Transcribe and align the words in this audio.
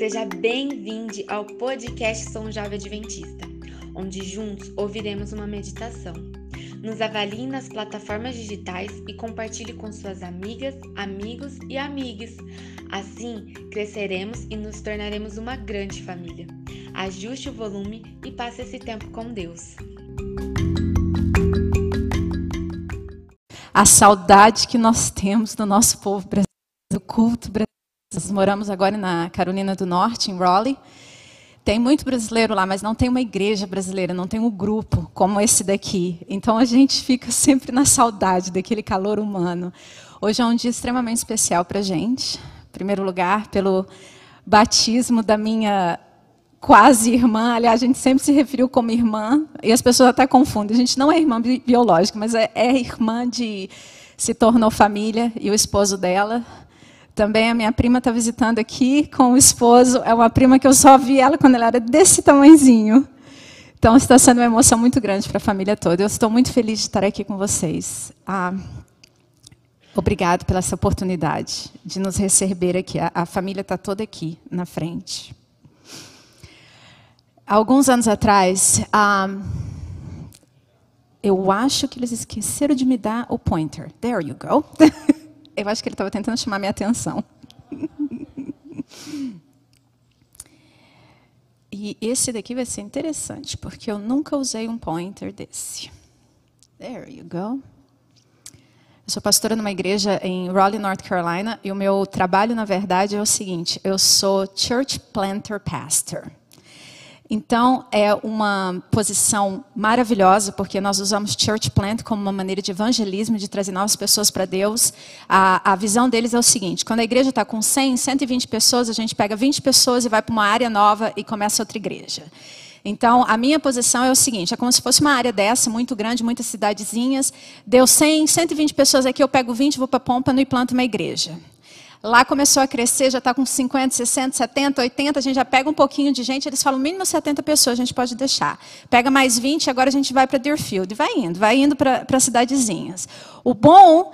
Seja 0.00 0.24
bem-vindo 0.24 1.22
ao 1.28 1.44
podcast 1.44 2.30
Som 2.30 2.50
Jovem 2.50 2.78
Adventista, 2.78 3.46
onde 3.94 4.24
juntos 4.24 4.72
ouviremos 4.74 5.30
uma 5.34 5.46
meditação. 5.46 6.14
Nos 6.82 7.02
avalie 7.02 7.46
nas 7.46 7.68
plataformas 7.68 8.34
digitais 8.34 8.90
e 9.06 9.12
compartilhe 9.12 9.74
com 9.74 9.92
suas 9.92 10.22
amigas, 10.22 10.74
amigos 10.96 11.58
e 11.68 11.76
amigas. 11.76 12.34
Assim, 12.90 13.52
cresceremos 13.70 14.46
e 14.48 14.56
nos 14.56 14.80
tornaremos 14.80 15.36
uma 15.36 15.54
grande 15.54 16.02
família. 16.02 16.46
Ajuste 16.94 17.50
o 17.50 17.52
volume 17.52 18.02
e 18.24 18.32
passe 18.32 18.62
esse 18.62 18.78
tempo 18.78 19.10
com 19.10 19.30
Deus. 19.34 19.76
A 23.74 23.84
saudade 23.84 24.66
que 24.66 24.78
nós 24.78 25.10
temos 25.10 25.54
do 25.54 25.66
nosso 25.66 25.98
povo 25.98 26.26
brasileiro, 26.26 26.46
do 26.90 27.00
culto 27.00 27.50
brasileiro. 27.50 27.69
Nós 28.20 28.30
moramos 28.30 28.68
agora 28.68 28.98
na 28.98 29.30
Carolina 29.30 29.74
do 29.74 29.86
Norte, 29.86 30.30
em 30.30 30.36
Raleigh. 30.36 30.76
Tem 31.64 31.78
muito 31.78 32.04
brasileiro 32.04 32.54
lá, 32.54 32.66
mas 32.66 32.82
não 32.82 32.94
tem 32.94 33.08
uma 33.08 33.22
igreja 33.22 33.66
brasileira, 33.66 34.12
não 34.12 34.26
tem 34.26 34.38
um 34.38 34.50
grupo 34.50 35.10
como 35.14 35.40
esse 35.40 35.64
daqui. 35.64 36.20
Então 36.28 36.58
a 36.58 36.66
gente 36.66 37.02
fica 37.02 37.30
sempre 37.32 37.72
na 37.72 37.86
saudade 37.86 38.50
daquele 38.50 38.82
calor 38.82 39.18
humano. 39.18 39.72
Hoje 40.20 40.42
é 40.42 40.44
um 40.44 40.54
dia 40.54 40.68
extremamente 40.68 41.16
especial 41.16 41.64
para 41.64 41.78
a 41.78 41.82
gente. 41.82 42.36
Em 42.36 42.72
primeiro 42.72 43.02
lugar, 43.02 43.48
pelo 43.48 43.86
batismo 44.46 45.22
da 45.22 45.38
minha 45.38 45.98
quase 46.60 47.14
irmã. 47.14 47.54
Aliás, 47.54 47.82
a 47.82 47.86
gente 47.86 47.98
sempre 47.98 48.22
se 48.22 48.32
referiu 48.32 48.68
como 48.68 48.90
irmã, 48.90 49.46
e 49.62 49.72
as 49.72 49.80
pessoas 49.80 50.10
até 50.10 50.26
confundem. 50.26 50.74
A 50.74 50.78
gente 50.78 50.98
não 50.98 51.10
é 51.10 51.18
irmã 51.18 51.40
biológica, 51.40 52.18
mas 52.18 52.34
é, 52.34 52.50
é 52.54 52.70
irmã 52.70 53.26
de. 53.26 53.70
se 54.14 54.34
tornou 54.34 54.70
família, 54.70 55.32
e 55.40 55.50
o 55.50 55.54
esposo 55.54 55.96
dela 55.96 56.44
também 57.20 57.50
a 57.50 57.54
minha 57.54 57.70
prima 57.70 57.98
está 57.98 58.10
visitando 58.10 58.58
aqui 58.60 59.06
com 59.08 59.32
o 59.32 59.36
esposo. 59.36 59.98
É 60.06 60.14
uma 60.14 60.30
prima 60.30 60.58
que 60.58 60.66
eu 60.66 60.72
só 60.72 60.96
vi 60.96 61.20
ela 61.20 61.36
quando 61.36 61.54
ela 61.56 61.66
era 61.66 61.78
desse 61.78 62.22
tamanhozinho. 62.22 63.06
Então 63.78 63.94
está 63.94 64.18
sendo 64.18 64.38
uma 64.38 64.46
emoção 64.46 64.78
muito 64.78 64.98
grande 65.02 65.28
para 65.28 65.36
a 65.36 65.40
família 65.40 65.76
toda. 65.76 66.02
Eu 66.02 66.06
estou 66.06 66.30
muito 66.30 66.50
feliz 66.50 66.78
de 66.78 66.86
estar 66.86 67.04
aqui 67.04 67.22
com 67.22 67.36
vocês. 67.36 68.10
Ah, 68.26 68.54
obrigado 69.94 70.46
pela 70.46 70.60
essa 70.60 70.74
oportunidade 70.74 71.70
de 71.84 72.00
nos 72.00 72.16
receber 72.16 72.74
aqui. 72.74 72.98
A, 72.98 73.12
a 73.14 73.26
família 73.26 73.60
está 73.60 73.76
toda 73.76 74.02
aqui 74.02 74.38
na 74.50 74.64
frente. 74.64 75.36
Alguns 77.46 77.90
anos 77.90 78.08
atrás, 78.08 78.80
ah, 78.90 79.28
eu 81.22 81.52
acho 81.52 81.86
que 81.86 81.98
eles 81.98 82.12
esqueceram 82.12 82.74
de 82.74 82.86
me 82.86 82.96
dar 82.96 83.26
o 83.28 83.38
pointer. 83.38 83.92
There 84.00 84.26
you 84.26 84.34
go. 84.34 84.64
Eu 85.60 85.68
acho 85.68 85.82
que 85.82 85.88
ele 85.88 85.94
estava 85.94 86.10
tentando 86.10 86.38
chamar 86.38 86.58
minha 86.58 86.70
atenção. 86.70 87.24
E 91.72 91.96
esse 92.00 92.32
daqui 92.32 92.54
vai 92.54 92.66
ser 92.66 92.80
interessante, 92.80 93.56
porque 93.56 93.90
eu 93.90 93.98
nunca 93.98 94.36
usei 94.36 94.68
um 94.68 94.76
pointer 94.76 95.32
desse. 95.32 95.90
There 96.78 97.08
you 97.10 97.24
go. 97.24 97.62
Eu 98.52 99.06
sou 99.06 99.22
pastora 99.22 99.54
numa 99.54 99.70
igreja 99.70 100.20
em 100.22 100.50
Raleigh, 100.50 100.80
North 100.80 101.02
Carolina, 101.02 101.60
e 101.62 101.70
o 101.70 101.74
meu 101.74 102.04
trabalho, 102.04 102.56
na 102.56 102.64
verdade, 102.64 103.14
é 103.14 103.20
o 103.20 103.26
seguinte: 103.26 103.80
eu 103.84 103.98
sou 103.98 104.46
church 104.54 104.98
planter 104.98 105.60
pastor. 105.60 106.30
Então, 107.32 107.84
é 107.92 108.12
uma 108.24 108.82
posição 108.90 109.64
maravilhosa, 109.74 110.50
porque 110.50 110.80
nós 110.80 110.98
usamos 110.98 111.36
church 111.38 111.70
plant 111.70 112.02
como 112.02 112.20
uma 112.20 112.32
maneira 112.32 112.60
de 112.60 112.72
evangelismo, 112.72 113.38
de 113.38 113.46
trazer 113.46 113.70
novas 113.70 113.94
pessoas 113.94 114.32
para 114.32 114.44
Deus. 114.44 114.92
A, 115.28 115.72
a, 115.72 115.76
visão 115.76 116.08
deles 116.08 116.34
é 116.34 116.38
o 116.40 116.42
seguinte: 116.42 116.84
quando 116.84 116.98
a 116.98 117.04
igreja 117.04 117.30
está 117.30 117.44
com 117.44 117.62
100, 117.62 117.98
120 117.98 118.48
pessoas, 118.48 118.90
a 118.90 118.92
gente 118.92 119.14
pega 119.14 119.36
20 119.36 119.62
pessoas 119.62 120.04
e 120.04 120.08
vai 120.08 120.20
para 120.20 120.32
uma 120.32 120.44
área 120.44 120.68
nova 120.68 121.12
e 121.16 121.22
começa 121.22 121.62
outra 121.62 121.78
igreja. 121.78 122.24
Então, 122.84 123.24
a 123.28 123.36
minha 123.36 123.60
posição 123.60 124.02
é 124.02 124.10
o 124.10 124.16
seguinte: 124.16 124.52
é 124.52 124.56
como 124.56 124.72
se 124.72 124.82
fosse 124.82 125.00
uma 125.00 125.12
área 125.12 125.32
dessa, 125.32 125.70
muito 125.70 125.94
grande, 125.94 126.24
muitas 126.24 126.46
cidadezinhas. 126.46 127.32
Deu 127.64 127.86
100, 127.86 128.26
120 128.26 128.74
pessoas 128.74 129.06
aqui, 129.06 129.22
eu 129.22 129.28
pego 129.28 129.54
20, 129.54 129.78
vou 129.78 129.86
para 129.86 130.00
Pompano 130.00 130.40
e 130.40 130.44
planto 130.44 130.72
uma 130.72 130.82
igreja. 130.82 131.38
Lá 132.02 132.24
começou 132.24 132.62
a 132.62 132.66
crescer, 132.66 133.10
já 133.10 133.18
está 133.18 133.34
com 133.34 133.44
50, 133.44 133.94
60, 133.94 134.34
70, 134.34 134.80
80, 134.80 135.18
a 135.18 135.22
gente 135.22 135.34
já 135.34 135.44
pega 135.44 135.68
um 135.68 135.74
pouquinho 135.74 136.14
de 136.14 136.22
gente, 136.22 136.48
eles 136.48 136.62
falam 136.62 136.80
mínimo 136.80 137.04
70 137.04 137.42
pessoas, 137.42 137.74
a 137.74 137.76
gente 137.82 137.92
pode 137.92 138.14
deixar. 138.14 138.58
Pega 138.88 139.10
mais 139.10 139.38
20, 139.38 139.68
agora 139.68 139.90
a 139.90 139.92
gente 139.92 140.10
vai 140.10 140.26
para 140.26 140.38
Deerfield. 140.38 140.94
Vai 140.94 141.12
indo, 141.14 141.38
vai 141.38 141.56
indo 141.58 141.76
para 141.76 142.06
as 142.10 142.24
cidadezinhas. 142.24 143.06
O 143.44 143.52
bom 143.52 144.12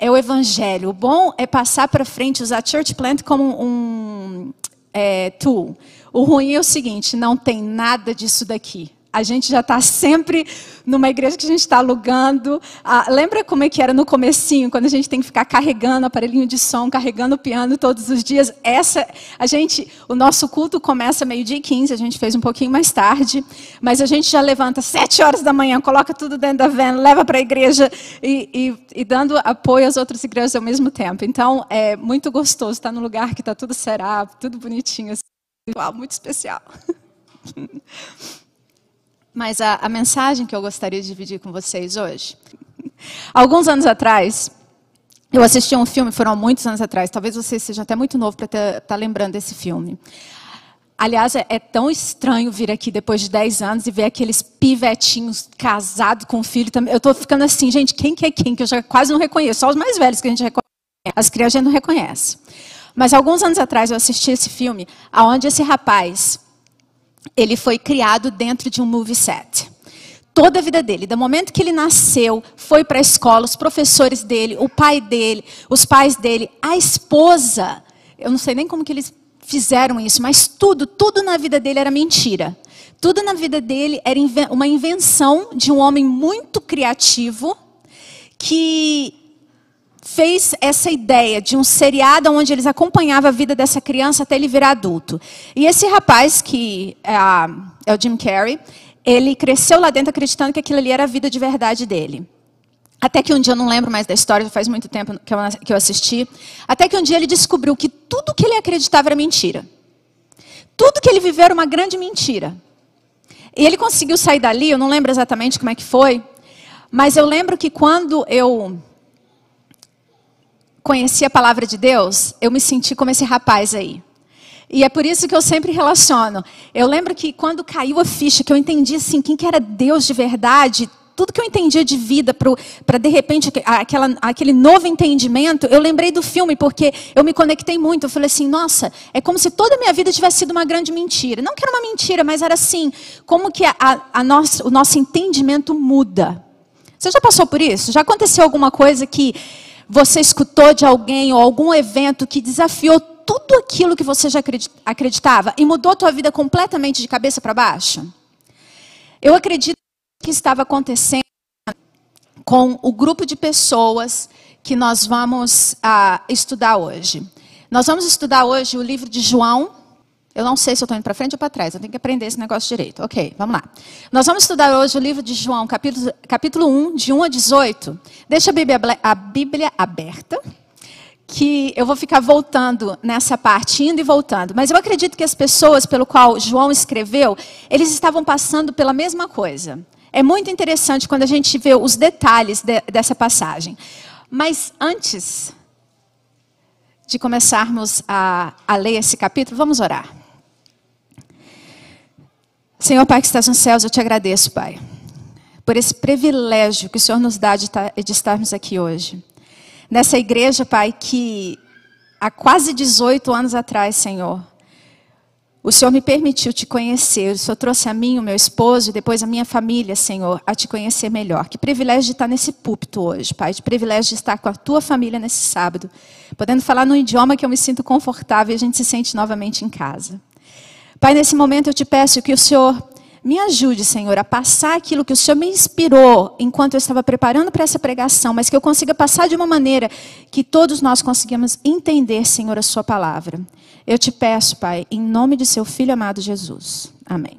é 0.00 0.10
o 0.10 0.16
evangelho, 0.16 0.88
o 0.88 0.92
bom 0.92 1.32
é 1.38 1.46
passar 1.46 1.86
para 1.86 2.04
frente, 2.04 2.42
usar 2.42 2.66
church 2.66 2.92
plant 2.96 3.22
como 3.22 3.62
um 3.62 4.52
é, 4.92 5.30
tool. 5.30 5.76
O 6.12 6.24
ruim 6.24 6.54
é 6.54 6.58
o 6.58 6.64
seguinte, 6.64 7.16
não 7.16 7.36
tem 7.36 7.62
nada 7.62 8.12
disso 8.12 8.44
daqui. 8.44 8.90
A 9.12 9.22
gente 9.22 9.50
já 9.50 9.60
está 9.60 9.80
sempre 9.80 10.46
numa 10.86 11.08
igreja 11.10 11.36
que 11.36 11.44
a 11.44 11.48
gente 11.48 11.60
está 11.60 11.78
alugando. 11.78 12.60
Ah, 12.82 13.06
lembra 13.10 13.44
como 13.44 13.62
é 13.62 13.68
que 13.68 13.82
era 13.82 13.92
no 13.92 14.06
comecinho, 14.06 14.70
quando 14.70 14.86
a 14.86 14.88
gente 14.88 15.08
tem 15.08 15.20
que 15.20 15.26
ficar 15.26 15.44
carregando 15.44 16.06
aparelhinho 16.06 16.46
de 16.46 16.58
som, 16.58 16.88
carregando 16.88 17.34
o 17.34 17.38
piano 17.38 17.76
todos 17.76 18.08
os 18.08 18.24
dias? 18.24 18.52
Essa, 18.64 19.06
a 19.38 19.46
gente, 19.46 19.90
o 20.08 20.14
nosso 20.14 20.48
culto 20.48 20.80
começa 20.80 21.24
meio-dia 21.24 21.58
e 21.58 21.60
15, 21.60 21.92
a 21.92 21.96
gente 21.96 22.18
fez 22.18 22.34
um 22.34 22.40
pouquinho 22.40 22.70
mais 22.70 22.90
tarde, 22.90 23.44
mas 23.80 24.00
a 24.00 24.06
gente 24.06 24.30
já 24.30 24.40
levanta 24.40 24.80
sete 24.80 25.22
horas 25.22 25.42
da 25.42 25.52
manhã, 25.52 25.80
coloca 25.80 26.14
tudo 26.14 26.38
dentro 26.38 26.58
da 26.58 26.68
van, 26.68 26.92
leva 26.92 27.24
para 27.24 27.38
a 27.38 27.40
igreja 27.40 27.90
e, 28.22 28.48
e, 28.52 29.00
e, 29.00 29.04
dando 29.04 29.36
apoio 29.38 29.86
às 29.86 29.96
outras 29.96 30.24
igrejas 30.24 30.56
ao 30.56 30.62
mesmo 30.62 30.90
tempo. 30.90 31.24
Então, 31.24 31.66
é 31.68 31.96
muito 31.96 32.30
gostoso 32.30 32.72
estar 32.72 32.90
num 32.90 33.00
lugar 33.00 33.34
que 33.34 33.42
está 33.42 33.54
tudo 33.54 33.74
será, 33.74 34.24
tudo 34.24 34.58
bonitinho, 34.58 35.12
assim, 35.12 35.22
muito 35.94 36.12
especial. 36.12 36.62
Mas 39.34 39.60
a, 39.60 39.76
a 39.76 39.88
mensagem 39.88 40.46
que 40.46 40.54
eu 40.54 40.60
gostaria 40.60 41.00
de 41.00 41.08
dividir 41.08 41.40
com 41.40 41.50
vocês 41.50 41.96
hoje. 41.96 42.36
Alguns 43.32 43.66
anos 43.68 43.86
atrás, 43.86 44.50
eu 45.32 45.42
assisti 45.42 45.74
a 45.74 45.78
um 45.78 45.86
filme, 45.86 46.12
foram 46.12 46.36
muitos 46.36 46.66
anos 46.66 46.80
atrás, 46.80 47.08
talvez 47.08 47.34
você 47.34 47.58
seja 47.58 47.82
até 47.82 47.96
muito 47.96 48.18
novo 48.18 48.36
para 48.36 48.44
estar 48.44 48.80
tá 48.82 48.96
lembrando 48.96 49.32
desse 49.32 49.54
filme. 49.54 49.98
Aliás, 50.98 51.34
é, 51.34 51.44
é, 51.48 51.58
tão 51.58 51.90
estranho 51.90 52.52
vir 52.52 52.70
aqui 52.70 52.90
depois 52.90 53.20
de 53.22 53.28
10 53.28 53.62
anos 53.62 53.86
e 53.86 53.90
ver 53.90 54.04
aqueles 54.04 54.40
pivetinhos 54.40 55.48
casados 55.58 56.26
com 56.26 56.44
filho. 56.44 56.70
Eu 56.88 56.98
estou 56.98 57.12
ficando 57.12 57.42
assim, 57.42 57.72
gente, 57.72 57.92
quem 57.94 58.14
que 58.14 58.26
é 58.26 58.30
quem? 58.30 58.54
Que 58.54 58.62
eu 58.62 58.66
já 58.66 58.82
quase 58.82 59.10
não 59.10 59.18
reconheço. 59.18 59.60
Só 59.60 59.68
os 59.70 59.74
mais 59.74 59.98
velhos 59.98 60.20
que 60.20 60.28
a 60.28 60.30
gente 60.30 60.44
reconhece. 60.44 60.62
As 61.16 61.28
crianças 61.28 61.56
a 61.56 61.58
gente 61.58 61.64
não 61.64 61.72
reconhece. 61.72 62.38
Mas 62.94 63.12
alguns 63.12 63.42
anos 63.42 63.58
atrás 63.58 63.90
eu 63.90 63.96
assisti 63.96 64.30
esse 64.30 64.48
filme, 64.48 64.86
aonde 65.10 65.48
esse 65.48 65.62
rapaz 65.62 66.38
ele 67.36 67.56
foi 67.56 67.78
criado 67.78 68.30
dentro 68.30 68.68
de 68.70 68.80
um 68.80 68.86
movie 68.86 69.14
set. 69.14 69.70
Toda 70.34 70.60
a 70.60 70.62
vida 70.62 70.82
dele, 70.82 71.06
do 71.06 71.16
momento 71.16 71.52
que 71.52 71.60
ele 71.60 71.72
nasceu, 71.72 72.42
foi 72.56 72.82
para 72.84 72.98
a 72.98 73.00
escola, 73.00 73.44
os 73.44 73.54
professores 73.54 74.22
dele, 74.22 74.56
o 74.58 74.68
pai 74.68 75.00
dele, 75.00 75.44
os 75.68 75.84
pais 75.84 76.16
dele, 76.16 76.50
a 76.60 76.76
esposa. 76.76 77.82
Eu 78.18 78.30
não 78.30 78.38
sei 78.38 78.54
nem 78.54 78.66
como 78.66 78.84
que 78.84 78.92
eles 78.92 79.12
fizeram 79.40 80.00
isso, 80.00 80.22
mas 80.22 80.48
tudo, 80.48 80.86
tudo 80.86 81.22
na 81.22 81.36
vida 81.36 81.60
dele 81.60 81.78
era 81.78 81.90
mentira. 81.90 82.56
Tudo 83.00 83.22
na 83.22 83.34
vida 83.34 83.60
dele 83.60 84.00
era 84.04 84.18
uma 84.50 84.66
invenção 84.66 85.50
de 85.54 85.70
um 85.70 85.78
homem 85.78 86.04
muito 86.04 86.60
criativo 86.60 87.56
que 88.38 89.21
fez 90.14 90.54
essa 90.60 90.90
ideia 90.90 91.40
de 91.40 91.56
um 91.56 91.64
seriado 91.64 92.30
onde 92.30 92.52
eles 92.52 92.66
acompanhavam 92.66 93.28
a 93.28 93.32
vida 93.32 93.54
dessa 93.54 93.80
criança 93.80 94.22
até 94.22 94.36
ele 94.36 94.46
virar 94.46 94.70
adulto. 94.70 95.20
E 95.56 95.66
esse 95.66 95.86
rapaz, 95.86 96.42
que 96.42 96.96
é, 97.02 97.14
é 97.86 97.94
o 97.94 98.00
Jim 98.00 98.16
Carrey, 98.16 98.58
ele 99.04 99.34
cresceu 99.34 99.80
lá 99.80 99.90
dentro 99.90 100.10
acreditando 100.10 100.52
que 100.52 100.60
aquilo 100.60 100.78
ali 100.78 100.90
era 100.90 101.04
a 101.04 101.06
vida 101.06 101.30
de 101.30 101.38
verdade 101.38 101.86
dele. 101.86 102.26
Até 103.00 103.22
que 103.22 103.34
um 103.34 103.40
dia, 103.40 103.52
eu 103.52 103.56
não 103.56 103.66
lembro 103.66 103.90
mais 103.90 104.06
da 104.06 104.14
história, 104.14 104.48
faz 104.48 104.68
muito 104.68 104.88
tempo 104.88 105.18
que 105.24 105.34
eu, 105.34 105.38
que 105.64 105.72
eu 105.72 105.76
assisti. 105.76 106.28
Até 106.68 106.88
que 106.88 106.96
um 106.96 107.02
dia 107.02 107.16
ele 107.16 107.26
descobriu 107.26 107.74
que 107.74 107.88
tudo 107.88 108.34
que 108.34 108.44
ele 108.44 108.54
acreditava 108.54 109.08
era 109.08 109.16
mentira. 109.16 109.66
Tudo 110.76 111.00
que 111.00 111.08
ele 111.08 111.20
viveu 111.20 111.44
era 111.44 111.54
uma 111.54 111.66
grande 111.66 111.96
mentira. 111.96 112.54
E 113.56 113.66
ele 113.66 113.76
conseguiu 113.76 114.16
sair 114.16 114.38
dali, 114.38 114.70
eu 114.70 114.78
não 114.78 114.88
lembro 114.88 115.10
exatamente 115.10 115.58
como 115.58 115.70
é 115.70 115.74
que 115.74 115.82
foi, 115.82 116.22
mas 116.90 117.16
eu 117.16 117.26
lembro 117.26 117.58
que 117.58 117.70
quando 117.70 118.24
eu 118.28 118.78
conheci 120.82 121.24
a 121.24 121.30
palavra 121.30 121.66
de 121.66 121.76
Deus, 121.76 122.34
eu 122.40 122.50
me 122.50 122.60
senti 122.60 122.94
como 122.94 123.10
esse 123.10 123.24
rapaz 123.24 123.74
aí. 123.74 124.02
E 124.68 124.82
é 124.82 124.88
por 124.88 125.04
isso 125.04 125.28
que 125.28 125.34
eu 125.34 125.42
sempre 125.42 125.70
relaciono. 125.70 126.42
Eu 126.74 126.86
lembro 126.86 127.14
que 127.14 127.32
quando 127.32 127.62
caiu 127.62 128.00
a 128.00 128.04
ficha, 128.04 128.42
que 128.42 128.52
eu 128.52 128.56
entendi 128.56 128.96
assim, 128.96 129.20
quem 129.20 129.36
que 129.36 129.46
era 129.46 129.60
Deus 129.60 130.06
de 130.06 130.14
verdade, 130.14 130.88
tudo 131.14 131.32
que 131.32 131.40
eu 131.40 131.44
entendia 131.44 131.84
de 131.84 131.96
vida, 131.96 132.34
para 132.34 132.98
de 132.98 133.08
repente 133.10 133.52
aquela, 133.66 134.16
aquele 134.22 134.52
novo 134.54 134.86
entendimento, 134.86 135.66
eu 135.66 135.78
lembrei 135.78 136.10
do 136.10 136.22
filme, 136.22 136.56
porque 136.56 136.92
eu 137.14 137.22
me 137.22 137.34
conectei 137.34 137.76
muito. 137.76 138.04
Eu 138.04 138.10
falei 138.10 138.26
assim, 138.26 138.48
nossa, 138.48 138.90
é 139.12 139.20
como 139.20 139.38
se 139.38 139.50
toda 139.50 139.74
a 139.74 139.78
minha 139.78 139.92
vida 139.92 140.10
tivesse 140.10 140.38
sido 140.38 140.52
uma 140.52 140.64
grande 140.64 140.90
mentira. 140.90 141.42
Não 141.42 141.54
que 141.54 141.62
era 141.62 141.70
uma 141.70 141.82
mentira, 141.82 142.24
mas 142.24 142.40
era 142.40 142.54
assim, 142.54 142.90
como 143.26 143.52
que 143.52 143.64
a, 143.64 143.76
a 144.10 144.24
nossa, 144.24 144.66
o 144.66 144.70
nosso 144.70 144.98
entendimento 144.98 145.74
muda. 145.74 146.42
Você 146.98 147.10
já 147.10 147.20
passou 147.20 147.46
por 147.46 147.60
isso? 147.60 147.92
Já 147.92 148.00
aconteceu 148.00 148.42
alguma 148.42 148.70
coisa 148.70 149.06
que 149.06 149.34
você 149.88 150.20
escutou 150.20 150.72
de 150.74 150.84
alguém 150.84 151.32
ou 151.32 151.40
algum 151.40 151.72
evento 151.72 152.26
que 152.26 152.40
desafiou 152.40 153.00
tudo 153.00 153.54
aquilo 153.56 153.96
que 153.96 154.02
você 154.02 154.28
já 154.28 154.40
acreditava 154.84 155.54
e 155.56 155.64
mudou 155.64 155.94
tua 155.96 156.10
vida 156.10 156.32
completamente 156.32 157.00
de 157.00 157.08
cabeça 157.08 157.40
para 157.40 157.54
baixo? 157.54 158.12
Eu 159.20 159.34
acredito 159.34 159.76
que 160.22 160.30
estava 160.30 160.62
acontecendo 160.62 161.22
com 162.44 162.78
o 162.82 162.92
grupo 162.92 163.24
de 163.24 163.36
pessoas 163.36 164.28
que 164.62 164.76
nós 164.76 165.06
vamos 165.06 165.74
uh, 165.74 166.22
estudar 166.28 166.76
hoje. 166.76 167.26
Nós 167.70 167.86
vamos 167.86 168.04
estudar 168.04 168.44
hoje 168.44 168.76
o 168.76 168.82
livro 168.82 169.08
de 169.08 169.20
João. 169.20 169.70
Eu 170.34 170.44
não 170.44 170.56
sei 170.56 170.74
se 170.74 170.82
eu 170.82 170.86
estou 170.86 170.96
indo 170.96 171.04
para 171.04 171.12
frente 171.12 171.34
ou 171.34 171.38
para 171.38 171.50
trás, 171.50 171.74
eu 171.74 171.80
tenho 171.80 171.90
que 171.90 171.96
aprender 171.96 172.24
esse 172.24 172.38
negócio 172.38 172.68
direito. 172.68 173.02
Ok, 173.02 173.34
vamos 173.36 173.54
lá. 173.54 173.64
Nós 174.10 174.24
vamos 174.24 174.44
estudar 174.44 174.78
hoje 174.78 174.96
o 174.96 175.00
livro 175.00 175.22
de 175.22 175.34
João, 175.34 175.66
capítulo, 175.66 176.12
capítulo 176.26 176.66
1, 176.66 176.96
de 176.96 177.12
1 177.12 177.22
a 177.22 177.28
18. 177.28 178.00
Deixa 178.28 178.50
a 178.50 178.54
Bíblia, 178.54 178.80
a 179.02 179.14
Bíblia 179.14 179.72
aberta 179.76 180.40
que 181.26 181.72
eu 181.76 181.86
vou 181.86 181.96
ficar 181.96 182.20
voltando 182.20 182.98
nessa 183.02 183.38
parte, 183.38 183.84
indo 183.84 184.00
e 184.00 184.04
voltando. 184.04 184.54
Mas 184.54 184.70
eu 184.70 184.76
acredito 184.76 185.16
que 185.16 185.24
as 185.24 185.34
pessoas 185.34 185.86
pelo 185.86 186.04
qual 186.04 186.38
João 186.38 186.70
escreveu, 186.70 187.36
eles 187.70 187.90
estavam 187.90 188.22
passando 188.22 188.72
pela 188.72 188.92
mesma 188.92 189.26
coisa. 189.26 189.78
É 190.12 190.22
muito 190.22 190.50
interessante 190.50 191.08
quando 191.08 191.22
a 191.22 191.26
gente 191.26 191.56
vê 191.56 191.74
os 191.74 191.96
detalhes 191.96 192.62
de, 192.62 192.82
dessa 192.82 193.14
passagem. 193.14 193.78
Mas 194.30 194.74
antes 194.78 195.54
de 197.06 197.18
começarmos 197.18 198.02
a, 198.06 198.52
a 198.66 198.76
ler 198.76 198.98
esse 198.98 199.16
capítulo, 199.16 199.56
vamos 199.56 199.80
orar. 199.80 200.21
Senhor 202.82 203.06
Pai 203.06 203.20
que 203.20 203.28
estás 203.28 203.46
nos 203.46 203.58
céus, 203.58 203.84
eu 203.84 203.90
te 203.90 204.00
agradeço, 204.00 204.50
Pai, 204.50 204.76
por 205.64 205.76
esse 205.76 205.94
privilégio 205.94 206.90
que 206.90 206.96
o 206.96 207.00
Senhor 207.00 207.20
nos 207.20 207.38
dá 207.38 207.54
de, 207.54 207.70
de 208.04 208.10
estarmos 208.10 208.52
aqui 208.52 208.76
hoje 208.76 209.22
nessa 209.88 210.18
igreja, 210.18 210.66
Pai, 210.66 210.92
que 210.92 211.56
há 212.20 212.28
quase 212.28 212.72
18 212.72 213.32
anos 213.32 213.54
atrás, 213.54 213.94
Senhor, 213.94 214.44
o 215.62 215.70
Senhor 215.70 215.92
me 215.92 216.00
permitiu 216.00 216.52
te 216.52 216.66
conhecer. 216.66 217.36
O 217.36 217.38
Senhor 217.38 217.54
trouxe 217.54 217.88
a 217.88 217.94
mim, 217.94 218.18
o 218.18 218.22
meu 218.22 218.34
esposo 218.34 218.90
e 218.90 218.92
depois 218.92 219.22
a 219.22 219.28
minha 219.28 219.44
família, 219.44 219.94
Senhor, 219.94 220.42
a 220.44 220.52
te 220.52 220.66
conhecer 220.66 221.08
melhor. 221.08 221.48
Que 221.48 221.56
privilégio 221.56 222.06
de 222.06 222.12
estar 222.12 222.26
nesse 222.26 222.50
púlpito 222.50 223.00
hoje, 223.00 223.32
Pai. 223.32 223.54
Que 223.54 223.62
privilégio 223.62 224.08
de 224.08 224.14
estar 224.16 224.38
com 224.38 224.48
a 224.48 224.54
tua 224.54 224.80
família 224.80 225.20
nesse 225.20 225.46
sábado. 225.46 225.88
Podendo 226.36 226.62
falar 226.62 226.84
num 226.84 226.96
idioma 226.96 227.36
que 227.36 227.44
eu 227.44 227.48
me 227.48 227.56
sinto 227.56 227.84
confortável 227.84 228.52
e 228.52 228.56
a 228.56 228.58
gente 228.58 228.76
se 228.76 228.84
sente 228.84 229.14
novamente 229.14 229.64
em 229.64 229.68
casa. 229.68 230.20
Pai, 231.02 231.14
nesse 231.14 231.34
momento 231.34 231.66
eu 231.66 231.74
te 231.74 231.84
peço 231.84 232.22
que 232.22 232.32
o 232.32 232.38
Senhor 232.38 232.80
me 233.24 233.36
ajude, 233.36 233.84
Senhor, 233.84 234.16
a 234.16 234.22
passar 234.22 234.76
aquilo 234.76 235.04
que 235.04 235.12
o 235.12 235.16
Senhor 235.16 235.34
me 235.36 235.48
inspirou 235.48 236.36
enquanto 236.38 236.74
eu 236.74 236.78
estava 236.78 237.02
preparando 237.02 237.50
para 237.50 237.64
essa 237.64 237.76
pregação, 237.76 238.32
mas 238.32 238.48
que 238.48 238.54
eu 238.54 238.60
consiga 238.60 238.94
passar 238.94 239.28
de 239.28 239.34
uma 239.34 239.44
maneira 239.44 239.90
que 240.30 240.44
todos 240.44 240.80
nós 240.80 241.02
consigamos 241.02 241.58
entender, 241.64 242.24
Senhor, 242.24 242.56
a 242.56 242.62
Sua 242.62 242.84
palavra. 242.84 243.40
Eu 243.84 243.98
te 243.98 244.12
peço, 244.12 244.58
Pai, 244.58 244.86
em 244.92 245.00
nome 245.00 245.36
de 245.36 245.44
Seu 245.44 245.64
Filho 245.64 245.92
amado 245.92 246.20
Jesus. 246.20 246.92
Amém. 247.04 247.36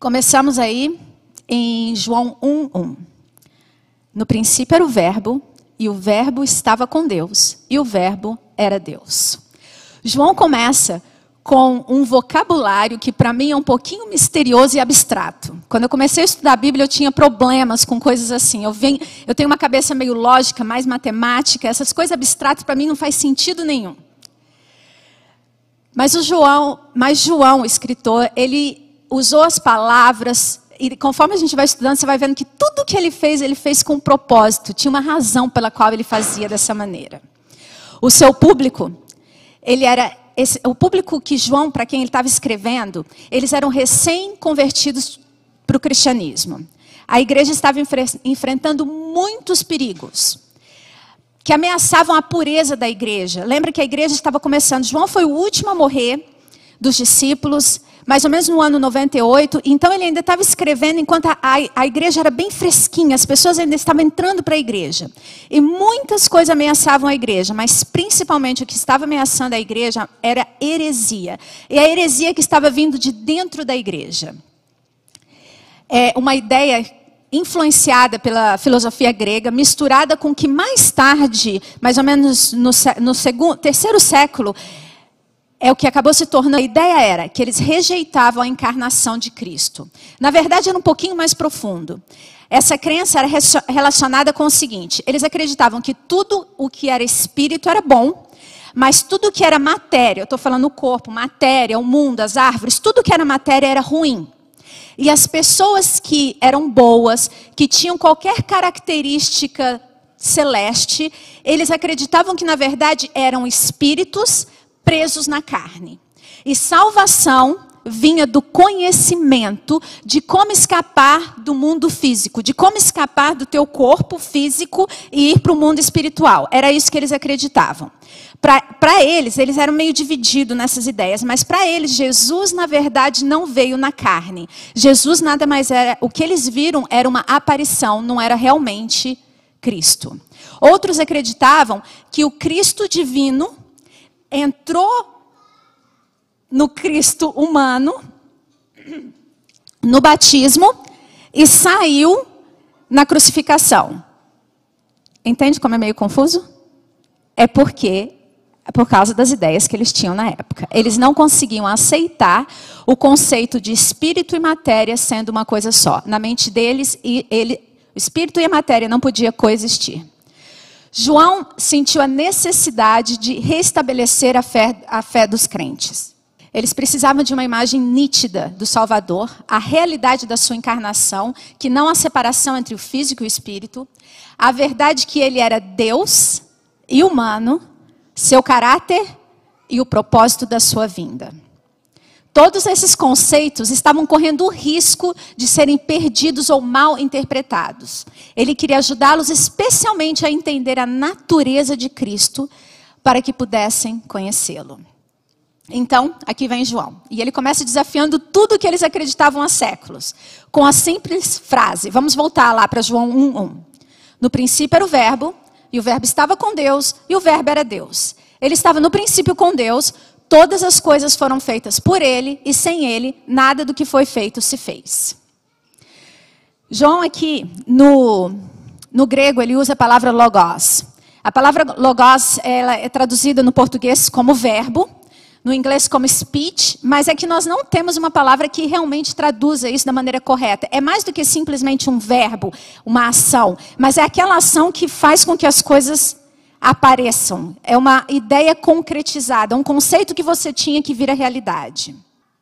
Começamos 0.00 0.58
aí 0.58 0.98
em 1.48 1.94
João 1.94 2.36
1:1. 2.42 2.96
No 4.12 4.26
princípio 4.26 4.74
era 4.74 4.84
o 4.84 4.88
Verbo, 4.88 5.40
e 5.78 5.88
o 5.88 5.94
Verbo 5.94 6.42
estava 6.42 6.84
com 6.84 7.06
Deus, 7.06 7.58
e 7.70 7.78
o 7.78 7.84
Verbo 7.84 8.36
era 8.56 8.80
Deus. 8.80 9.38
João 10.02 10.34
começa 10.34 11.00
com 11.48 11.82
um 11.88 12.04
vocabulário 12.04 12.98
que 12.98 13.10
para 13.10 13.32
mim 13.32 13.52
é 13.52 13.56
um 13.56 13.62
pouquinho 13.62 14.06
misterioso 14.10 14.76
e 14.76 14.80
abstrato. 14.80 15.58
Quando 15.66 15.84
eu 15.84 15.88
comecei 15.88 16.22
a 16.22 16.26
estudar 16.26 16.52
a 16.52 16.56
Bíblia, 16.56 16.84
eu 16.84 16.88
tinha 16.88 17.10
problemas 17.10 17.86
com 17.86 17.98
coisas 17.98 18.30
assim. 18.30 18.64
Eu, 18.64 18.72
venho, 18.74 19.00
eu 19.26 19.34
tenho 19.34 19.46
uma 19.46 19.56
cabeça 19.56 19.94
meio 19.94 20.12
lógica, 20.12 20.62
mais 20.62 20.84
matemática, 20.84 21.66
essas 21.66 21.90
coisas 21.90 22.12
abstratas 22.12 22.64
para 22.64 22.74
mim 22.74 22.86
não 22.86 22.94
faz 22.94 23.14
sentido 23.14 23.64
nenhum. 23.64 23.96
Mas 25.96 26.14
o 26.14 26.22
João, 26.22 26.80
mas 26.94 27.18
João, 27.18 27.62
o 27.62 27.64
escritor, 27.64 28.30
ele 28.36 28.86
usou 29.08 29.42
as 29.42 29.58
palavras 29.58 30.60
e 30.78 30.94
conforme 30.98 31.32
a 31.32 31.38
gente 31.38 31.56
vai 31.56 31.64
estudando, 31.64 31.96
você 31.96 32.04
vai 32.04 32.18
vendo 32.18 32.34
que 32.34 32.44
tudo 32.44 32.84
que 32.84 32.94
ele 32.94 33.10
fez, 33.10 33.40
ele 33.40 33.54
fez 33.54 33.82
com 33.82 33.94
um 33.94 34.00
propósito, 34.00 34.74
tinha 34.74 34.90
uma 34.90 35.00
razão 35.00 35.48
pela 35.48 35.70
qual 35.70 35.94
ele 35.94 36.04
fazia 36.04 36.46
dessa 36.46 36.74
maneira. 36.74 37.22
O 38.02 38.10
seu 38.10 38.34
público, 38.34 38.92
ele 39.62 39.86
era 39.86 40.14
esse, 40.38 40.60
o 40.64 40.72
público 40.72 41.20
que 41.20 41.36
João, 41.36 41.68
para 41.68 41.84
quem 41.84 41.98
ele 41.98 42.08
estava 42.08 42.28
escrevendo, 42.28 43.04
eles 43.28 43.52
eram 43.52 43.68
recém-convertidos 43.68 45.18
para 45.66 45.76
o 45.76 45.80
cristianismo. 45.80 46.64
A 47.08 47.20
igreja 47.20 47.50
estava 47.50 47.80
enfre 47.80 48.04
enfrentando 48.24 48.86
muitos 48.86 49.64
perigos 49.64 50.38
que 51.42 51.52
ameaçavam 51.52 52.14
a 52.14 52.22
pureza 52.22 52.76
da 52.76 52.88
igreja. 52.88 53.44
Lembra 53.44 53.72
que 53.72 53.80
a 53.80 53.84
igreja 53.84 54.14
estava 54.14 54.38
começando. 54.38 54.84
João 54.84 55.08
foi 55.08 55.24
o 55.24 55.30
último 55.30 55.70
a 55.70 55.74
morrer 55.74 56.24
dos 56.80 56.94
discípulos 56.94 57.80
mais 58.08 58.24
ou 58.24 58.30
menos 58.30 58.48
no 58.48 58.58
ano 58.58 58.78
98. 58.78 59.60
Então 59.66 59.92
ele 59.92 60.04
ainda 60.04 60.20
estava 60.20 60.40
escrevendo 60.40 60.98
enquanto 60.98 61.26
a, 61.26 61.38
a, 61.42 61.56
a 61.76 61.86
igreja 61.86 62.20
era 62.20 62.30
bem 62.30 62.50
fresquinha, 62.50 63.14
as 63.14 63.26
pessoas 63.26 63.58
ainda 63.58 63.74
estavam 63.74 64.00
entrando 64.00 64.42
para 64.42 64.54
a 64.54 64.58
igreja. 64.58 65.10
E 65.50 65.60
muitas 65.60 66.26
coisas 66.26 66.48
ameaçavam 66.48 67.06
a 67.06 67.14
igreja, 67.14 67.52
mas 67.52 67.84
principalmente 67.84 68.62
o 68.62 68.66
que 68.66 68.72
estava 68.72 69.04
ameaçando 69.04 69.54
a 69.54 69.60
igreja 69.60 70.08
era 70.22 70.46
heresia. 70.58 71.38
E 71.68 71.78
a 71.78 71.86
heresia 71.86 72.32
que 72.32 72.40
estava 72.40 72.70
vindo 72.70 72.98
de 72.98 73.12
dentro 73.12 73.62
da 73.62 73.76
igreja. 73.76 74.34
É 75.86 76.14
uma 76.16 76.34
ideia 76.34 76.90
influenciada 77.30 78.18
pela 78.18 78.56
filosofia 78.56 79.12
grega, 79.12 79.50
misturada 79.50 80.16
com 80.16 80.34
que 80.34 80.48
mais 80.48 80.90
tarde, 80.90 81.60
mais 81.78 81.98
ou 81.98 82.04
menos 82.04 82.54
no, 82.54 82.70
no 83.02 83.12
segundo, 83.12 83.58
terceiro 83.58 84.00
século, 84.00 84.56
é 85.60 85.72
o 85.72 85.76
que 85.76 85.86
acabou 85.86 86.14
se 86.14 86.26
tornando. 86.26 86.56
A 86.56 86.60
ideia 86.60 87.00
era 87.00 87.28
que 87.28 87.42
eles 87.42 87.58
rejeitavam 87.58 88.42
a 88.42 88.46
encarnação 88.46 89.18
de 89.18 89.30
Cristo. 89.30 89.90
Na 90.20 90.30
verdade, 90.30 90.68
era 90.68 90.78
um 90.78 90.82
pouquinho 90.82 91.16
mais 91.16 91.34
profundo. 91.34 92.02
Essa 92.50 92.78
crença 92.78 93.18
era 93.18 93.28
relacionada 93.68 94.32
com 94.32 94.44
o 94.44 94.50
seguinte: 94.50 95.02
eles 95.06 95.22
acreditavam 95.22 95.80
que 95.80 95.94
tudo 95.94 96.46
o 96.56 96.70
que 96.70 96.88
era 96.88 97.02
espírito 97.02 97.68
era 97.68 97.82
bom, 97.82 98.28
mas 98.74 99.02
tudo 99.02 99.32
que 99.32 99.44
era 99.44 99.58
matéria, 99.58 100.20
eu 100.20 100.24
estou 100.24 100.38
falando 100.38 100.64
o 100.64 100.70
corpo, 100.70 101.10
matéria, 101.10 101.78
o 101.78 101.84
mundo, 101.84 102.20
as 102.20 102.36
árvores, 102.36 102.78
tudo 102.78 103.02
que 103.02 103.12
era 103.12 103.24
matéria 103.24 103.66
era 103.66 103.80
ruim. 103.80 104.28
E 104.96 105.10
as 105.10 105.26
pessoas 105.26 106.00
que 106.00 106.36
eram 106.40 106.68
boas, 106.68 107.30
que 107.54 107.68
tinham 107.68 107.96
qualquer 107.96 108.42
característica 108.42 109.80
celeste, 110.16 111.12
eles 111.44 111.70
acreditavam 111.70 112.34
que 112.34 112.44
na 112.44 112.56
verdade 112.56 113.10
eram 113.14 113.46
espíritos 113.46 114.46
presos 114.88 115.26
na 115.26 115.42
carne. 115.42 116.00
E 116.46 116.56
salvação 116.56 117.58
vinha 117.84 118.26
do 118.26 118.40
conhecimento 118.40 119.82
de 120.02 120.22
como 120.22 120.50
escapar 120.50 121.38
do 121.40 121.52
mundo 121.52 121.90
físico, 121.90 122.42
de 122.42 122.54
como 122.54 122.78
escapar 122.78 123.34
do 123.34 123.44
teu 123.44 123.66
corpo 123.66 124.18
físico 124.18 124.88
e 125.12 125.32
ir 125.32 125.40
para 125.40 125.52
o 125.52 125.56
mundo 125.56 125.78
espiritual. 125.78 126.48
Era 126.50 126.72
isso 126.72 126.90
que 126.90 126.96
eles 126.96 127.12
acreditavam. 127.12 127.92
Para 128.40 129.04
eles, 129.04 129.36
eles 129.36 129.58
eram 129.58 129.74
meio 129.74 129.92
divididos 129.92 130.56
nessas 130.56 130.86
ideias, 130.86 131.22
mas 131.22 131.44
para 131.44 131.68
eles, 131.68 131.90
Jesus, 131.90 132.54
na 132.54 132.64
verdade, 132.64 133.26
não 133.26 133.44
veio 133.44 133.76
na 133.76 133.92
carne. 133.92 134.48
Jesus 134.74 135.20
nada 135.20 135.46
mais 135.46 135.70
era. 135.70 135.98
O 136.00 136.08
que 136.08 136.24
eles 136.24 136.48
viram 136.48 136.84
era 136.88 137.06
uma 137.06 137.20
aparição, 137.28 138.00
não 138.00 138.18
era 138.18 138.34
realmente 138.34 139.18
Cristo. 139.60 140.18
Outros 140.62 140.98
acreditavam 140.98 141.82
que 142.10 142.24
o 142.24 142.30
Cristo 142.30 142.88
divino 142.88 143.67
entrou 144.30 145.22
no 146.50 146.68
Cristo 146.68 147.30
humano, 147.30 147.94
no 149.82 150.00
batismo, 150.00 150.74
e 151.32 151.46
saiu 151.46 152.26
na 152.88 153.04
crucificação. 153.04 154.02
Entende 155.24 155.60
como 155.60 155.74
é 155.74 155.78
meio 155.78 155.94
confuso? 155.94 156.48
É 157.36 157.46
porque 157.46 158.14
é 158.64 158.72
por 158.72 158.86
causa 158.86 159.14
das 159.14 159.30
ideias 159.30 159.66
que 159.66 159.74
eles 159.74 159.92
tinham 159.92 160.14
na 160.14 160.28
época. 160.28 160.68
Eles 160.70 160.98
não 160.98 161.14
conseguiam 161.14 161.66
aceitar 161.66 162.46
o 162.86 162.94
conceito 162.94 163.58
de 163.58 163.72
espírito 163.72 164.36
e 164.36 164.38
matéria 164.38 164.94
sendo 164.96 165.30
uma 165.30 165.44
coisa 165.44 165.72
só. 165.72 166.02
Na 166.04 166.18
mente 166.18 166.50
deles, 166.50 166.98
ele, 167.02 167.60
o 167.94 167.98
espírito 167.98 168.38
e 168.40 168.44
a 168.44 168.48
matéria 168.48 168.86
não 168.86 169.00
podiam 169.00 169.32
coexistir. 169.32 170.04
João 170.90 171.46
sentiu 171.56 172.00
a 172.00 172.08
necessidade 172.08 173.18
de 173.18 173.38
restabelecer 173.38 174.36
a 174.36 174.42
fé, 174.42 174.82
a 174.86 175.02
fé 175.02 175.26
dos 175.26 175.46
crentes. 175.46 176.16
Eles 176.52 176.72
precisavam 176.72 177.22
de 177.22 177.34
uma 177.34 177.44
imagem 177.44 177.80
nítida 177.80 178.48
do 178.56 178.64
Salvador, 178.64 179.30
a 179.46 179.58
realidade 179.58 180.26
da 180.26 180.36
sua 180.36 180.56
encarnação, 180.56 181.34
que 181.58 181.68
não 181.68 181.88
há 181.88 181.94
separação 181.94 182.56
entre 182.56 182.74
o 182.74 182.78
físico 182.78 183.22
e 183.22 183.26
o 183.26 183.28
espírito, 183.28 183.86
a 184.36 184.50
verdade 184.50 185.06
que 185.06 185.20
ele 185.20 185.38
era 185.38 185.58
Deus 185.58 186.42
e 186.88 187.04
humano, 187.04 187.60
seu 188.14 188.42
caráter 188.42 189.06
e 189.68 189.80
o 189.80 189.86
propósito 189.86 190.46
da 190.46 190.58
sua 190.58 190.86
vinda. 190.86 191.32
Todos 192.32 192.66
esses 192.66 192.94
conceitos 192.94 193.70
estavam 193.70 194.06
correndo 194.06 194.44
o 194.44 194.50
risco 194.50 195.14
de 195.36 195.48
serem 195.48 195.76
perdidos 195.76 196.50
ou 196.50 196.60
mal 196.60 196.98
interpretados. 196.98 198.06
Ele 198.36 198.54
queria 198.54 198.78
ajudá-los 198.78 199.28
especialmente 199.28 200.24
a 200.24 200.30
entender 200.30 200.78
a 200.78 200.86
natureza 200.86 201.76
de 201.76 201.88
Cristo, 201.88 202.48
para 203.02 203.22
que 203.22 203.32
pudessem 203.32 204.00
conhecê-lo. 204.00 204.78
Então, 205.70 206.14
aqui 206.26 206.48
vem 206.48 206.64
João. 206.64 207.00
E 207.10 207.20
ele 207.20 207.32
começa 207.32 207.64
desafiando 207.64 208.18
tudo 208.18 208.58
que 208.58 208.66
eles 208.66 208.82
acreditavam 208.82 209.42
há 209.42 209.48
séculos, 209.48 210.14
com 210.50 210.64
a 210.64 210.72
simples 210.72 211.38
frase. 211.38 211.90
Vamos 211.90 212.14
voltar 212.14 212.52
lá 212.52 212.66
para 212.66 212.82
João 212.82 213.10
1:1. 213.10 213.56
No 214.20 214.30
princípio 214.30 214.76
era 214.76 214.84
o 214.84 214.88
Verbo, 214.88 215.34
e 215.72 215.78
o 215.78 215.82
Verbo 215.82 216.04
estava 216.04 216.36
com 216.36 216.54
Deus, 216.54 216.94
e 217.08 217.14
o 217.14 217.20
Verbo 217.20 217.50
era 217.50 217.62
Deus. 217.62 218.14
Ele 218.40 218.54
estava 218.54 218.80
no 218.80 218.90
princípio 218.90 219.34
com 219.34 219.54
Deus, 219.54 219.92
todas 220.28 220.62
as 220.62 220.78
coisas 220.78 221.16
foram 221.16 221.40
feitas 221.40 221.80
por 221.80 222.02
ele, 222.02 222.40
e 222.44 222.52
sem 222.52 222.86
ele, 222.86 223.16
nada 223.26 223.64
do 223.64 223.74
que 223.74 223.84
foi 223.84 224.04
feito 224.04 224.40
se 224.40 224.56
fez. 224.56 225.16
João 226.70 227.00
aqui, 227.00 227.50
no, 227.66 228.30
no 228.92 229.06
grego, 229.06 229.40
ele 229.40 229.56
usa 229.56 229.72
a 229.72 229.76
palavra 229.76 230.10
logos. 230.10 230.84
A 231.24 231.32
palavra 231.32 231.64
logos 231.76 232.38
ela 232.42 232.74
é 232.74 232.88
traduzida 232.88 233.42
no 233.42 233.52
português 233.52 234.08
como 234.08 234.34
verbo, 234.34 234.88
no 235.42 235.52
inglês 235.52 235.88
como 235.88 236.06
speech, 236.06 236.78
mas 236.82 237.08
é 237.08 237.14
que 237.14 237.26
nós 237.26 237.46
não 237.46 237.64
temos 237.64 237.96
uma 237.96 238.10
palavra 238.10 238.48
que 238.48 238.66
realmente 238.66 239.14
traduza 239.14 239.70
isso 239.70 239.86
da 239.86 239.92
maneira 239.92 240.20
correta. 240.20 240.68
É 240.70 240.80
mais 240.80 241.04
do 241.04 241.12
que 241.12 241.24
simplesmente 241.24 241.88
um 241.88 241.98
verbo, 241.98 242.52
uma 242.84 243.08
ação, 243.08 243.56
mas 243.78 243.96
é 243.96 244.02
aquela 244.02 244.36
ação 244.36 244.70
que 244.70 244.88
faz 244.88 245.24
com 245.24 245.38
que 245.38 245.46
as 245.46 245.62
coisas 245.62 246.16
apareçam. 246.60 247.56
É 247.62 247.76
uma 247.76 248.04
ideia 248.08 248.54
concretizada, 248.54 249.56
um 249.56 249.62
conceito 249.62 250.14
que 250.14 250.22
você 250.22 250.52
tinha 250.52 250.82
que 250.82 250.94
vira 250.94 251.14
realidade. 251.14 251.94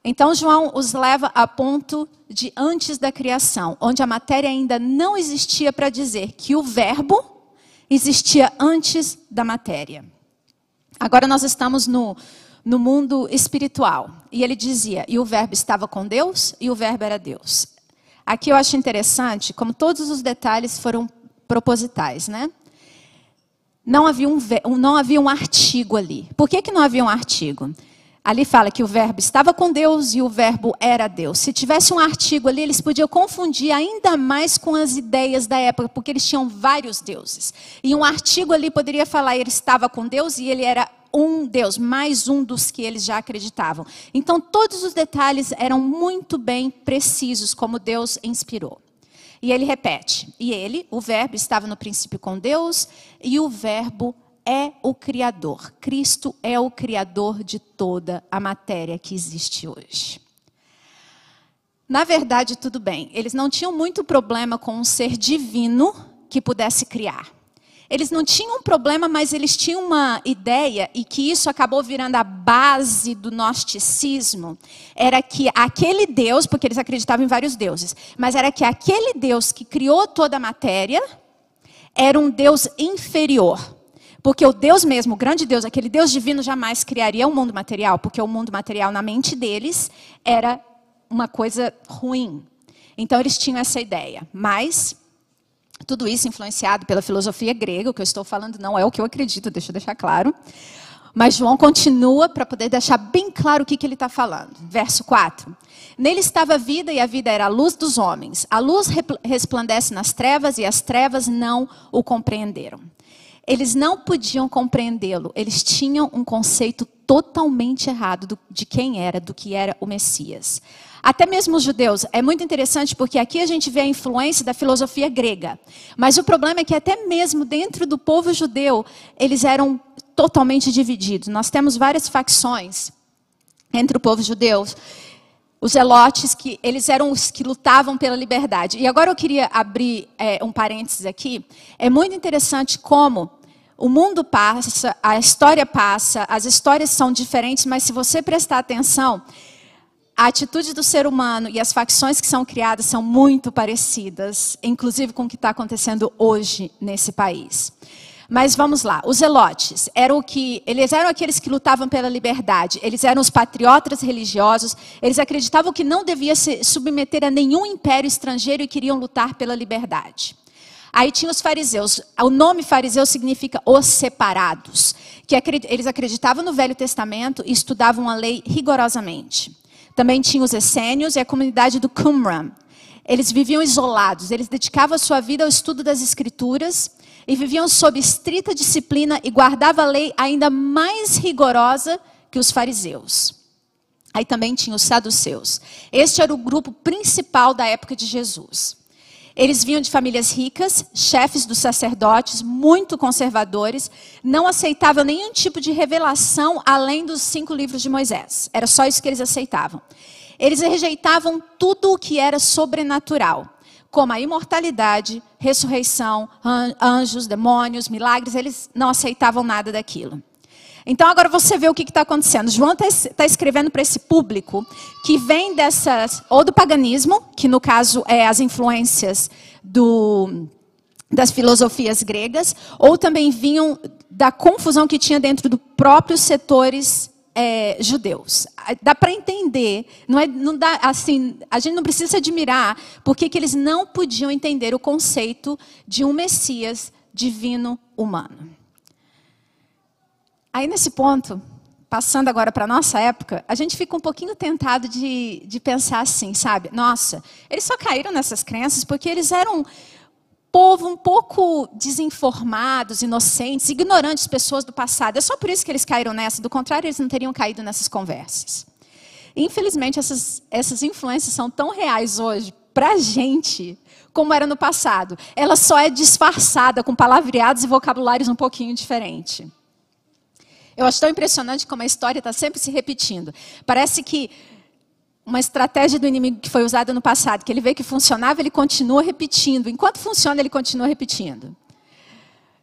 Então, 0.04 0.34
João 0.34 0.70
os 0.74 0.92
leva 0.92 1.32
a 1.34 1.46
ponto 1.46 2.08
de 2.28 2.52
antes 2.56 2.96
da 2.96 3.10
criação, 3.10 3.76
onde 3.80 4.02
a 4.02 4.06
matéria 4.06 4.48
ainda 4.48 4.78
não 4.78 5.16
existia 5.16 5.72
para 5.72 5.90
dizer 5.90 6.32
que 6.32 6.54
o 6.54 6.62
Verbo 6.62 7.24
existia 7.90 8.52
antes 8.58 9.18
da 9.30 9.44
matéria. 9.44 10.04
Agora 10.98 11.26
nós 11.26 11.42
estamos 11.42 11.86
no, 11.86 12.16
no 12.64 12.78
mundo 12.78 13.28
espiritual. 13.30 14.10
E 14.30 14.42
ele 14.42 14.56
dizia: 14.56 15.04
e 15.08 15.18
o 15.18 15.24
Verbo 15.24 15.54
estava 15.54 15.86
com 15.86 16.06
Deus 16.06 16.54
e 16.60 16.70
o 16.70 16.74
Verbo 16.74 17.04
era 17.04 17.18
Deus. 17.18 17.68
Aqui 18.24 18.50
eu 18.50 18.56
acho 18.56 18.76
interessante, 18.76 19.52
como 19.52 19.72
todos 19.72 20.10
os 20.10 20.20
detalhes 20.20 20.78
foram 20.78 21.08
propositais, 21.46 22.26
né? 22.26 22.50
Não 23.86 24.04
havia 24.04 24.28
um, 24.28 24.38
não 24.76 24.96
havia 24.96 25.20
um 25.20 25.28
artigo 25.28 25.96
ali. 25.96 26.28
Por 26.36 26.48
que, 26.48 26.60
que 26.60 26.72
não 26.72 26.82
havia 26.82 27.04
um 27.04 27.08
artigo? 27.08 27.70
Ali 28.24 28.44
fala 28.44 28.72
que 28.72 28.82
o 28.82 28.86
verbo 28.88 29.20
estava 29.20 29.54
com 29.54 29.70
Deus 29.70 30.12
e 30.12 30.20
o 30.20 30.28
verbo 30.28 30.74
era 30.80 31.06
Deus. 31.06 31.38
Se 31.38 31.52
tivesse 31.52 31.94
um 31.94 31.98
artigo 32.00 32.48
ali, 32.48 32.60
eles 32.60 32.80
podiam 32.80 33.06
confundir 33.06 33.70
ainda 33.70 34.16
mais 34.16 34.58
com 34.58 34.74
as 34.74 34.96
ideias 34.96 35.46
da 35.46 35.56
época, 35.56 35.88
porque 35.88 36.10
eles 36.10 36.26
tinham 36.26 36.48
vários 36.48 37.00
deuses. 37.00 37.54
E 37.84 37.94
um 37.94 38.02
artigo 38.02 38.52
ali 38.52 38.68
poderia 38.68 39.06
falar 39.06 39.36
ele 39.36 39.48
estava 39.48 39.88
com 39.88 40.08
Deus 40.08 40.38
e 40.38 40.46
ele 40.46 40.64
era 40.64 40.90
um 41.14 41.46
Deus, 41.46 41.78
mais 41.78 42.26
um 42.26 42.42
dos 42.42 42.72
que 42.72 42.82
eles 42.82 43.04
já 43.04 43.18
acreditavam. 43.18 43.86
Então, 44.12 44.40
todos 44.40 44.82
os 44.82 44.92
detalhes 44.92 45.52
eram 45.56 45.80
muito 45.80 46.36
bem 46.36 46.68
precisos, 46.68 47.54
como 47.54 47.78
Deus 47.78 48.18
inspirou. 48.24 48.80
E 49.40 49.52
ele 49.52 49.64
repete: 49.64 50.32
e 50.38 50.52
ele, 50.52 50.86
o 50.90 51.00
Verbo, 51.00 51.36
estava 51.36 51.66
no 51.66 51.76
princípio 51.76 52.18
com 52.18 52.38
Deus, 52.38 52.88
e 53.22 53.38
o 53.38 53.48
Verbo 53.48 54.14
é 54.44 54.72
o 54.82 54.94
Criador. 54.94 55.72
Cristo 55.80 56.34
é 56.42 56.58
o 56.58 56.70
Criador 56.70 57.42
de 57.42 57.58
toda 57.58 58.22
a 58.30 58.38
matéria 58.38 58.98
que 58.98 59.14
existe 59.14 59.66
hoje. 59.66 60.20
Na 61.88 62.04
verdade, 62.04 62.56
tudo 62.56 62.80
bem, 62.80 63.10
eles 63.12 63.32
não 63.32 63.48
tinham 63.48 63.72
muito 63.72 64.02
problema 64.02 64.58
com 64.58 64.74
um 64.74 64.84
ser 64.84 65.16
divino 65.16 65.94
que 66.28 66.40
pudesse 66.40 66.84
criar. 66.84 67.30
Eles 67.88 68.10
não 68.10 68.24
tinham 68.24 68.58
um 68.58 68.62
problema, 68.62 69.08
mas 69.08 69.32
eles 69.32 69.56
tinham 69.56 69.86
uma 69.86 70.20
ideia, 70.24 70.90
e 70.94 71.04
que 71.04 71.30
isso 71.30 71.48
acabou 71.48 71.82
virando 71.82 72.16
a 72.16 72.24
base 72.24 73.14
do 73.14 73.30
gnosticismo, 73.30 74.58
era 74.94 75.22
que 75.22 75.48
aquele 75.54 76.06
Deus, 76.06 76.46
porque 76.46 76.66
eles 76.66 76.78
acreditavam 76.78 77.24
em 77.24 77.28
vários 77.28 77.54
deuses, 77.54 77.94
mas 78.18 78.34
era 78.34 78.50
que 78.50 78.64
aquele 78.64 79.14
Deus 79.14 79.52
que 79.52 79.64
criou 79.64 80.06
toda 80.06 80.36
a 80.36 80.40
matéria, 80.40 81.02
era 81.94 82.18
um 82.18 82.28
Deus 82.28 82.68
inferior. 82.78 83.74
Porque 84.22 84.44
o 84.44 84.52
Deus 84.52 84.84
mesmo, 84.84 85.14
o 85.14 85.16
grande 85.16 85.46
Deus, 85.46 85.64
aquele 85.64 85.88
Deus 85.88 86.10
divino, 86.10 86.42
jamais 86.42 86.82
criaria 86.82 87.28
um 87.28 87.34
mundo 87.34 87.54
material, 87.54 87.98
porque 87.98 88.20
o 88.20 88.26
mundo 88.26 88.50
material 88.50 88.90
na 88.90 89.00
mente 89.00 89.36
deles 89.36 89.90
era 90.24 90.60
uma 91.08 91.28
coisa 91.28 91.72
ruim. 91.88 92.44
Então 92.98 93.20
eles 93.20 93.38
tinham 93.38 93.58
essa 93.58 93.80
ideia. 93.80 94.26
Mas 94.32 94.96
tudo 95.86 96.08
isso 96.08 96.26
influenciado 96.26 96.84
pela 96.84 97.00
filosofia 97.00 97.54
grega, 97.54 97.90
o 97.90 97.94
que 97.94 98.00
eu 98.00 98.04
estou 98.04 98.24
falando 98.24 98.58
não 98.58 98.78
é 98.78 98.84
o 98.84 98.90
que 98.90 99.00
eu 99.00 99.04
acredito, 99.04 99.50
deixa 99.50 99.70
eu 99.70 99.74
deixar 99.74 99.94
claro. 99.94 100.34
Mas 101.14 101.34
João 101.34 101.56
continua 101.56 102.28
para 102.28 102.44
poder 102.44 102.68
deixar 102.68 102.98
bem 102.98 103.30
claro 103.30 103.62
o 103.62 103.66
que, 103.66 103.76
que 103.76 103.86
ele 103.86 103.94
está 103.94 104.06
falando. 104.06 104.54
Verso 104.68 105.02
4. 105.02 105.56
Nele 105.96 106.20
estava 106.20 106.54
a 106.54 106.58
vida 106.58 106.92
e 106.92 107.00
a 107.00 107.06
vida 107.06 107.30
era 107.30 107.46
a 107.46 107.48
luz 107.48 107.74
dos 107.74 107.96
homens. 107.96 108.46
A 108.50 108.58
luz 108.58 108.88
resplandece 109.24 109.94
nas 109.94 110.12
trevas 110.12 110.58
e 110.58 110.66
as 110.66 110.82
trevas 110.82 111.26
não 111.26 111.66
o 111.90 112.04
compreenderam. 112.04 112.80
Eles 113.46 113.74
não 113.74 113.96
podiam 113.96 114.46
compreendê-lo. 114.46 115.32
Eles 115.34 115.62
tinham 115.62 116.10
um 116.12 116.22
conceito 116.22 116.84
totalmente 117.06 117.88
errado 117.88 118.26
do, 118.26 118.38
de 118.50 118.66
quem 118.66 119.00
era, 119.00 119.18
do 119.18 119.32
que 119.32 119.54
era 119.54 119.74
o 119.80 119.86
Messias. 119.86 120.60
Até 121.06 121.24
mesmo 121.24 121.56
os 121.56 121.62
judeus. 121.62 122.04
É 122.12 122.20
muito 122.20 122.42
interessante 122.42 122.96
porque 122.96 123.16
aqui 123.16 123.40
a 123.40 123.46
gente 123.46 123.70
vê 123.70 123.78
a 123.78 123.86
influência 123.86 124.44
da 124.44 124.52
filosofia 124.52 125.08
grega. 125.08 125.56
Mas 125.96 126.18
o 126.18 126.24
problema 126.24 126.58
é 126.58 126.64
que 126.64 126.74
até 126.74 127.06
mesmo 127.06 127.44
dentro 127.44 127.86
do 127.86 127.96
povo 127.96 128.34
judeu, 128.34 128.84
eles 129.16 129.44
eram 129.44 129.80
totalmente 130.16 130.72
divididos. 130.72 131.28
Nós 131.28 131.48
temos 131.48 131.76
várias 131.76 132.08
facções 132.08 132.90
entre 133.72 133.96
o 133.96 134.00
povo 134.00 134.20
judeu. 134.20 134.66
Os 135.60 135.74
zelotes, 135.74 136.34
que 136.34 136.58
eles 136.60 136.88
eram 136.88 137.12
os 137.12 137.30
que 137.30 137.44
lutavam 137.44 137.96
pela 137.96 138.16
liberdade. 138.16 138.76
E 138.76 138.84
agora 138.84 139.08
eu 139.08 139.14
queria 139.14 139.48
abrir 139.52 140.08
é, 140.18 140.42
um 140.42 140.50
parênteses 140.50 141.06
aqui. 141.06 141.46
É 141.78 141.88
muito 141.88 142.16
interessante 142.16 142.80
como 142.80 143.30
o 143.78 143.88
mundo 143.88 144.24
passa, 144.24 144.96
a 145.00 145.16
história 145.16 145.64
passa, 145.64 146.26
as 146.28 146.44
histórias 146.44 146.90
são 146.90 147.12
diferentes, 147.12 147.64
mas 147.64 147.84
se 147.84 147.92
você 147.92 148.20
prestar 148.20 148.58
atenção, 148.58 149.22
a 150.16 150.26
atitude 150.28 150.72
do 150.72 150.82
ser 150.82 151.06
humano 151.06 151.48
e 151.48 151.60
as 151.60 151.72
facções 151.72 152.20
que 152.20 152.26
são 152.26 152.42
criadas 152.42 152.86
são 152.86 153.02
muito 153.02 153.52
parecidas, 153.52 154.56
inclusive 154.62 155.12
com 155.12 155.24
o 155.24 155.28
que 155.28 155.34
está 155.34 155.50
acontecendo 155.50 156.10
hoje 156.16 156.70
nesse 156.80 157.12
país. 157.12 157.70
Mas 158.28 158.56
vamos 158.56 158.82
lá, 158.82 159.02
os 159.04 159.18
zelotes 159.18 159.88
eram 159.94 160.18
o 160.18 160.22
que 160.22 160.62
eles 160.66 160.92
eram 160.92 161.08
aqueles 161.08 161.38
que 161.38 161.50
lutavam 161.50 161.88
pela 161.88 162.08
liberdade. 162.08 162.80
Eles 162.82 163.04
eram 163.04 163.20
os 163.20 163.30
patriotas 163.30 164.00
religiosos. 164.00 164.76
Eles 165.00 165.18
acreditavam 165.18 165.72
que 165.72 165.84
não 165.84 166.04
devia 166.04 166.34
se 166.34 166.64
submeter 166.64 167.22
a 167.22 167.30
nenhum 167.30 167.64
império 167.64 168.08
estrangeiro 168.08 168.62
e 168.62 168.66
queriam 168.66 168.98
lutar 168.98 169.34
pela 169.34 169.54
liberdade. 169.54 170.34
Aí 170.92 171.12
tinha 171.12 171.30
os 171.30 171.40
fariseus. 171.40 172.00
O 172.20 172.30
nome 172.30 172.62
fariseu 172.62 173.06
significa 173.06 173.60
os 173.64 173.86
separados, 173.86 174.94
que 175.26 175.36
eles 175.68 175.86
acreditavam 175.86 176.42
no 176.42 176.54
Velho 176.54 176.74
Testamento 176.74 177.44
e 177.46 177.52
estudavam 177.52 178.08
a 178.08 178.14
lei 178.16 178.42
rigorosamente. 178.44 179.65
Também 179.96 180.20
tinha 180.20 180.44
os 180.44 180.52
essênios 180.52 181.16
e 181.16 181.18
a 181.18 181.24
comunidade 181.24 181.80
do 181.80 181.88
Qumran. 181.88 182.52
Eles 183.08 183.32
viviam 183.32 183.62
isolados, 183.62 184.30
eles 184.30 184.46
dedicavam 184.46 184.94
a 184.94 184.98
sua 184.98 185.20
vida 185.20 185.42
ao 185.42 185.48
estudo 185.48 185.82
das 185.82 186.02
escrituras 186.02 186.90
e 187.26 187.34
viviam 187.34 187.66
sob 187.66 187.98
estrita 187.98 188.54
disciplina 188.54 189.18
e 189.24 189.30
guardavam 189.30 189.86
a 189.86 189.88
lei 189.88 190.12
ainda 190.16 190.50
mais 190.50 191.16
rigorosa 191.16 191.98
que 192.30 192.38
os 192.38 192.50
fariseus. 192.50 193.34
Aí 194.12 194.24
também 194.24 194.54
tinha 194.54 194.76
os 194.76 194.82
saduceus. 194.82 195.60
Este 195.90 196.20
era 196.20 196.32
o 196.32 196.38
grupo 196.38 196.72
principal 196.72 197.54
da 197.54 197.66
época 197.66 197.96
de 197.96 198.04
Jesus. 198.04 198.75
Eles 199.36 199.62
vinham 199.62 199.82
de 199.82 199.90
famílias 199.90 200.32
ricas, 200.32 200.86
chefes 200.94 201.44
dos 201.44 201.58
sacerdotes, 201.58 202.40
muito 202.40 202.96
conservadores, 202.96 203.90
não 204.24 204.46
aceitavam 204.46 205.04
nenhum 205.04 205.30
tipo 205.30 205.60
de 205.60 205.72
revelação 205.72 206.62
além 206.64 207.04
dos 207.04 207.20
cinco 207.20 207.52
livros 207.52 207.82
de 207.82 207.90
Moisés. 207.90 208.48
Era 208.50 208.66
só 208.66 208.86
isso 208.86 209.02
que 209.02 209.08
eles 209.08 209.20
aceitavam. 209.20 209.82
Eles 210.38 210.60
rejeitavam 210.60 211.42
tudo 211.58 211.92
o 211.92 211.98
que 211.98 212.18
era 212.18 212.38
sobrenatural, 212.38 213.46
como 213.90 214.14
a 214.14 214.20
imortalidade, 214.20 215.22
ressurreição, 215.38 216.26
anjos, 216.80 217.26
demônios, 217.26 217.90
milagres, 217.90 218.34
eles 218.34 218.70
não 218.74 218.88
aceitavam 218.88 219.44
nada 219.44 219.70
daquilo. 219.70 220.22
Então 220.86 221.08
agora 221.08 221.28
você 221.28 221.58
vê 221.58 221.68
o 221.68 221.74
que 221.74 221.82
está 221.82 222.02
acontecendo. 222.02 222.48
João 222.48 222.72
está 222.72 222.86
tá 223.16 223.26
escrevendo 223.26 223.70
para 223.70 223.82
esse 223.82 223.98
público 223.98 224.64
que 225.04 225.18
vem 225.18 225.56
dessas, 225.56 226.22
ou 226.30 226.44
do 226.44 226.52
paganismo, 226.52 227.20
que 227.36 227.48
no 227.48 227.60
caso 227.60 228.04
é 228.06 228.24
as 228.24 228.38
influências 228.38 229.28
do, 229.62 230.46
das 231.10 231.32
filosofias 231.32 232.04
gregas, 232.04 232.54
ou 232.78 232.96
também 232.96 233.30
vinham 233.30 233.76
da 234.08 234.30
confusão 234.30 234.86
que 234.86 234.98
tinha 234.98 235.18
dentro 235.18 235.48
dos 235.48 235.58
próprios 235.76 236.20
setores 236.20 237.10
é, 237.34 237.76
judeus. 237.80 238.46
Dá 238.80 238.94
para 238.94 239.12
entender, 239.12 239.86
não 240.06 240.18
é, 240.18 240.26
não 240.26 240.56
dá, 240.56 240.78
assim, 240.82 241.36
a 241.50 241.58
gente 241.58 241.74
não 241.74 241.82
precisa 241.82 242.12
se 242.12 242.16
admirar 242.16 242.78
porque 243.04 243.28
que 243.28 243.36
eles 243.36 243.54
não 243.54 243.86
podiam 243.86 244.30
entender 244.30 244.74
o 244.74 244.78
conceito 244.78 245.58
de 245.86 246.04
um 246.04 246.12
Messias 246.12 246.92
divino 247.12 247.78
humano. 247.96 248.55
Aí, 250.56 250.66
nesse 250.66 250.88
ponto, 250.88 251.38
passando 251.86 252.28
agora 252.28 252.50
para 252.50 252.64
a 252.64 252.66
nossa 252.66 252.98
época, 252.98 253.44
a 253.46 253.54
gente 253.54 253.76
fica 253.76 253.94
um 253.94 254.00
pouquinho 254.00 254.34
tentado 254.34 254.88
de, 254.88 255.42
de 255.44 255.60
pensar 255.60 256.00
assim, 256.00 256.32
sabe? 256.32 256.70
Nossa, 256.72 257.22
eles 257.50 257.62
só 257.62 257.76
caíram 257.76 258.10
nessas 258.10 258.42
crenças 258.42 258.82
porque 258.82 259.06
eles 259.06 259.32
eram 259.32 259.66
povo 260.50 260.88
um 260.88 260.96
pouco 260.96 261.68
desinformados, 261.74 263.02
inocentes, 263.02 263.68
ignorantes 263.68 264.26
pessoas 264.26 264.64
do 264.64 264.72
passado. 264.72 265.18
É 265.18 265.20
só 265.20 265.36
por 265.36 265.50
isso 265.50 265.62
que 265.62 265.70
eles 265.70 265.84
caíram 265.84 266.14
nessa, 266.14 266.40
do 266.40 266.48
contrário, 266.48 266.86
eles 266.86 266.98
não 266.98 267.06
teriam 267.06 267.34
caído 267.34 267.62
nessas 267.62 267.86
conversas. 267.86 268.64
Infelizmente, 269.36 269.98
essas, 269.98 270.42
essas 270.50 270.82
influências 270.82 271.34
são 271.34 271.50
tão 271.50 271.68
reais 271.68 272.18
hoje 272.18 272.54
para 272.72 272.92
a 272.92 272.96
gente 272.96 273.78
como 274.10 274.32
era 274.32 274.46
no 274.46 274.56
passado. 274.56 275.18
Ela 275.36 275.54
só 275.54 275.78
é 275.78 275.90
disfarçada 275.90 276.82
com 276.82 276.94
palavreados 276.94 277.62
e 277.62 277.66
vocabulários 277.66 278.26
um 278.30 278.34
pouquinho 278.34 278.74
diferentes. 278.74 279.46
Eu 280.76 280.84
acho 280.84 281.00
tão 281.00 281.08
impressionante 281.08 281.66
como 281.66 281.82
a 281.82 281.86
história 281.86 282.18
está 282.18 282.32
sempre 282.32 282.60
se 282.60 282.70
repetindo. 282.70 283.32
Parece 283.64 284.02
que 284.02 284.30
uma 285.24 285.40
estratégia 285.40 285.98
do 285.98 286.06
inimigo 286.06 286.38
que 286.38 286.50
foi 286.50 286.64
usada 286.64 286.92
no 286.92 287.00
passado, 287.00 287.44
que 287.44 287.50
ele 287.50 287.60
vê 287.60 287.74
que 287.74 287.82
funcionava, 287.82 288.40
ele 288.40 288.50
continua 288.50 289.02
repetindo. 289.02 289.68
Enquanto 289.68 289.98
funciona, 289.98 290.40
ele 290.40 290.50
continua 290.50 290.86
repetindo. 290.86 291.56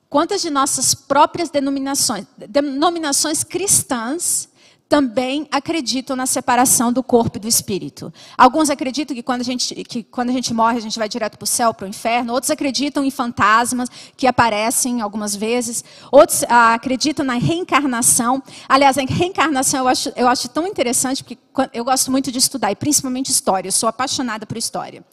Quantas 0.10 0.42
de 0.42 0.50
nossas 0.50 0.94
próprias 0.94 1.50
denominações, 1.50 2.26
denominações 2.38 3.44
cristãs 3.44 4.48
também 4.94 5.48
acreditam 5.52 6.16
na 6.16 6.28
separação 6.28 6.94
do 6.94 7.02
corpo 7.02 7.38
e 7.38 7.40
do 7.40 7.48
espírito. 7.48 8.14
Alguns 8.38 8.70
acreditam 8.70 9.16
que 9.16 9.24
quando 9.24 9.42
a 9.42 9.44
gente, 9.44 9.74
que 9.86 10.04
quando 10.04 10.30
a 10.30 10.32
gente 10.32 10.54
morre, 10.54 10.78
a 10.78 10.82
gente 10.82 11.00
vai 11.00 11.10
direto 11.10 11.36
para 11.36 11.46
o 11.46 11.48
céu, 11.48 11.74
para 11.74 11.86
o 11.86 11.90
inferno. 11.90 12.32
Outros 12.32 12.52
acreditam 12.52 13.04
em 13.04 13.10
fantasmas 13.10 13.90
que 14.16 14.28
aparecem 14.28 15.02
algumas 15.02 15.36
vezes. 15.36 15.84
Outros 16.12 16.44
ah, 16.48 16.76
acreditam 16.76 17.26
na 17.26 17.34
reencarnação. 17.34 18.44
Aliás, 18.70 18.96
a 19.00 19.02
reencarnação 19.02 19.80
eu 19.80 19.88
acho, 19.88 20.14
eu 20.16 20.28
acho 20.28 20.48
tão 20.50 20.68
interessante, 20.68 21.24
porque 21.24 21.40
eu 21.74 21.84
gosto 21.84 22.12
muito 22.12 22.32
de 22.32 22.38
estudar, 22.38 22.72
e 22.72 22.76
principalmente 22.76 23.32
história. 23.32 23.70
Eu 23.70 23.72
sou 23.72 23.90
apaixonada 23.90 24.46
por 24.46 24.58
história. 24.58 25.04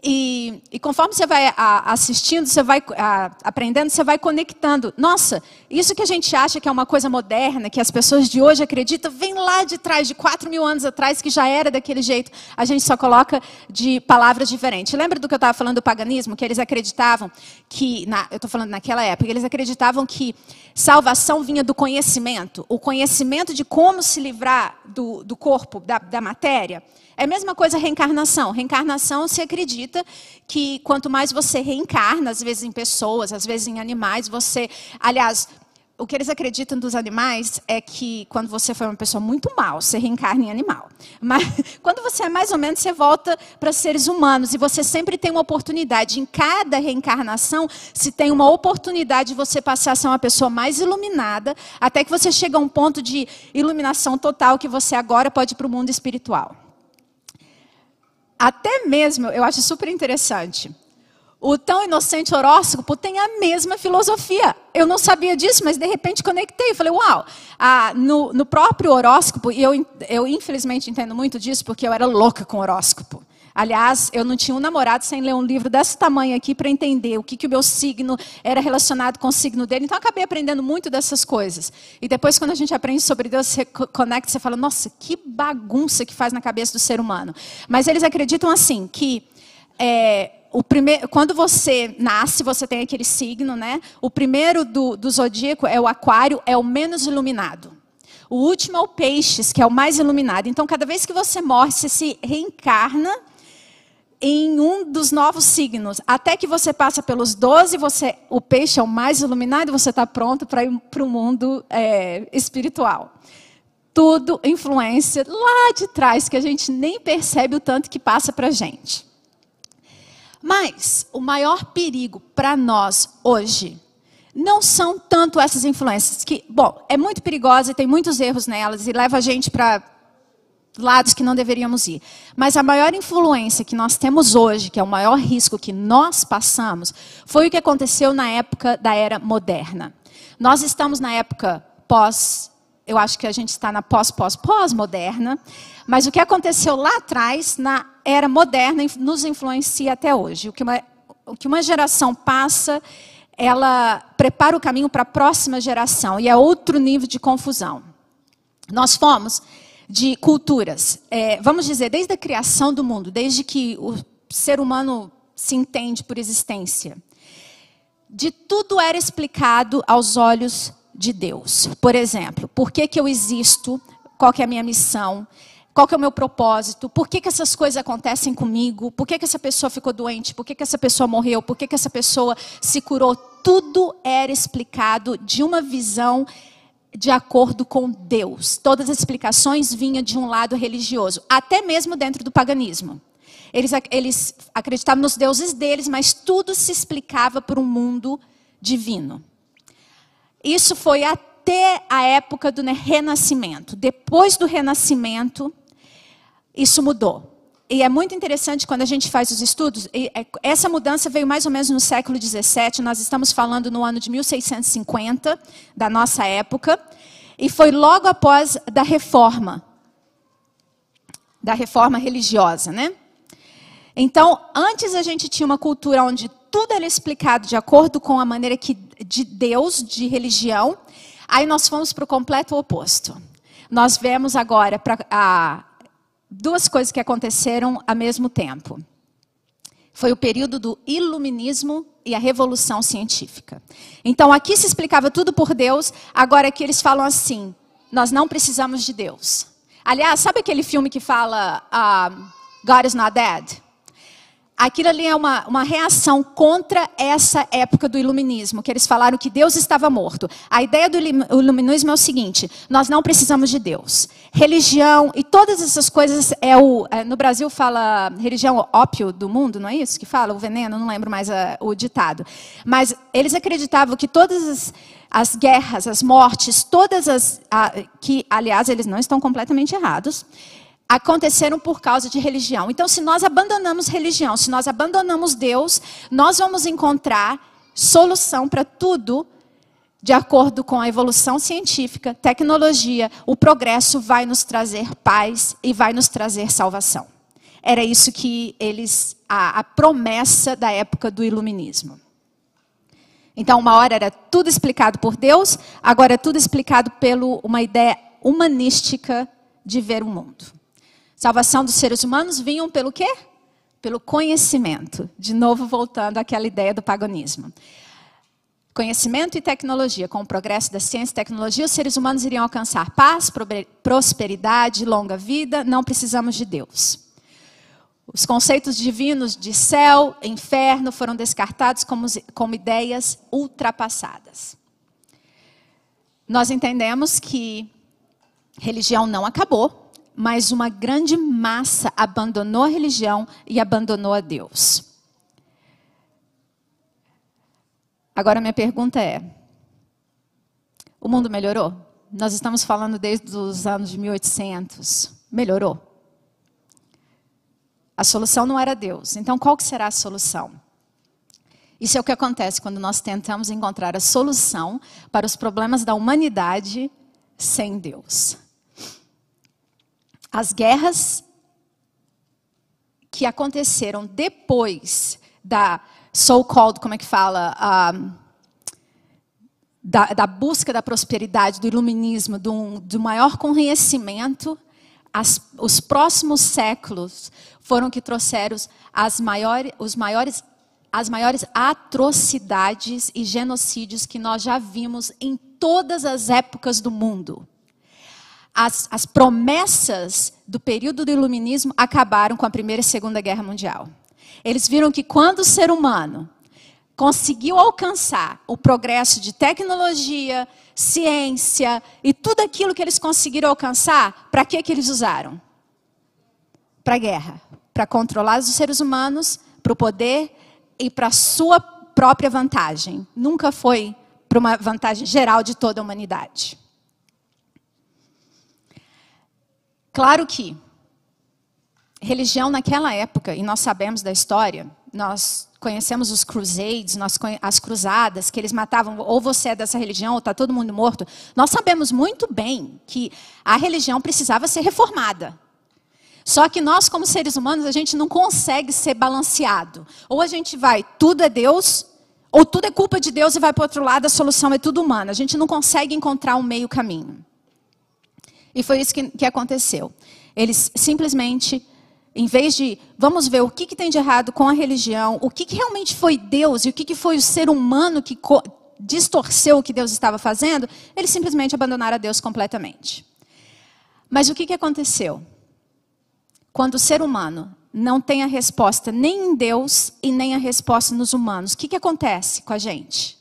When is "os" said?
209.30-209.42, 321.64-321.72, 328.06-328.24, 353.36-353.64, 365.24-365.36, 385.56-385.80, 389.78-389.96, 418.40-418.46, 436.12-436.22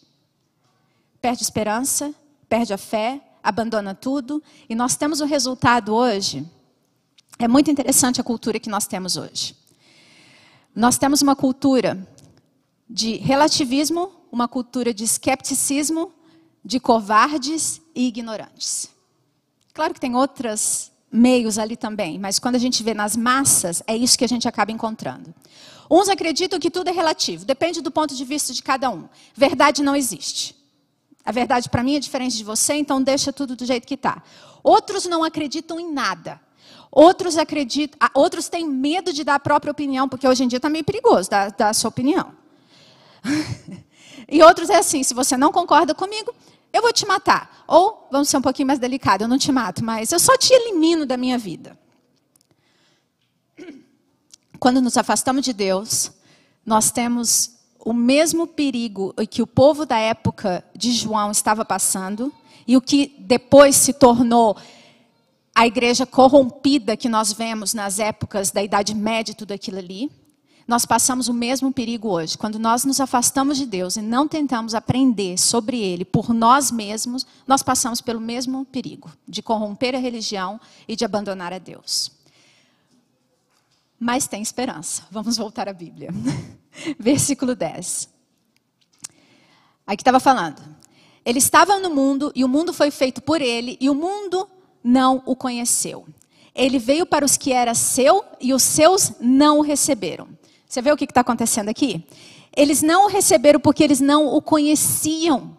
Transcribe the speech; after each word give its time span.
Perde 1.22 1.44
esperança, 1.44 2.12
perde 2.50 2.74
a 2.74 2.78
fé, 2.78 3.22
abandona 3.48 3.96
tudo, 3.96 4.44
e 4.68 4.76
nós 4.76 4.98
temos 4.98 5.22
o 5.22 5.26
resultado 5.26 5.96
hoje. 5.96 6.46
É 7.40 7.48
muito 7.48 7.72
interessante 7.72 8.20
a 8.20 8.24
cultura 8.24 8.60
que 8.60 8.70
nós 8.70 8.88
temos 8.88 9.16
hoje. 9.16 9.56
Nós 10.76 10.98
temos 10.98 11.22
uma 11.22 11.34
cultura 11.34 12.06
de 12.90 13.16
relativismo, 13.16 14.12
uma 14.30 14.50
cultura 14.50 14.94
de 14.94 15.06
escepticismo, 15.06 16.12
de 16.64 16.78
covardes 16.78 17.82
e 17.96 18.08
ignorantes. 18.08 18.90
Claro 19.74 19.94
que 19.94 20.02
tem 20.02 20.14
outros 20.14 20.92
meios 21.10 21.58
ali 21.58 21.78
também, 21.78 22.20
mas 22.20 22.40
quando 22.40 22.56
a 22.56 22.60
gente 22.60 22.84
vê 22.84 22.94
nas 22.94 23.16
massas, 23.16 23.82
é 23.88 23.96
isso 23.96 24.18
que 24.18 24.26
a 24.26 24.28
gente 24.28 24.46
acaba 24.46 24.74
encontrando. 24.74 25.34
Uns 25.90 26.10
acreditam 26.10 26.60
que 26.60 26.70
tudo 26.70 26.90
é 26.90 26.92
relativo, 26.92 27.46
depende 27.46 27.82
do 27.82 27.92
ponto 27.92 28.14
de 28.14 28.26
vista 28.26 28.52
de 28.52 28.62
cada 28.62 28.90
um. 28.90 29.08
Verdade 29.34 29.82
não 29.82 29.96
existe. 29.96 30.57
A 31.28 31.32
verdade 31.34 31.70
para 31.70 31.84
mim 31.84 31.98
é 31.98 32.00
diferente 32.00 32.38
de 32.38 32.44
você, 32.46 32.76
então 32.76 33.04
deixa 33.04 33.34
tudo 33.34 33.54
do 33.54 33.66
jeito 33.66 33.86
que 33.86 33.96
está. 33.96 34.24
Outros 34.64 35.06
não 35.06 35.26
acreditam 35.26 35.78
em 35.78 35.92
nada. 35.92 36.40
Outros 36.90 37.38
acreditam, 37.38 38.00
outros 38.14 38.48
têm 38.48 38.66
medo 38.66 39.12
de 39.12 39.26
dar 39.26 39.36
a 39.36 39.40
própria 39.40 39.72
opinião, 39.72 40.08
porque 40.08 40.26
hoje 40.26 40.46
em 40.46 40.48
dia 40.48 40.56
está 40.56 40.70
meio 40.70 40.86
perigoso 40.86 41.30
dar, 41.30 41.52
dar 41.52 41.68
a 41.68 41.74
sua 41.74 41.90
opinião. 41.90 42.34
e 44.32 44.42
outros 44.42 44.70
é 44.70 44.78
assim: 44.78 45.04
se 45.04 45.14
você 45.14 45.36
não 45.36 45.52
concorda 45.52 45.94
comigo, 45.94 46.34
eu 46.72 46.82
vou 46.82 46.94
te 46.94 47.06
matar. 47.06 47.66
Ou, 47.68 48.08
vamos 48.10 48.30
ser 48.30 48.38
um 48.38 48.42
pouquinho 48.42 48.68
mais 48.68 48.80
delicado, 48.80 49.26
eu 49.26 49.28
não 49.28 49.38
te 49.38 49.52
mato, 49.52 49.84
mas 49.84 50.14
eu 50.14 50.20
só 50.20 50.38
te 50.38 50.54
elimino 50.54 51.06
da 51.06 51.18
minha 51.18 51.38
vida. 51.38 51.78
Quando 54.62 54.82
nos 54.82 54.96
afastamos 54.96 55.44
de 55.44 55.52
Deus, 55.52 56.10
nós 56.66 56.90
temos 56.90 57.57
o 57.88 57.94
mesmo 57.94 58.46
perigo 58.46 59.14
que 59.30 59.42
o 59.42 59.48
povo 59.48 59.86
da 59.86 59.98
época 59.98 60.62
de 60.76 60.92
João 60.92 61.32
estava 61.32 61.64
passando 61.64 62.34
e 62.68 62.76
o 62.76 62.82
que 62.82 63.16
depois 63.18 63.78
se 63.78 63.94
tornou 63.94 64.58
a 65.56 65.66
igreja 65.66 66.06
corrompida 66.06 66.98
que 66.98 67.08
nós 67.08 67.32
vemos 67.32 67.74
nas 67.74 67.98
épocas 67.98 68.52
da 68.52 68.62
Idade 68.62 68.94
Média 68.94 69.32
e 69.32 69.36
tudo 69.36 69.54
aquilo 69.54 69.78
ali. 69.78 70.12
Nós 70.68 70.86
passamos 70.86 71.30
o 71.30 71.34
mesmo 71.34 71.72
perigo 71.72 72.10
hoje. 72.10 72.38
Quando 72.38 72.60
nós 72.60 72.84
nos 72.84 73.00
afastamos 73.00 73.58
de 73.58 73.66
Deus 73.66 73.96
e 73.96 74.02
não 74.02 74.28
tentamos 74.28 74.76
aprender 74.76 75.38
sobre 75.38 75.80
Ele 75.80 76.04
por 76.04 76.34
nós 76.34 76.70
mesmos, 76.70 77.26
nós 77.48 77.64
passamos 77.64 78.02
pelo 78.02 78.20
mesmo 78.20 78.66
perigo 78.66 79.10
de 79.26 79.42
corromper 79.42 79.96
a 79.96 80.00
religião 80.00 80.60
e 80.90 80.94
de 80.94 81.06
abandonar 81.06 81.54
a 81.54 81.58
Deus. 81.58 82.17
Mas 84.00 84.28
tem 84.28 84.42
esperança. 84.42 85.04
Vamos 85.10 85.38
voltar 85.38 85.68
à 85.68 85.74
Bíblia. 85.74 86.10
Versículo 87.00 87.56
10. 87.56 88.10
Aqui 89.86 90.02
estava 90.02 90.20
falando. 90.20 90.62
Ele 91.26 91.40
estava 91.40 91.80
no 91.80 91.90
mundo 91.90 92.32
e 92.36 92.44
o 92.44 92.48
mundo 92.48 92.72
foi 92.72 92.92
feito 92.92 93.22
por 93.22 93.42
ele 93.42 93.78
e 93.82 93.90
o 93.90 93.96
mundo 93.96 94.48
não 94.84 95.22
o 95.26 95.36
conheceu. 95.36 96.06
Ele 96.54 96.80
veio 96.80 97.06
para 97.06 97.26
os 97.26 97.38
que 97.38 97.52
era 97.52 97.74
seu 97.74 98.24
e 98.40 98.54
os 98.54 98.64
seus 98.64 99.14
não 99.20 99.60
o 99.60 99.62
receberam. 99.62 100.28
Você 100.68 100.82
vê 100.82 100.92
o 100.92 100.98
que 100.98 101.06
está 101.06 101.22
acontecendo 101.22 101.70
aqui? 101.70 102.06
Eles 102.56 102.82
não 102.82 103.06
o 103.06 103.08
receberam 103.08 103.60
porque 103.60 103.84
eles 103.84 104.00
não 104.00 104.28
o 104.28 104.42
conheciam. 104.42 105.58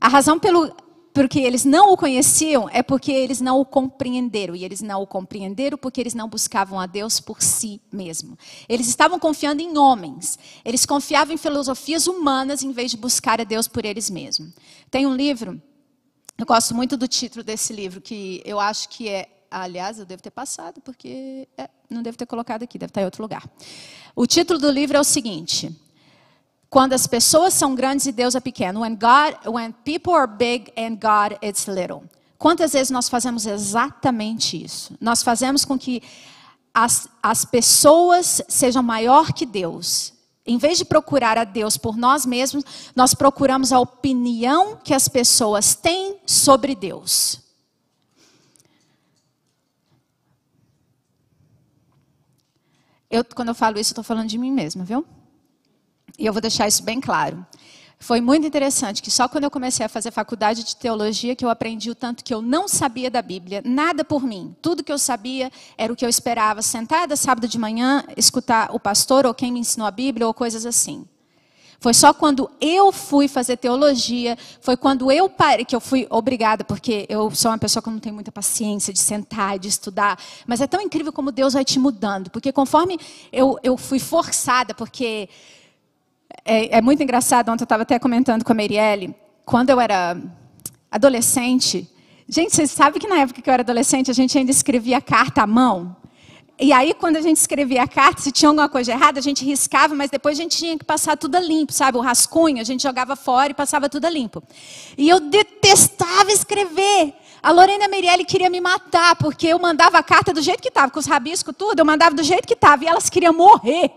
A 0.00 0.08
razão 0.08 0.38
pelo, 0.38 0.74
porque 1.20 1.40
eles 1.40 1.66
não 1.66 1.92
o 1.92 1.98
conheciam 1.98 2.66
é 2.72 2.82
porque 2.82 3.12
eles 3.12 3.42
não 3.42 3.60
o 3.60 3.64
compreenderam. 3.66 4.56
E 4.56 4.64
eles 4.64 4.80
não 4.80 5.02
o 5.02 5.06
compreenderam 5.06 5.76
porque 5.76 6.00
eles 6.00 6.14
não 6.14 6.26
buscavam 6.26 6.80
a 6.80 6.86
Deus 6.86 7.20
por 7.20 7.42
si 7.42 7.78
mesmo. 7.92 8.38
Eles 8.66 8.88
estavam 8.88 9.18
confiando 9.18 9.60
em 9.60 9.76
homens. 9.76 10.38
Eles 10.64 10.86
confiavam 10.86 11.34
em 11.34 11.36
filosofias 11.36 12.06
humanas 12.06 12.62
em 12.62 12.72
vez 12.72 12.90
de 12.92 12.96
buscar 12.96 13.38
a 13.38 13.44
Deus 13.44 13.68
por 13.68 13.84
eles 13.84 14.08
mesmos. 14.08 14.54
Tem 14.90 15.06
um 15.06 15.14
livro, 15.14 15.60
eu 16.38 16.46
gosto 16.46 16.74
muito 16.74 16.96
do 16.96 17.06
título 17.06 17.44
desse 17.44 17.74
livro, 17.74 18.00
que 18.00 18.40
eu 18.46 18.58
acho 18.58 18.88
que 18.88 19.06
é. 19.06 19.28
Aliás, 19.50 19.98
eu 19.98 20.06
devo 20.06 20.22
ter 20.22 20.30
passado, 20.30 20.80
porque 20.80 21.46
é, 21.58 21.68
não 21.90 22.02
devo 22.02 22.16
ter 22.16 22.24
colocado 22.24 22.62
aqui, 22.62 22.78
deve 22.78 22.92
estar 22.92 23.02
em 23.02 23.04
outro 23.04 23.20
lugar. 23.20 23.46
O 24.16 24.26
título 24.26 24.58
do 24.58 24.70
livro 24.70 24.96
é 24.96 25.00
o 25.00 25.04
seguinte: 25.04 25.70
Quando 26.70 26.92
as 26.92 27.08
pessoas 27.08 27.52
são 27.52 27.74
grandes 27.74 28.06
e 28.06 28.12
Deus 28.12 28.36
é 28.36 28.40
pequeno. 28.40 28.82
When 28.82 28.94
God, 28.94 29.52
when 29.52 29.72
people 29.84 30.12
are 30.12 30.28
big 30.28 30.72
and 30.78 30.94
God 30.94 31.36
is 31.42 31.66
little. 31.66 32.04
Quantas 32.38 32.72
vezes 32.72 32.90
nós 32.90 33.08
fazemos 33.08 33.44
exatamente 33.44 34.62
isso? 34.64 34.96
Nós 35.00 35.20
fazemos 35.20 35.64
com 35.64 35.76
que 35.76 36.00
as, 36.72 37.08
as 37.20 37.44
pessoas 37.44 38.40
sejam 38.48 38.84
maior 38.84 39.32
que 39.32 39.44
Deus. 39.44 40.12
Em 40.46 40.58
vez 40.58 40.78
de 40.78 40.84
procurar 40.84 41.36
a 41.36 41.44
Deus 41.44 41.76
por 41.76 41.96
nós 41.96 42.24
mesmos, 42.24 42.64
nós 42.94 43.14
procuramos 43.14 43.72
a 43.72 43.80
opinião 43.80 44.76
que 44.76 44.94
as 44.94 45.08
pessoas 45.08 45.74
têm 45.74 46.18
sobre 46.24 46.76
Deus. 46.76 47.40
Eu, 53.10 53.24
quando 53.24 53.48
eu 53.48 53.54
falo 53.56 53.76
isso, 53.76 53.90
estou 53.90 54.04
falando 54.04 54.28
de 54.28 54.38
mim 54.38 54.52
mesma, 54.52 54.84
viu? 54.84 55.04
E 56.20 56.26
eu 56.26 56.34
vou 56.34 56.42
deixar 56.42 56.68
isso 56.68 56.82
bem 56.82 57.00
claro. 57.00 57.46
Foi 57.98 58.20
muito 58.20 58.46
interessante 58.46 59.02
que 59.02 59.10
só 59.10 59.26
quando 59.26 59.44
eu 59.44 59.50
comecei 59.50 59.84
a 59.84 59.88
fazer 59.88 60.10
faculdade 60.10 60.62
de 60.62 60.76
teologia 60.76 61.34
que 61.34 61.42
eu 61.44 61.48
aprendi 61.48 61.90
o 61.90 61.94
tanto 61.94 62.22
que 62.22 62.32
eu 62.32 62.42
não 62.42 62.68
sabia 62.68 63.10
da 63.10 63.22
Bíblia, 63.22 63.62
nada 63.64 64.04
por 64.04 64.22
mim. 64.22 64.54
Tudo 64.60 64.84
que 64.84 64.92
eu 64.92 64.98
sabia 64.98 65.50
era 65.78 65.90
o 65.90 65.96
que 65.96 66.04
eu 66.04 66.10
esperava, 66.10 66.60
sentada 66.60 67.16
sábado 67.16 67.48
de 67.48 67.58
manhã, 67.58 68.04
escutar 68.18 68.70
o 68.74 68.78
pastor 68.78 69.24
ou 69.24 69.32
quem 69.32 69.50
me 69.50 69.60
ensinou 69.60 69.86
a 69.86 69.90
Bíblia 69.90 70.26
ou 70.26 70.34
coisas 70.34 70.66
assim. 70.66 71.06
Foi 71.78 71.94
só 71.94 72.12
quando 72.12 72.50
eu 72.60 72.92
fui 72.92 73.26
fazer 73.26 73.56
teologia, 73.56 74.36
foi 74.60 74.76
quando 74.76 75.10
eu 75.10 75.30
parei, 75.30 75.64
que 75.64 75.74
eu 75.74 75.80
fui 75.80 76.06
obrigada, 76.10 76.62
porque 76.62 77.06
eu 77.08 77.30
sou 77.30 77.50
uma 77.50 77.56
pessoa 77.56 77.82
que 77.82 77.88
não 77.88 77.98
tem 77.98 78.12
muita 78.12 78.30
paciência 78.30 78.92
de 78.92 78.98
sentar 78.98 79.56
e 79.56 79.58
de 79.58 79.68
estudar. 79.68 80.18
Mas 80.46 80.60
é 80.60 80.66
tão 80.66 80.82
incrível 80.82 81.10
como 81.10 81.32
Deus 81.32 81.54
vai 81.54 81.64
te 81.64 81.78
mudando. 81.78 82.30
Porque 82.30 82.52
conforme 82.52 82.98
eu, 83.32 83.58
eu 83.62 83.78
fui 83.78 83.98
forçada, 83.98 84.74
porque 84.74 85.26
é, 86.44 86.78
é 86.78 86.82
muito 86.82 87.02
engraçado, 87.02 87.50
ontem 87.50 87.62
eu 87.62 87.64
estava 87.64 87.82
até 87.82 87.98
comentando 87.98 88.44
com 88.44 88.52
a 88.52 88.54
Marielle, 88.54 89.14
quando 89.44 89.70
eu 89.70 89.80
era 89.80 90.16
adolescente. 90.90 91.88
Gente, 92.28 92.54
vocês 92.54 92.70
sabem 92.70 93.00
que 93.00 93.08
na 93.08 93.18
época 93.18 93.42
que 93.42 93.48
eu 93.48 93.54
era 93.54 93.62
adolescente, 93.62 94.10
a 94.10 94.14
gente 94.14 94.36
ainda 94.38 94.50
escrevia 94.50 95.00
carta 95.00 95.42
à 95.42 95.46
mão? 95.46 95.96
E 96.62 96.72
aí, 96.74 96.92
quando 96.92 97.16
a 97.16 97.22
gente 97.22 97.38
escrevia 97.38 97.84
a 97.84 97.88
carta, 97.88 98.20
se 98.20 98.30
tinha 98.30 98.50
alguma 98.50 98.68
coisa 98.68 98.92
errada, 98.92 99.18
a 99.18 99.22
gente 99.22 99.42
riscava, 99.44 99.94
mas 99.94 100.10
depois 100.10 100.38
a 100.38 100.42
gente 100.42 100.58
tinha 100.58 100.76
que 100.76 100.84
passar 100.84 101.16
tudo 101.16 101.38
limpo, 101.38 101.72
sabe? 101.72 101.96
O 101.96 102.02
rascunho, 102.02 102.60
a 102.60 102.64
gente 102.64 102.82
jogava 102.82 103.16
fora 103.16 103.50
e 103.50 103.54
passava 103.54 103.88
tudo 103.88 104.06
limpo. 104.08 104.42
E 104.98 105.08
eu 105.08 105.20
detestava 105.20 106.30
escrever. 106.30 107.14
A 107.42 107.50
Lorena 107.50 107.88
Meirelli 107.88 108.26
queria 108.26 108.50
me 108.50 108.60
matar, 108.60 109.16
porque 109.16 109.46
eu 109.46 109.58
mandava 109.58 109.98
a 109.98 110.02
carta 110.02 110.34
do 110.34 110.42
jeito 110.42 110.60
que 110.60 110.68
estava, 110.68 110.92
com 110.92 110.98
os 110.98 111.06
rabiscos, 111.06 111.54
tudo, 111.56 111.78
eu 111.78 111.84
mandava 111.86 112.14
do 112.14 112.22
jeito 112.22 112.46
que 112.46 112.52
estava, 112.52 112.84
e 112.84 112.86
elas 112.86 113.08
queriam 113.08 113.32
morrer. 113.32 113.90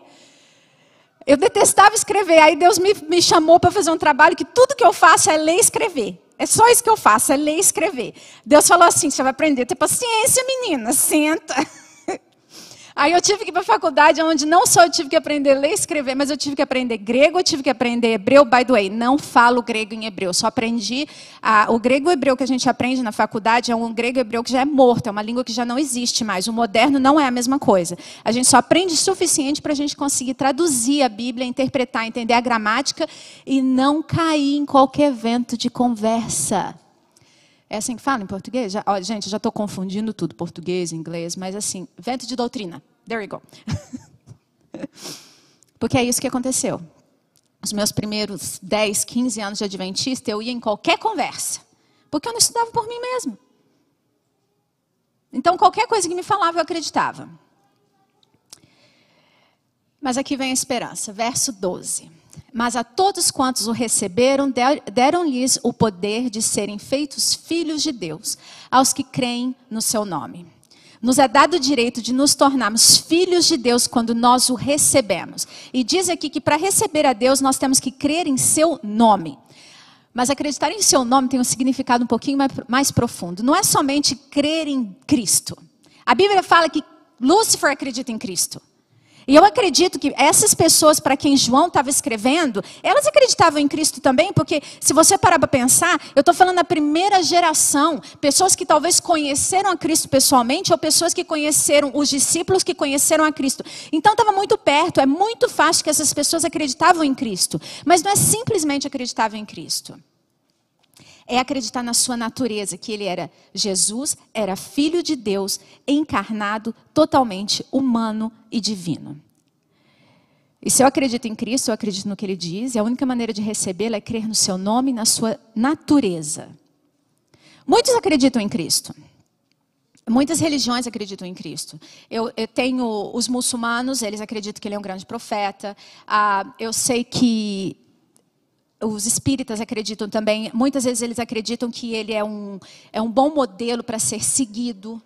Eu 1.25 1.37
detestava 1.37 1.95
escrever. 1.95 2.39
Aí 2.39 2.55
Deus 2.55 2.77
me, 2.77 2.93
me 3.07 3.21
chamou 3.21 3.59
para 3.59 3.71
fazer 3.71 3.91
um 3.91 3.97
trabalho 3.97 4.35
que 4.35 4.45
tudo 4.45 4.75
que 4.75 4.83
eu 4.83 4.93
faço 4.93 5.29
é 5.29 5.37
ler 5.37 5.55
e 5.55 5.59
escrever. 5.59 6.19
É 6.37 6.45
só 6.45 6.67
isso 6.67 6.83
que 6.83 6.89
eu 6.89 6.97
faço, 6.97 7.31
é 7.31 7.37
ler 7.37 7.55
e 7.55 7.59
escrever. 7.59 8.13
Deus 8.45 8.67
falou 8.67 8.87
assim: 8.87 9.09
você 9.09 9.21
vai 9.21 9.31
aprender 9.31 9.63
a 9.63 9.65
ter 9.65 9.75
paciência, 9.75 10.43
menina, 10.45 10.91
senta. 10.93 11.55
Aí 12.95 13.11
eu 13.11 13.21
tive 13.21 13.43
que 13.43 13.49
ir 13.49 13.51
para 13.51 13.61
a 13.61 13.65
faculdade, 13.65 14.21
onde 14.21 14.45
não 14.45 14.67
só 14.67 14.83
eu 14.83 14.91
tive 14.91 15.09
que 15.09 15.15
aprender 15.15 15.51
a 15.51 15.59
ler 15.59 15.71
e 15.71 15.73
escrever, 15.73 16.13
mas 16.13 16.29
eu 16.29 16.37
tive 16.37 16.55
que 16.55 16.61
aprender 16.61 16.97
grego, 16.97 17.39
eu 17.39 17.43
tive 17.43 17.63
que 17.63 17.69
aprender 17.69 18.13
hebreu. 18.13 18.45
By 18.45 18.63
the 18.63 18.71
way, 18.71 18.89
não 18.89 19.17
falo 19.17 19.63
grego 19.63 19.95
em 19.95 20.05
hebreu, 20.05 20.31
só 20.31 20.47
aprendi. 20.47 21.07
A, 21.41 21.71
o 21.71 21.79
grego 21.79 22.11
hebreu 22.11 22.37
que 22.37 22.43
a 22.43 22.47
gente 22.47 22.69
aprende 22.69 23.01
na 23.01 23.11
faculdade 23.11 23.71
é 23.71 23.75
um 23.75 23.91
grego 23.91 24.19
hebreu 24.19 24.43
que 24.43 24.51
já 24.51 24.61
é 24.61 24.65
morto, 24.65 25.07
é 25.07 25.11
uma 25.11 25.23
língua 25.23 25.43
que 25.43 25.51
já 25.51 25.65
não 25.65 25.79
existe 25.79 26.23
mais. 26.23 26.47
O 26.47 26.53
moderno 26.53 26.99
não 26.99 27.19
é 27.19 27.25
a 27.25 27.31
mesma 27.31 27.57
coisa. 27.57 27.97
A 28.23 28.31
gente 28.31 28.47
só 28.47 28.57
aprende 28.57 28.95
suficiente 28.95 29.59
para 29.59 29.71
a 29.71 29.75
gente 29.75 29.97
conseguir 29.97 30.35
traduzir 30.35 31.01
a 31.01 31.09
Bíblia, 31.09 31.47
interpretar, 31.47 32.05
entender 32.05 32.33
a 32.33 32.41
gramática 32.41 33.07
e 33.45 33.59
não 33.59 34.03
cair 34.03 34.57
em 34.57 34.65
qualquer 34.65 35.09
evento 35.09 35.57
de 35.57 35.69
conversa. 35.69 36.82
É 37.73 37.77
assim 37.77 37.95
que 37.95 38.03
fala 38.03 38.21
em 38.21 38.27
português? 38.27 38.71
Já, 38.71 38.83
ó, 38.85 39.01
gente, 39.01 39.27
já 39.27 39.37
estou 39.37 39.51
confundindo 39.51 40.13
tudo, 40.13 40.35
português, 40.35 40.91
inglês, 40.91 41.35
mas 41.35 41.55
assim, 41.55 41.87
vento 41.97 42.27
de 42.27 42.35
doutrina. 42.35 42.83
There 43.07 43.19
you 43.19 43.27
go. 43.27 43.41
Porque 45.79 45.97
é 45.97 46.03
isso 46.03 46.21
que 46.21 46.27
aconteceu. 46.27 46.79
Os 47.63 47.73
meus 47.73 47.91
primeiros 47.91 48.59
10, 48.61 49.03
15 49.05 49.41
anos 49.41 49.57
de 49.57 49.65
adventista, 49.65 50.29
eu 50.29 50.39
ia 50.39 50.51
em 50.51 50.59
qualquer 50.59 50.99
conversa. 50.99 51.61
Porque 52.11 52.27
eu 52.27 52.31
não 52.31 52.37
estudava 52.37 52.69
por 52.69 52.87
mim 52.87 52.99
mesmo. 52.99 53.39
Então, 55.31 55.57
qualquer 55.57 55.87
coisa 55.87 56.07
que 56.07 56.13
me 56.13 56.21
falava, 56.21 56.59
eu 56.59 56.61
acreditava. 56.61 57.27
Mas 59.99 60.15
aqui 60.15 60.37
vem 60.37 60.51
a 60.51 60.53
esperança. 60.53 61.11
Verso 61.11 61.51
12. 61.51 62.11
Mas 62.51 62.75
a 62.75 62.83
todos 62.83 63.31
quantos 63.31 63.67
o 63.67 63.71
receberam, 63.71 64.51
deram-lhes 64.91 65.59
o 65.63 65.73
poder 65.73 66.29
de 66.29 66.41
serem 66.41 66.77
feitos 66.77 67.33
filhos 67.33 67.81
de 67.81 67.91
Deus, 67.91 68.37
aos 68.69 68.93
que 68.93 69.03
creem 69.03 69.55
no 69.69 69.81
seu 69.81 70.05
nome. 70.05 70.45
Nos 71.01 71.19
é 71.19 71.27
dado 71.27 71.55
o 71.55 71.59
direito 71.59 72.01
de 72.01 72.13
nos 72.13 72.33
tornarmos 72.33 72.97
filhos 72.97 73.45
de 73.45 73.57
Deus 73.57 73.87
quando 73.87 74.15
nós 74.15 74.49
o 74.49 74.55
recebemos. 74.55 75.45
E 75.73 75.83
diz 75.83 76.07
aqui 76.07 76.29
que 76.29 76.39
para 76.39 76.55
receber 76.55 77.05
a 77.05 77.11
Deus 77.11 77.41
nós 77.41 77.57
temos 77.57 77.79
que 77.79 77.91
crer 77.91 78.25
em 78.25 78.37
seu 78.37 78.79
nome. 78.81 79.37
Mas 80.13 80.29
acreditar 80.29 80.71
em 80.71 80.81
seu 80.81 81.03
nome 81.03 81.27
tem 81.27 81.39
um 81.39 81.43
significado 81.43 82.05
um 82.05 82.07
pouquinho 82.07 82.37
mais, 82.37 82.51
mais 82.69 82.91
profundo. 82.91 83.43
Não 83.43 83.53
é 83.53 83.63
somente 83.63 84.15
crer 84.15 84.67
em 84.67 84.95
Cristo. 85.05 85.57
A 86.05 86.15
Bíblia 86.15 86.41
fala 86.41 86.69
que 86.69 86.83
Lúcifer 87.19 87.71
acredita 87.71 88.11
em 88.11 88.17
Cristo. 88.17 88.61
E 89.27 89.35
eu 89.35 89.43
acredito 89.43 89.99
que 89.99 90.13
essas 90.17 90.53
pessoas 90.53 90.99
para 90.99 91.17
quem 91.17 91.37
João 91.37 91.67
estava 91.67 91.89
escrevendo, 91.89 92.63
elas 92.81 93.05
acreditavam 93.05 93.59
em 93.59 93.67
Cristo 93.67 94.01
também, 94.01 94.31
porque 94.33 94.61
se 94.79 94.93
você 94.93 95.17
parar 95.17 95.39
para 95.39 95.47
pensar, 95.47 95.99
eu 96.15 96.19
estou 96.19 96.33
falando 96.33 96.57
da 96.57 96.63
primeira 96.63 97.21
geração, 97.23 98.01
pessoas 98.19 98.55
que 98.55 98.65
talvez 98.65 98.99
conheceram 98.99 99.71
a 99.71 99.77
Cristo 99.77 100.09
pessoalmente, 100.09 100.71
ou 100.71 100.77
pessoas 100.77 101.13
que 101.13 101.23
conheceram, 101.23 101.91
os 101.93 102.09
discípulos 102.09 102.63
que 102.63 102.73
conheceram 102.73 103.25
a 103.25 103.31
Cristo. 103.31 103.63
Então 103.91 104.13
estava 104.13 104.31
muito 104.31 104.57
perto, 104.57 104.99
é 104.99 105.05
muito 105.05 105.49
fácil 105.49 105.83
que 105.83 105.89
essas 105.89 106.13
pessoas 106.13 106.45
acreditavam 106.45 107.03
em 107.03 107.13
Cristo. 107.13 107.59
Mas 107.85 108.01
não 108.03 108.11
é 108.11 108.15
simplesmente 108.15 108.87
acreditavam 108.87 109.39
em 109.39 109.45
Cristo 109.45 109.97
é 111.27 111.39
acreditar 111.39 111.83
na 111.83 111.93
sua 111.93 112.17
natureza, 112.17 112.77
que 112.77 112.91
ele 112.91 113.05
era 113.05 113.31
Jesus, 113.53 114.17
era 114.33 114.55
filho 114.55 115.01
de 115.01 115.15
Deus, 115.15 115.59
encarnado, 115.87 116.75
totalmente 116.93 117.65
humano 117.71 118.31
e 118.51 118.59
divino. 118.59 119.19
E 120.61 120.71
se 120.71 120.81
eu 120.81 120.87
acredito 120.87 121.25
em 121.25 121.35
Cristo, 121.35 121.69
eu 121.69 121.73
acredito 121.73 122.07
no 122.07 122.15
que 122.15 122.25
ele 122.25 122.37
diz, 122.37 122.75
e 122.75 122.79
a 122.79 122.83
única 122.83 123.05
maneira 123.05 123.33
de 123.33 123.41
recebê-lo 123.41 123.95
é 123.95 124.01
crer 124.01 124.27
no 124.27 124.35
seu 124.35 124.57
nome 124.57 124.91
e 124.91 124.93
na 124.93 125.05
sua 125.05 125.37
natureza. 125.53 126.49
Muitos 127.67 127.93
acreditam 127.95 128.41
em 128.41 128.47
Cristo. 128.47 128.95
Muitas 130.09 130.39
religiões 130.39 130.85
acreditam 130.85 131.25
em 131.27 131.33
Cristo. 131.33 131.79
Eu, 132.09 132.31
eu, 132.35 132.47
tenho 132.47 133.11
os 133.13 133.27
muçulmanos, 133.27 134.01
eles 134.01 134.19
acreditam 134.19 134.61
que 134.61 134.67
ele 134.67 134.75
é 134.75 134.79
um 134.79 134.81
grande 134.81 135.05
profeta. 135.05 135.75
Ah, 136.05 136.53
eu 136.59 136.73
sei 136.73 137.05
que 137.05 137.77
os 138.83 139.05
espíritas 139.05 139.61
acreditam 139.61 140.09
também. 140.09 140.51
Muitas 140.53 140.83
vezes 140.83 141.01
eles 141.01 141.19
acreditam 141.19 141.71
que 141.71 141.93
ele 141.93 142.13
é 142.13 142.23
um, 142.23 142.59
é 142.91 143.01
um 143.01 143.09
bom 143.09 143.33
modelo 143.33 143.83
para 143.83 143.99
ser 143.99 144.23
seguido. 144.23 145.01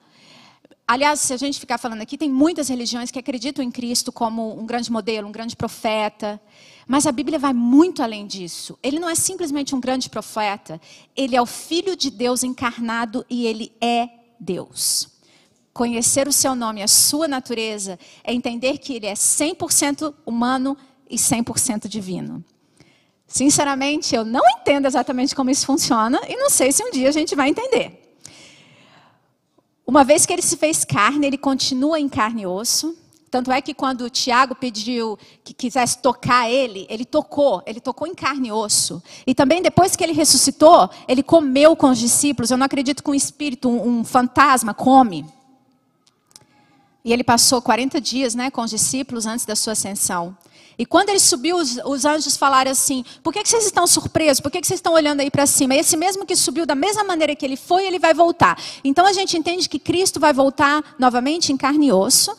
Aliás, 0.87 1.19
se 1.19 1.33
a 1.33 1.37
gente 1.37 1.59
ficar 1.59 1.77
falando 1.77 2.01
aqui, 2.01 2.17
tem 2.17 2.29
muitas 2.29 2.69
religiões 2.69 3.11
que 3.11 3.19
acreditam 3.19 3.63
em 3.63 3.69
Cristo 3.69 4.09
como 4.09 4.57
um 4.57 4.65
grande 4.65 4.89
modelo, 4.89 5.27
um 5.27 5.31
grande 5.31 5.55
profeta. 5.55 6.41
Mas 6.87 7.05
a 7.05 7.11
Bíblia 7.11 7.37
vai 7.37 7.51
muito 7.51 8.01
além 8.01 8.25
disso. 8.25 8.79
Ele 8.81 8.97
não 8.97 9.09
é 9.09 9.15
simplesmente 9.15 9.75
um 9.75 9.81
grande 9.81 10.09
profeta. 10.09 10.79
Ele 11.15 11.35
é 11.35 11.41
o 11.41 11.45
Filho 11.45 11.95
de 11.95 12.09
Deus 12.09 12.41
encarnado 12.41 13.25
e 13.29 13.45
ele 13.45 13.73
é 13.81 14.07
Deus. 14.39 15.09
Conhecer 15.73 16.27
o 16.27 16.31
seu 16.31 16.55
nome, 16.55 16.81
a 16.81 16.87
sua 16.87 17.27
natureza, 17.27 17.99
é 18.23 18.33
entender 18.33 18.77
que 18.77 18.93
ele 18.93 19.07
é 19.07 19.13
100% 19.13 20.13
humano 20.25 20.77
e 21.09 21.17
100% 21.17 21.89
divino. 21.89 22.43
Sinceramente, 23.27 24.15
eu 24.15 24.23
não 24.23 24.41
entendo 24.49 24.85
exatamente 24.85 25.35
como 25.35 25.49
isso 25.49 25.65
funciona 25.65 26.19
e 26.29 26.35
não 26.37 26.49
sei 26.49 26.71
se 26.71 26.81
um 26.83 26.91
dia 26.91 27.09
a 27.09 27.11
gente 27.11 27.35
vai 27.35 27.49
entender. 27.49 28.03
Uma 29.85 30.03
vez 30.03 30.25
que 30.25 30.33
ele 30.33 30.41
se 30.41 30.55
fez 30.57 30.85
carne, 30.85 31.27
ele 31.27 31.37
continua 31.37 31.99
em 31.99 32.07
carne 32.07 32.43
e 32.43 32.47
osso. 32.47 32.97
Tanto 33.29 33.51
é 33.51 33.61
que 33.61 33.73
quando 33.73 34.09
Tiago 34.09 34.55
pediu 34.55 35.19
que 35.43 35.53
quisesse 35.53 35.99
tocar 35.99 36.49
ele, 36.49 36.87
ele 36.89 37.03
tocou, 37.03 37.61
ele 37.65 37.81
tocou 37.81 38.07
em 38.07 38.15
carne 38.15 38.47
e 38.47 38.51
osso. 38.51 39.03
E 39.25 39.35
também 39.35 39.61
depois 39.61 39.95
que 39.95 40.03
ele 40.03 40.13
ressuscitou, 40.13 40.89
ele 41.07 41.21
comeu 41.21 41.75
com 41.75 41.89
os 41.89 41.99
discípulos. 41.99 42.49
Eu 42.49 42.57
não 42.57 42.65
acredito 42.65 43.03
que 43.03 43.09
um 43.09 43.15
espírito, 43.15 43.67
um, 43.67 43.99
um 43.99 44.03
fantasma, 44.05 44.73
come. 44.73 45.25
E 47.03 47.11
ele 47.11 47.23
passou 47.23 47.61
40 47.61 47.99
dias 47.99 48.33
né, 48.33 48.49
com 48.49 48.61
os 48.61 48.71
discípulos 48.71 49.25
antes 49.25 49.45
da 49.45 49.55
sua 49.55 49.73
ascensão. 49.73 50.35
E 50.77 50.85
quando 50.85 51.09
ele 51.09 51.19
subiu, 51.19 51.57
os, 51.57 51.77
os 51.85 52.05
anjos 52.05 52.37
falaram 52.37 52.71
assim: 52.71 53.03
Por 53.23 53.33
que, 53.33 53.41
que 53.41 53.49
vocês 53.49 53.65
estão 53.65 53.87
surpresos? 53.87 54.39
Por 54.39 54.51
que, 54.51 54.61
que 54.61 54.67
vocês 54.67 54.77
estão 54.77 54.93
olhando 54.93 55.21
aí 55.21 55.31
para 55.31 55.45
cima? 55.45 55.75
Esse 55.75 55.97
mesmo 55.97 56.25
que 56.25 56.35
subiu 56.35 56.65
da 56.65 56.75
mesma 56.75 57.03
maneira 57.03 57.35
que 57.35 57.45
ele 57.45 57.57
foi, 57.57 57.85
ele 57.85 57.97
vai 57.97 58.13
voltar. 58.13 58.59
Então 58.83 59.05
a 59.05 59.13
gente 59.13 59.37
entende 59.37 59.67
que 59.67 59.79
Cristo 59.79 60.19
vai 60.19 60.33
voltar 60.33 60.95
novamente 60.99 61.51
em 61.51 61.57
carne 61.57 61.87
e 61.87 61.91
osso. 61.91 62.35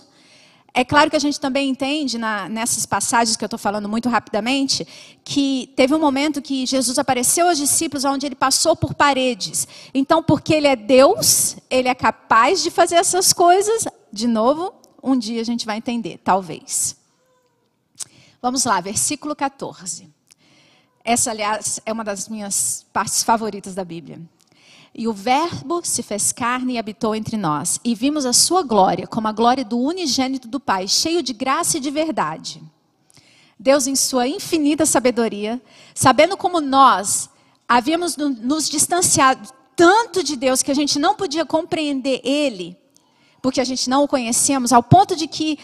É 0.73 0.85
claro 0.85 1.11
que 1.11 1.17
a 1.17 1.19
gente 1.19 1.41
também 1.41 1.69
entende, 1.69 2.19
na, 2.19 2.49
nessas 2.49 2.87
passagens 2.87 3.37
que 3.37 3.43
eu 3.43 3.47
estou 3.47 3.59
falando 3.59 3.89
muito 3.89 4.09
rapidamente, 4.09 4.87
que 5.25 5.73
teve 5.75 5.93
um 5.93 5.99
momento 5.99 6.41
que 6.41 6.67
Jesus 6.67 6.99
apareceu 6.99 7.49
aos 7.49 7.59
discípulos 7.59 8.05
onde 8.05 8.27
ele 8.27 8.37
passou 8.37 8.77
por 8.77 8.95
paredes. 8.95 9.67
Então, 9.93 10.23
porque 10.23 10.55
ele 10.55 10.69
é 10.69 10.77
Deus, 10.77 11.57
ele 11.69 11.89
é 11.89 11.95
capaz 11.95 12.63
de 12.63 12.71
fazer 12.71 12.95
essas 12.95 13.33
coisas, 13.33 13.87
de 14.13 14.29
novo, 14.29 14.73
um 15.03 15.19
dia 15.19 15.41
a 15.41 15.45
gente 15.45 15.67
vai 15.67 15.79
entender, 15.79 16.21
talvez. 16.23 16.98
Vamos 18.41 18.65
lá, 18.65 18.81
versículo 18.81 19.35
14. 19.35 20.09
Essa, 21.05 21.31
aliás, 21.31 21.81
é 21.85 21.93
uma 21.93 22.05
das 22.05 22.29
minhas 22.29 22.87
partes 22.93 23.25
favoritas 23.25 23.75
da 23.75 23.85
Bíblia. 23.85 24.21
E 24.95 25.09
o 25.09 25.13
Verbo 25.13 25.81
se 25.85 26.03
fez 26.05 26.33
carne 26.33 26.75
e 26.75 26.79
habitou 26.79 27.15
entre 27.15 27.37
nós, 27.37 27.81
e 27.85 27.95
vimos 27.95 28.25
a 28.25 28.33
sua 28.33 28.63
glória, 28.63 29.07
como 29.07 29.27
a 29.27 29.33
glória 29.33 29.65
do 29.65 29.79
unigênito 29.79 30.47
do 30.47 30.61
Pai, 30.61 30.87
cheio 30.87 31.23
de 31.23 31.33
graça 31.33 31.79
e 31.79 31.81
de 31.81 31.91
verdade. 31.91 32.63
Deus, 33.59 33.89
em 33.89 33.97
sua 33.97 34.29
infinita 34.29 34.87
sabedoria, 34.87 35.61
sabendo 35.93 36.37
como 36.37 36.61
nós 36.61 37.29
havíamos 37.69 38.17
nos 38.17 38.69
distanciado 38.69 39.49
tanto 39.75 40.23
de 40.23 40.37
Deus 40.37 40.63
que 40.63 40.71
a 40.71 40.75
gente 40.75 40.99
não 40.99 41.17
podia 41.17 41.45
compreender 41.45 42.21
Ele, 42.23 42.77
porque 43.43 43.61
a 43.61 43.65
gente 43.65 43.91
não 43.91 44.05
o 44.05 44.09
conhecemos, 44.09 44.73
ao 44.73 44.83
ponto 44.83 45.17
de 45.17 45.27
que 45.27 45.59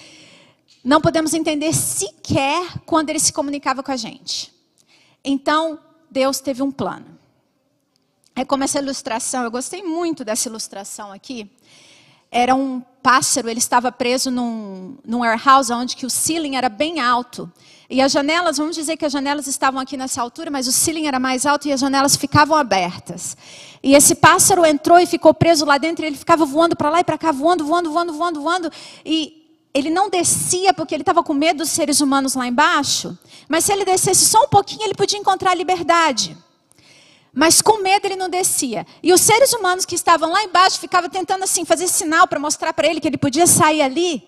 não 0.85 1.01
podemos 1.01 1.33
entender 1.33 1.73
sequer 1.73 2.79
quando 2.85 3.09
Ele 3.09 3.19
se 3.19 3.33
comunicava 3.33 3.83
com 3.83 3.91
a 3.91 3.97
gente. 3.97 4.53
Então, 5.25 5.79
Deus 6.11 6.41
teve 6.41 6.63
um 6.63 6.71
plano. 6.71 7.19
É 8.37 8.45
como 8.45 8.65
essa 8.65 8.79
ilustração, 8.79 9.45
eu 9.45 9.51
gostei 9.51 9.83
muito 9.83 10.25
dessa 10.25 10.49
ilustração 10.49 11.11
aqui. 11.11 11.51
Era 12.31 12.55
um 12.55 12.83
pássaro, 13.01 13.49
ele 13.49 13.61
estava 13.61 13.93
preso 13.93 14.31
num, 14.31 14.99
num 15.05 15.21
warehouse 15.21 15.73
onde 15.73 15.95
que 15.95 16.05
o 16.05 16.11
ceiling 16.11 16.57
era 16.57 16.69
bem 16.69 17.01
alto. 17.01 17.51
E 17.89 18.03
as 18.03 18.11
janelas, 18.11 18.57
vamos 18.57 18.75
dizer 18.75 18.97
que 18.97 19.05
as 19.05 19.13
janelas 19.13 19.47
estavam 19.47 19.81
aqui 19.81 19.97
nessa 19.97 20.21
altura, 20.21 20.51
mas 20.51 20.67
o 20.67 20.73
ceiling 20.73 21.07
era 21.07 21.21
mais 21.21 21.47
alto 21.47 21.69
e 21.69 21.73
as 21.73 21.81
janelas 21.81 22.17
ficavam 22.17 22.57
abertas. 22.57 23.37
E 23.83 23.95
esse 23.95 24.17
pássaro 24.17 24.67
entrou 24.67 24.99
e 24.99 25.07
ficou 25.07 25.33
preso 25.33 25.65
lá 25.65 25.79
dentro, 25.79 26.05
e 26.05 26.09
ele 26.09 26.17
ficava 26.17 26.45
voando 26.45 26.75
para 26.75 26.91
lá 26.91 27.01
e 27.01 27.05
para 27.05 27.17
cá, 27.17 27.31
voando, 27.31 27.65
voando, 27.65 27.93
voando, 27.93 28.13
voando, 28.13 28.41
voando. 28.41 28.73
E 29.05 29.44
ele 29.75 29.91
não 29.91 30.09
descia 30.09 30.73
porque 30.73 30.95
ele 30.95 31.03
estava 31.03 31.23
com 31.25 31.35
medo 31.35 31.59
dos 31.59 31.71
seres 31.71 32.01
humanos 32.01 32.35
lá 32.35 32.47
embaixo. 32.47 33.19
Mas 33.49 33.65
se 33.65 33.73
ele 33.73 33.85
descesse 33.85 34.25
só 34.25 34.45
um 34.45 34.49
pouquinho, 34.49 34.85
ele 34.85 34.95
podia 34.95 35.19
encontrar 35.19 35.53
liberdade. 35.55 36.37
Mas 37.33 37.61
com 37.61 37.83
medo 37.83 38.07
ele 38.07 38.15
não 38.15 38.29
descia. 38.29 38.87
E 39.03 39.13
os 39.13 39.21
seres 39.21 39.53
humanos 39.53 39.85
que 39.85 39.97
estavam 39.97 40.31
lá 40.31 40.45
embaixo 40.45 40.79
ficavam 40.79 41.11
tentando 41.11 41.43
assim 41.43 41.65
fazer 41.65 41.89
sinal 41.89 42.29
para 42.29 42.39
mostrar 42.39 42.73
para 42.73 42.87
ele 42.87 43.01
que 43.01 43.09
ele 43.09 43.19
podia 43.19 43.49
sair 43.49 43.83
ali. 43.83 44.23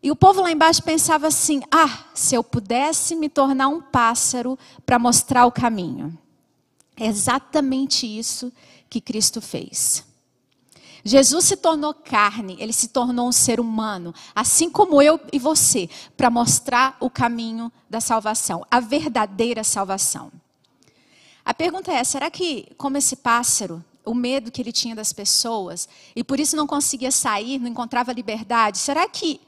E 0.00 0.12
o 0.12 0.14
povo 0.14 0.40
lá 0.40 0.52
embaixo 0.52 0.80
pensava 0.84 1.26
assim: 1.26 1.60
"Ah, 1.68 2.04
se 2.14 2.36
eu 2.36 2.44
pudesse 2.44 3.16
me 3.16 3.28
tornar 3.28 3.66
um 3.66 3.82
pássaro 3.82 4.56
para 4.84 5.00
mostrar 5.00 5.46
o 5.46 5.50
caminho". 5.50 6.16
É 6.96 7.06
exatamente 7.06 8.06
isso 8.06 8.52
que 8.88 9.00
Cristo 9.00 9.40
fez. 9.40 10.05
Jesus 11.06 11.44
se 11.44 11.56
tornou 11.56 11.94
carne, 11.94 12.56
ele 12.58 12.72
se 12.72 12.88
tornou 12.88 13.28
um 13.28 13.32
ser 13.32 13.60
humano, 13.60 14.12
assim 14.34 14.68
como 14.68 15.00
eu 15.00 15.20
e 15.32 15.38
você, 15.38 15.88
para 16.16 16.28
mostrar 16.28 16.96
o 16.98 17.08
caminho 17.08 17.70
da 17.88 18.00
salvação, 18.00 18.66
a 18.68 18.80
verdadeira 18.80 19.62
salvação. 19.62 20.32
A 21.44 21.54
pergunta 21.54 21.92
é: 21.92 22.02
será 22.02 22.28
que, 22.28 22.66
como 22.76 22.96
esse 22.96 23.14
pássaro, 23.14 23.84
o 24.04 24.12
medo 24.12 24.50
que 24.50 24.60
ele 24.60 24.72
tinha 24.72 24.96
das 24.96 25.12
pessoas, 25.12 25.88
e 26.16 26.24
por 26.24 26.40
isso 26.40 26.56
não 26.56 26.66
conseguia 26.66 27.12
sair, 27.12 27.60
não 27.60 27.68
encontrava 27.68 28.12
liberdade, 28.12 28.78
será 28.78 29.08
que 29.08 29.40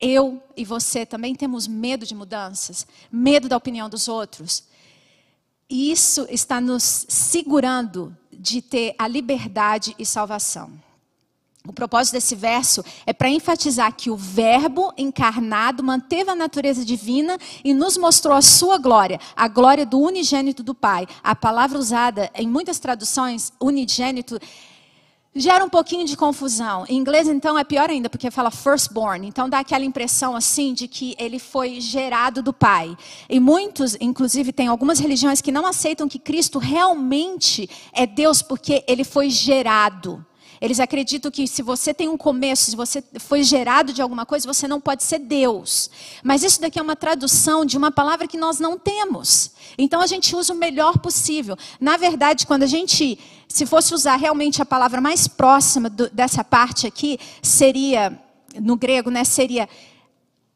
eu 0.00 0.42
e 0.56 0.64
você 0.64 1.06
também 1.06 1.32
temos 1.32 1.68
medo 1.68 2.04
de 2.04 2.14
mudanças? 2.14 2.84
Medo 3.08 3.48
da 3.48 3.56
opinião 3.56 3.88
dos 3.88 4.08
outros? 4.08 4.64
E 5.70 5.92
isso 5.92 6.26
está 6.28 6.60
nos 6.60 7.06
segurando 7.08 8.16
de 8.32 8.60
ter 8.60 8.96
a 8.98 9.06
liberdade 9.06 9.94
e 9.96 10.04
salvação. 10.04 10.87
O 11.68 11.72
propósito 11.72 12.14
desse 12.14 12.34
verso 12.34 12.82
é 13.04 13.12
para 13.12 13.28
enfatizar 13.28 13.94
que 13.94 14.10
o 14.10 14.16
Verbo 14.16 14.90
encarnado 14.96 15.84
manteve 15.84 16.30
a 16.30 16.34
natureza 16.34 16.82
divina 16.82 17.38
e 17.62 17.74
nos 17.74 17.98
mostrou 17.98 18.34
a 18.34 18.40
sua 18.40 18.78
glória, 18.78 19.20
a 19.36 19.46
glória 19.46 19.84
do 19.84 20.00
unigênito 20.00 20.62
do 20.62 20.74
Pai. 20.74 21.06
A 21.22 21.36
palavra 21.36 21.78
usada 21.78 22.30
em 22.34 22.48
muitas 22.48 22.78
traduções, 22.78 23.52
unigênito, 23.60 24.40
gera 25.34 25.62
um 25.62 25.68
pouquinho 25.68 26.06
de 26.06 26.16
confusão. 26.16 26.86
Em 26.88 26.96
inglês, 26.96 27.28
então, 27.28 27.58
é 27.58 27.64
pior 27.64 27.90
ainda, 27.90 28.08
porque 28.08 28.30
fala 28.30 28.50
firstborn. 28.50 29.26
Então, 29.26 29.46
dá 29.46 29.58
aquela 29.58 29.84
impressão, 29.84 30.34
assim, 30.34 30.72
de 30.72 30.88
que 30.88 31.14
ele 31.18 31.38
foi 31.38 31.82
gerado 31.82 32.42
do 32.42 32.52
Pai. 32.52 32.96
E 33.28 33.38
muitos, 33.38 33.94
inclusive, 34.00 34.54
tem 34.54 34.68
algumas 34.68 34.98
religiões 34.98 35.42
que 35.42 35.52
não 35.52 35.66
aceitam 35.66 36.08
que 36.08 36.18
Cristo 36.18 36.58
realmente 36.58 37.68
é 37.92 38.06
Deus, 38.06 38.40
porque 38.40 38.82
ele 38.88 39.04
foi 39.04 39.28
gerado. 39.28 40.24
Eles 40.60 40.80
acreditam 40.80 41.30
que 41.30 41.46
se 41.46 41.62
você 41.62 41.94
tem 41.94 42.08
um 42.08 42.16
começo, 42.16 42.70
se 42.70 42.76
você 42.76 43.02
foi 43.18 43.42
gerado 43.42 43.92
de 43.92 44.02
alguma 44.02 44.26
coisa, 44.26 44.52
você 44.52 44.66
não 44.66 44.80
pode 44.80 45.04
ser 45.04 45.20
Deus. 45.20 45.90
Mas 46.22 46.42
isso 46.42 46.60
daqui 46.60 46.78
é 46.78 46.82
uma 46.82 46.96
tradução 46.96 47.64
de 47.64 47.76
uma 47.76 47.92
palavra 47.92 48.26
que 48.26 48.36
nós 48.36 48.58
não 48.58 48.78
temos. 48.78 49.52
Então 49.76 50.00
a 50.00 50.06
gente 50.06 50.34
usa 50.34 50.52
o 50.52 50.56
melhor 50.56 50.98
possível. 50.98 51.56
Na 51.80 51.96
verdade, 51.96 52.46
quando 52.46 52.64
a 52.64 52.66
gente, 52.66 53.18
se 53.48 53.66
fosse 53.66 53.94
usar 53.94 54.16
realmente 54.16 54.60
a 54.60 54.66
palavra 54.66 55.00
mais 55.00 55.28
próxima 55.28 55.88
do, 55.88 56.10
dessa 56.10 56.42
parte 56.42 56.86
aqui, 56.86 57.18
seria, 57.40 58.18
no 58.60 58.76
grego, 58.76 59.10
né, 59.10 59.22
seria, 59.22 59.68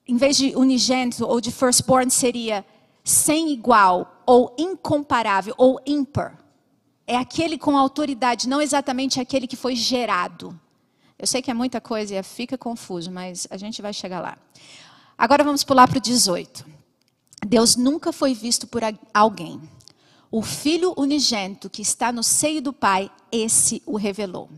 em 0.06 0.16
vez 0.16 0.36
de 0.36 0.54
unigênito 0.56 1.24
ou 1.24 1.40
de 1.40 1.52
firstborn, 1.52 2.10
seria 2.10 2.64
sem 3.04 3.52
igual, 3.52 4.22
ou 4.26 4.54
incomparável, 4.58 5.54
ou 5.56 5.80
ímpar 5.86 6.42
é 7.06 7.16
aquele 7.16 7.58
com 7.58 7.76
autoridade, 7.76 8.48
não 8.48 8.60
exatamente 8.60 9.20
aquele 9.20 9.46
que 9.46 9.56
foi 9.56 9.74
gerado. 9.74 10.58
Eu 11.18 11.26
sei 11.26 11.40
que 11.40 11.50
é 11.50 11.54
muita 11.54 11.80
coisa 11.80 12.14
e 12.14 12.22
fica 12.22 12.58
confuso, 12.58 13.10
mas 13.10 13.46
a 13.50 13.56
gente 13.56 13.80
vai 13.80 13.92
chegar 13.92 14.20
lá. 14.20 14.36
Agora 15.16 15.44
vamos 15.44 15.62
pular 15.62 15.86
para 15.86 15.98
o 15.98 16.00
18. 16.00 16.64
Deus 17.46 17.76
nunca 17.76 18.12
foi 18.12 18.34
visto 18.34 18.66
por 18.66 18.82
alguém. 19.12 19.60
O 20.30 20.42
Filho 20.42 20.94
unigênito 20.96 21.68
que 21.68 21.82
está 21.82 22.10
no 22.10 22.22
seio 22.22 22.62
do 22.62 22.72
Pai, 22.72 23.10
esse 23.30 23.82
o 23.84 23.96
revelou. 23.96 24.48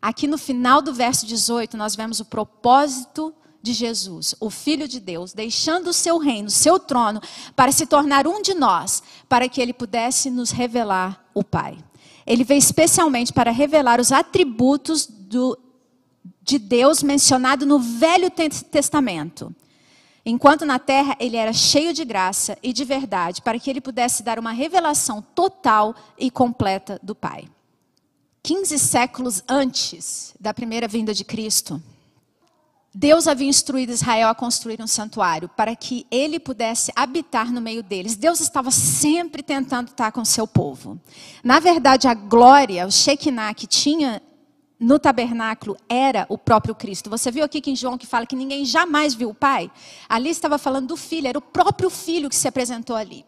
Aqui 0.00 0.26
no 0.26 0.36
final 0.36 0.82
do 0.82 0.92
verso 0.92 1.26
18, 1.26 1.76
nós 1.76 1.96
vemos 1.96 2.20
o 2.20 2.26
propósito 2.26 3.34
de 3.62 3.72
Jesus, 3.72 4.34
o 4.38 4.50
Filho 4.50 4.86
de 4.86 5.00
Deus, 5.00 5.32
deixando 5.32 5.88
o 5.88 5.94
seu 5.94 6.18
reino, 6.18 6.48
o 6.48 6.50
seu 6.50 6.78
trono, 6.78 7.22
para 7.56 7.72
se 7.72 7.86
tornar 7.86 8.26
um 8.26 8.42
de 8.42 8.52
nós, 8.52 9.02
para 9.26 9.48
que 9.48 9.62
ele 9.62 9.72
pudesse 9.72 10.28
nos 10.28 10.50
revelar 10.50 11.23
o 11.34 11.42
Pai. 11.42 11.76
Ele 12.26 12.44
veio 12.44 12.58
especialmente 12.58 13.32
para 13.32 13.50
revelar 13.50 14.00
os 14.00 14.12
atributos 14.12 15.06
do, 15.06 15.58
de 16.42 16.58
Deus 16.58 17.02
mencionado 17.02 17.66
no 17.66 17.78
Velho 17.78 18.30
Testamento. 18.30 19.54
Enquanto 20.24 20.64
na 20.64 20.78
terra 20.78 21.16
ele 21.20 21.36
era 21.36 21.52
cheio 21.52 21.92
de 21.92 22.04
graça 22.04 22.56
e 22.62 22.72
de 22.72 22.84
verdade, 22.84 23.42
para 23.42 23.58
que 23.58 23.68
ele 23.68 23.80
pudesse 23.80 24.22
dar 24.22 24.38
uma 24.38 24.52
revelação 24.52 25.20
total 25.34 25.94
e 26.18 26.30
completa 26.30 26.98
do 27.02 27.14
Pai. 27.14 27.46
15 28.42 28.78
séculos 28.78 29.42
antes 29.48 30.34
da 30.40 30.54
primeira 30.54 30.88
vinda 30.88 31.12
de 31.12 31.24
Cristo, 31.24 31.82
Deus 32.94 33.26
havia 33.26 33.48
instruído 33.48 33.90
Israel 33.90 34.28
a 34.28 34.34
construir 34.34 34.80
um 34.80 34.86
santuário 34.86 35.48
para 35.48 35.74
que 35.74 36.06
ele 36.12 36.38
pudesse 36.38 36.92
habitar 36.94 37.52
no 37.52 37.60
meio 37.60 37.82
deles. 37.82 38.14
Deus 38.14 38.40
estava 38.40 38.70
sempre 38.70 39.42
tentando 39.42 39.88
estar 39.88 40.12
com 40.12 40.24
seu 40.24 40.46
povo. 40.46 41.00
Na 41.42 41.58
verdade, 41.58 42.06
a 42.06 42.14
glória, 42.14 42.86
o 42.86 42.92
Shekinah 42.92 43.52
que 43.52 43.66
tinha 43.66 44.22
no 44.78 44.98
tabernáculo 44.98 45.76
era 45.88 46.24
o 46.28 46.38
próprio 46.38 46.74
Cristo. 46.74 47.10
Você 47.10 47.32
viu 47.32 47.44
aqui 47.44 47.60
que 47.60 47.70
em 47.70 47.76
João 47.76 47.98
que 47.98 48.06
fala 48.06 48.26
que 48.26 48.36
ninguém 48.36 48.64
jamais 48.64 49.12
viu 49.12 49.30
o 49.30 49.34
Pai? 49.34 49.70
Ali 50.08 50.30
estava 50.30 50.56
falando 50.56 50.88
do 50.88 50.96
Filho, 50.96 51.26
era 51.26 51.38
o 51.38 51.42
próprio 51.42 51.90
Filho 51.90 52.28
que 52.28 52.36
se 52.36 52.46
apresentou 52.46 52.94
ali. 52.94 53.24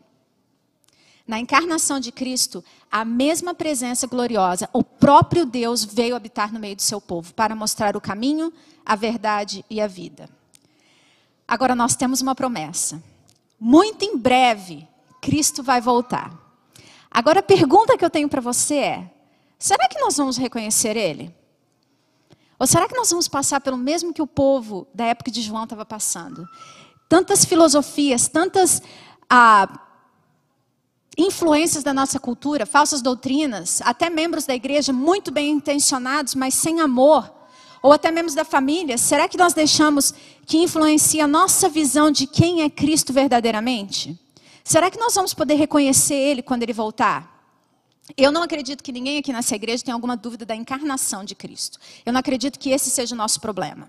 Na 1.26 1.40
encarnação 1.40 1.98
de 1.98 2.12
Cristo, 2.12 2.64
a 2.90 3.04
mesma 3.04 3.52
presença 3.52 4.06
gloriosa, 4.06 4.68
o 4.72 4.84
próprio 4.84 5.44
Deus 5.44 5.84
veio 5.84 6.14
habitar 6.14 6.52
no 6.52 6.60
meio 6.60 6.76
do 6.76 6.82
seu 6.82 7.00
povo 7.00 7.34
para 7.34 7.56
mostrar 7.56 7.96
o 7.96 8.00
caminho, 8.00 8.52
a 8.84 8.94
verdade 8.94 9.64
e 9.68 9.80
a 9.80 9.88
vida. 9.88 10.28
Agora 11.48 11.74
nós 11.74 11.96
temos 11.96 12.20
uma 12.20 12.34
promessa. 12.34 13.02
Muito 13.58 14.04
em 14.04 14.16
breve, 14.16 14.86
Cristo 15.20 15.64
vai 15.64 15.80
voltar. 15.80 16.32
Agora 17.10 17.40
a 17.40 17.42
pergunta 17.42 17.98
que 17.98 18.04
eu 18.04 18.10
tenho 18.10 18.28
para 18.28 18.40
você 18.40 18.76
é: 18.76 19.10
será 19.58 19.88
que 19.88 19.98
nós 19.98 20.16
vamos 20.16 20.36
reconhecer 20.36 20.96
Ele? 20.96 21.34
Ou 22.58 22.66
será 22.66 22.88
que 22.88 22.96
nós 22.96 23.10
vamos 23.10 23.26
passar 23.26 23.60
pelo 23.60 23.76
mesmo 23.76 24.14
que 24.14 24.22
o 24.22 24.26
povo 24.26 24.86
da 24.94 25.06
época 25.06 25.30
de 25.30 25.42
João 25.42 25.64
estava 25.64 25.84
passando? 25.84 26.48
Tantas 27.08 27.44
filosofias, 27.44 28.28
tantas 28.28 28.80
ah, 29.28 29.86
influências 31.16 31.82
da 31.82 31.94
nossa 31.94 32.20
cultura, 32.20 32.66
falsas 32.66 33.00
doutrinas, 33.00 33.80
até 33.82 34.10
membros 34.10 34.44
da 34.44 34.54
igreja 34.54 34.92
muito 34.92 35.30
bem 35.30 35.50
intencionados, 35.50 36.34
mas 36.34 36.54
sem 36.54 36.80
amor, 36.80 37.32
ou 37.82 37.92
até 37.92 38.10
membros 38.10 38.34
da 38.34 38.44
família, 38.44 38.98
será 38.98 39.28
que 39.28 39.38
nós 39.38 39.54
deixamos 39.54 40.12
que 40.44 40.58
influencie 40.58 41.20
a 41.20 41.26
nossa 41.26 41.68
visão 41.68 42.10
de 42.10 42.26
quem 42.26 42.62
é 42.62 42.68
Cristo 42.68 43.12
verdadeiramente? 43.12 44.18
Será 44.62 44.90
que 44.90 44.98
nós 44.98 45.14
vamos 45.14 45.32
poder 45.32 45.54
reconhecer 45.54 46.14
Ele 46.14 46.42
quando 46.42 46.64
Ele 46.64 46.72
voltar? 46.72 47.34
Eu 48.16 48.30
não 48.30 48.42
acredito 48.42 48.84
que 48.84 48.92
ninguém 48.92 49.18
aqui 49.18 49.32
nessa 49.32 49.54
igreja 49.54 49.84
tenha 49.84 49.94
alguma 49.94 50.16
dúvida 50.16 50.44
da 50.44 50.54
encarnação 50.54 51.24
de 51.24 51.34
Cristo. 51.34 51.78
Eu 52.04 52.12
não 52.12 52.20
acredito 52.20 52.58
que 52.58 52.70
esse 52.70 52.90
seja 52.90 53.14
o 53.14 53.18
nosso 53.18 53.40
problema. 53.40 53.88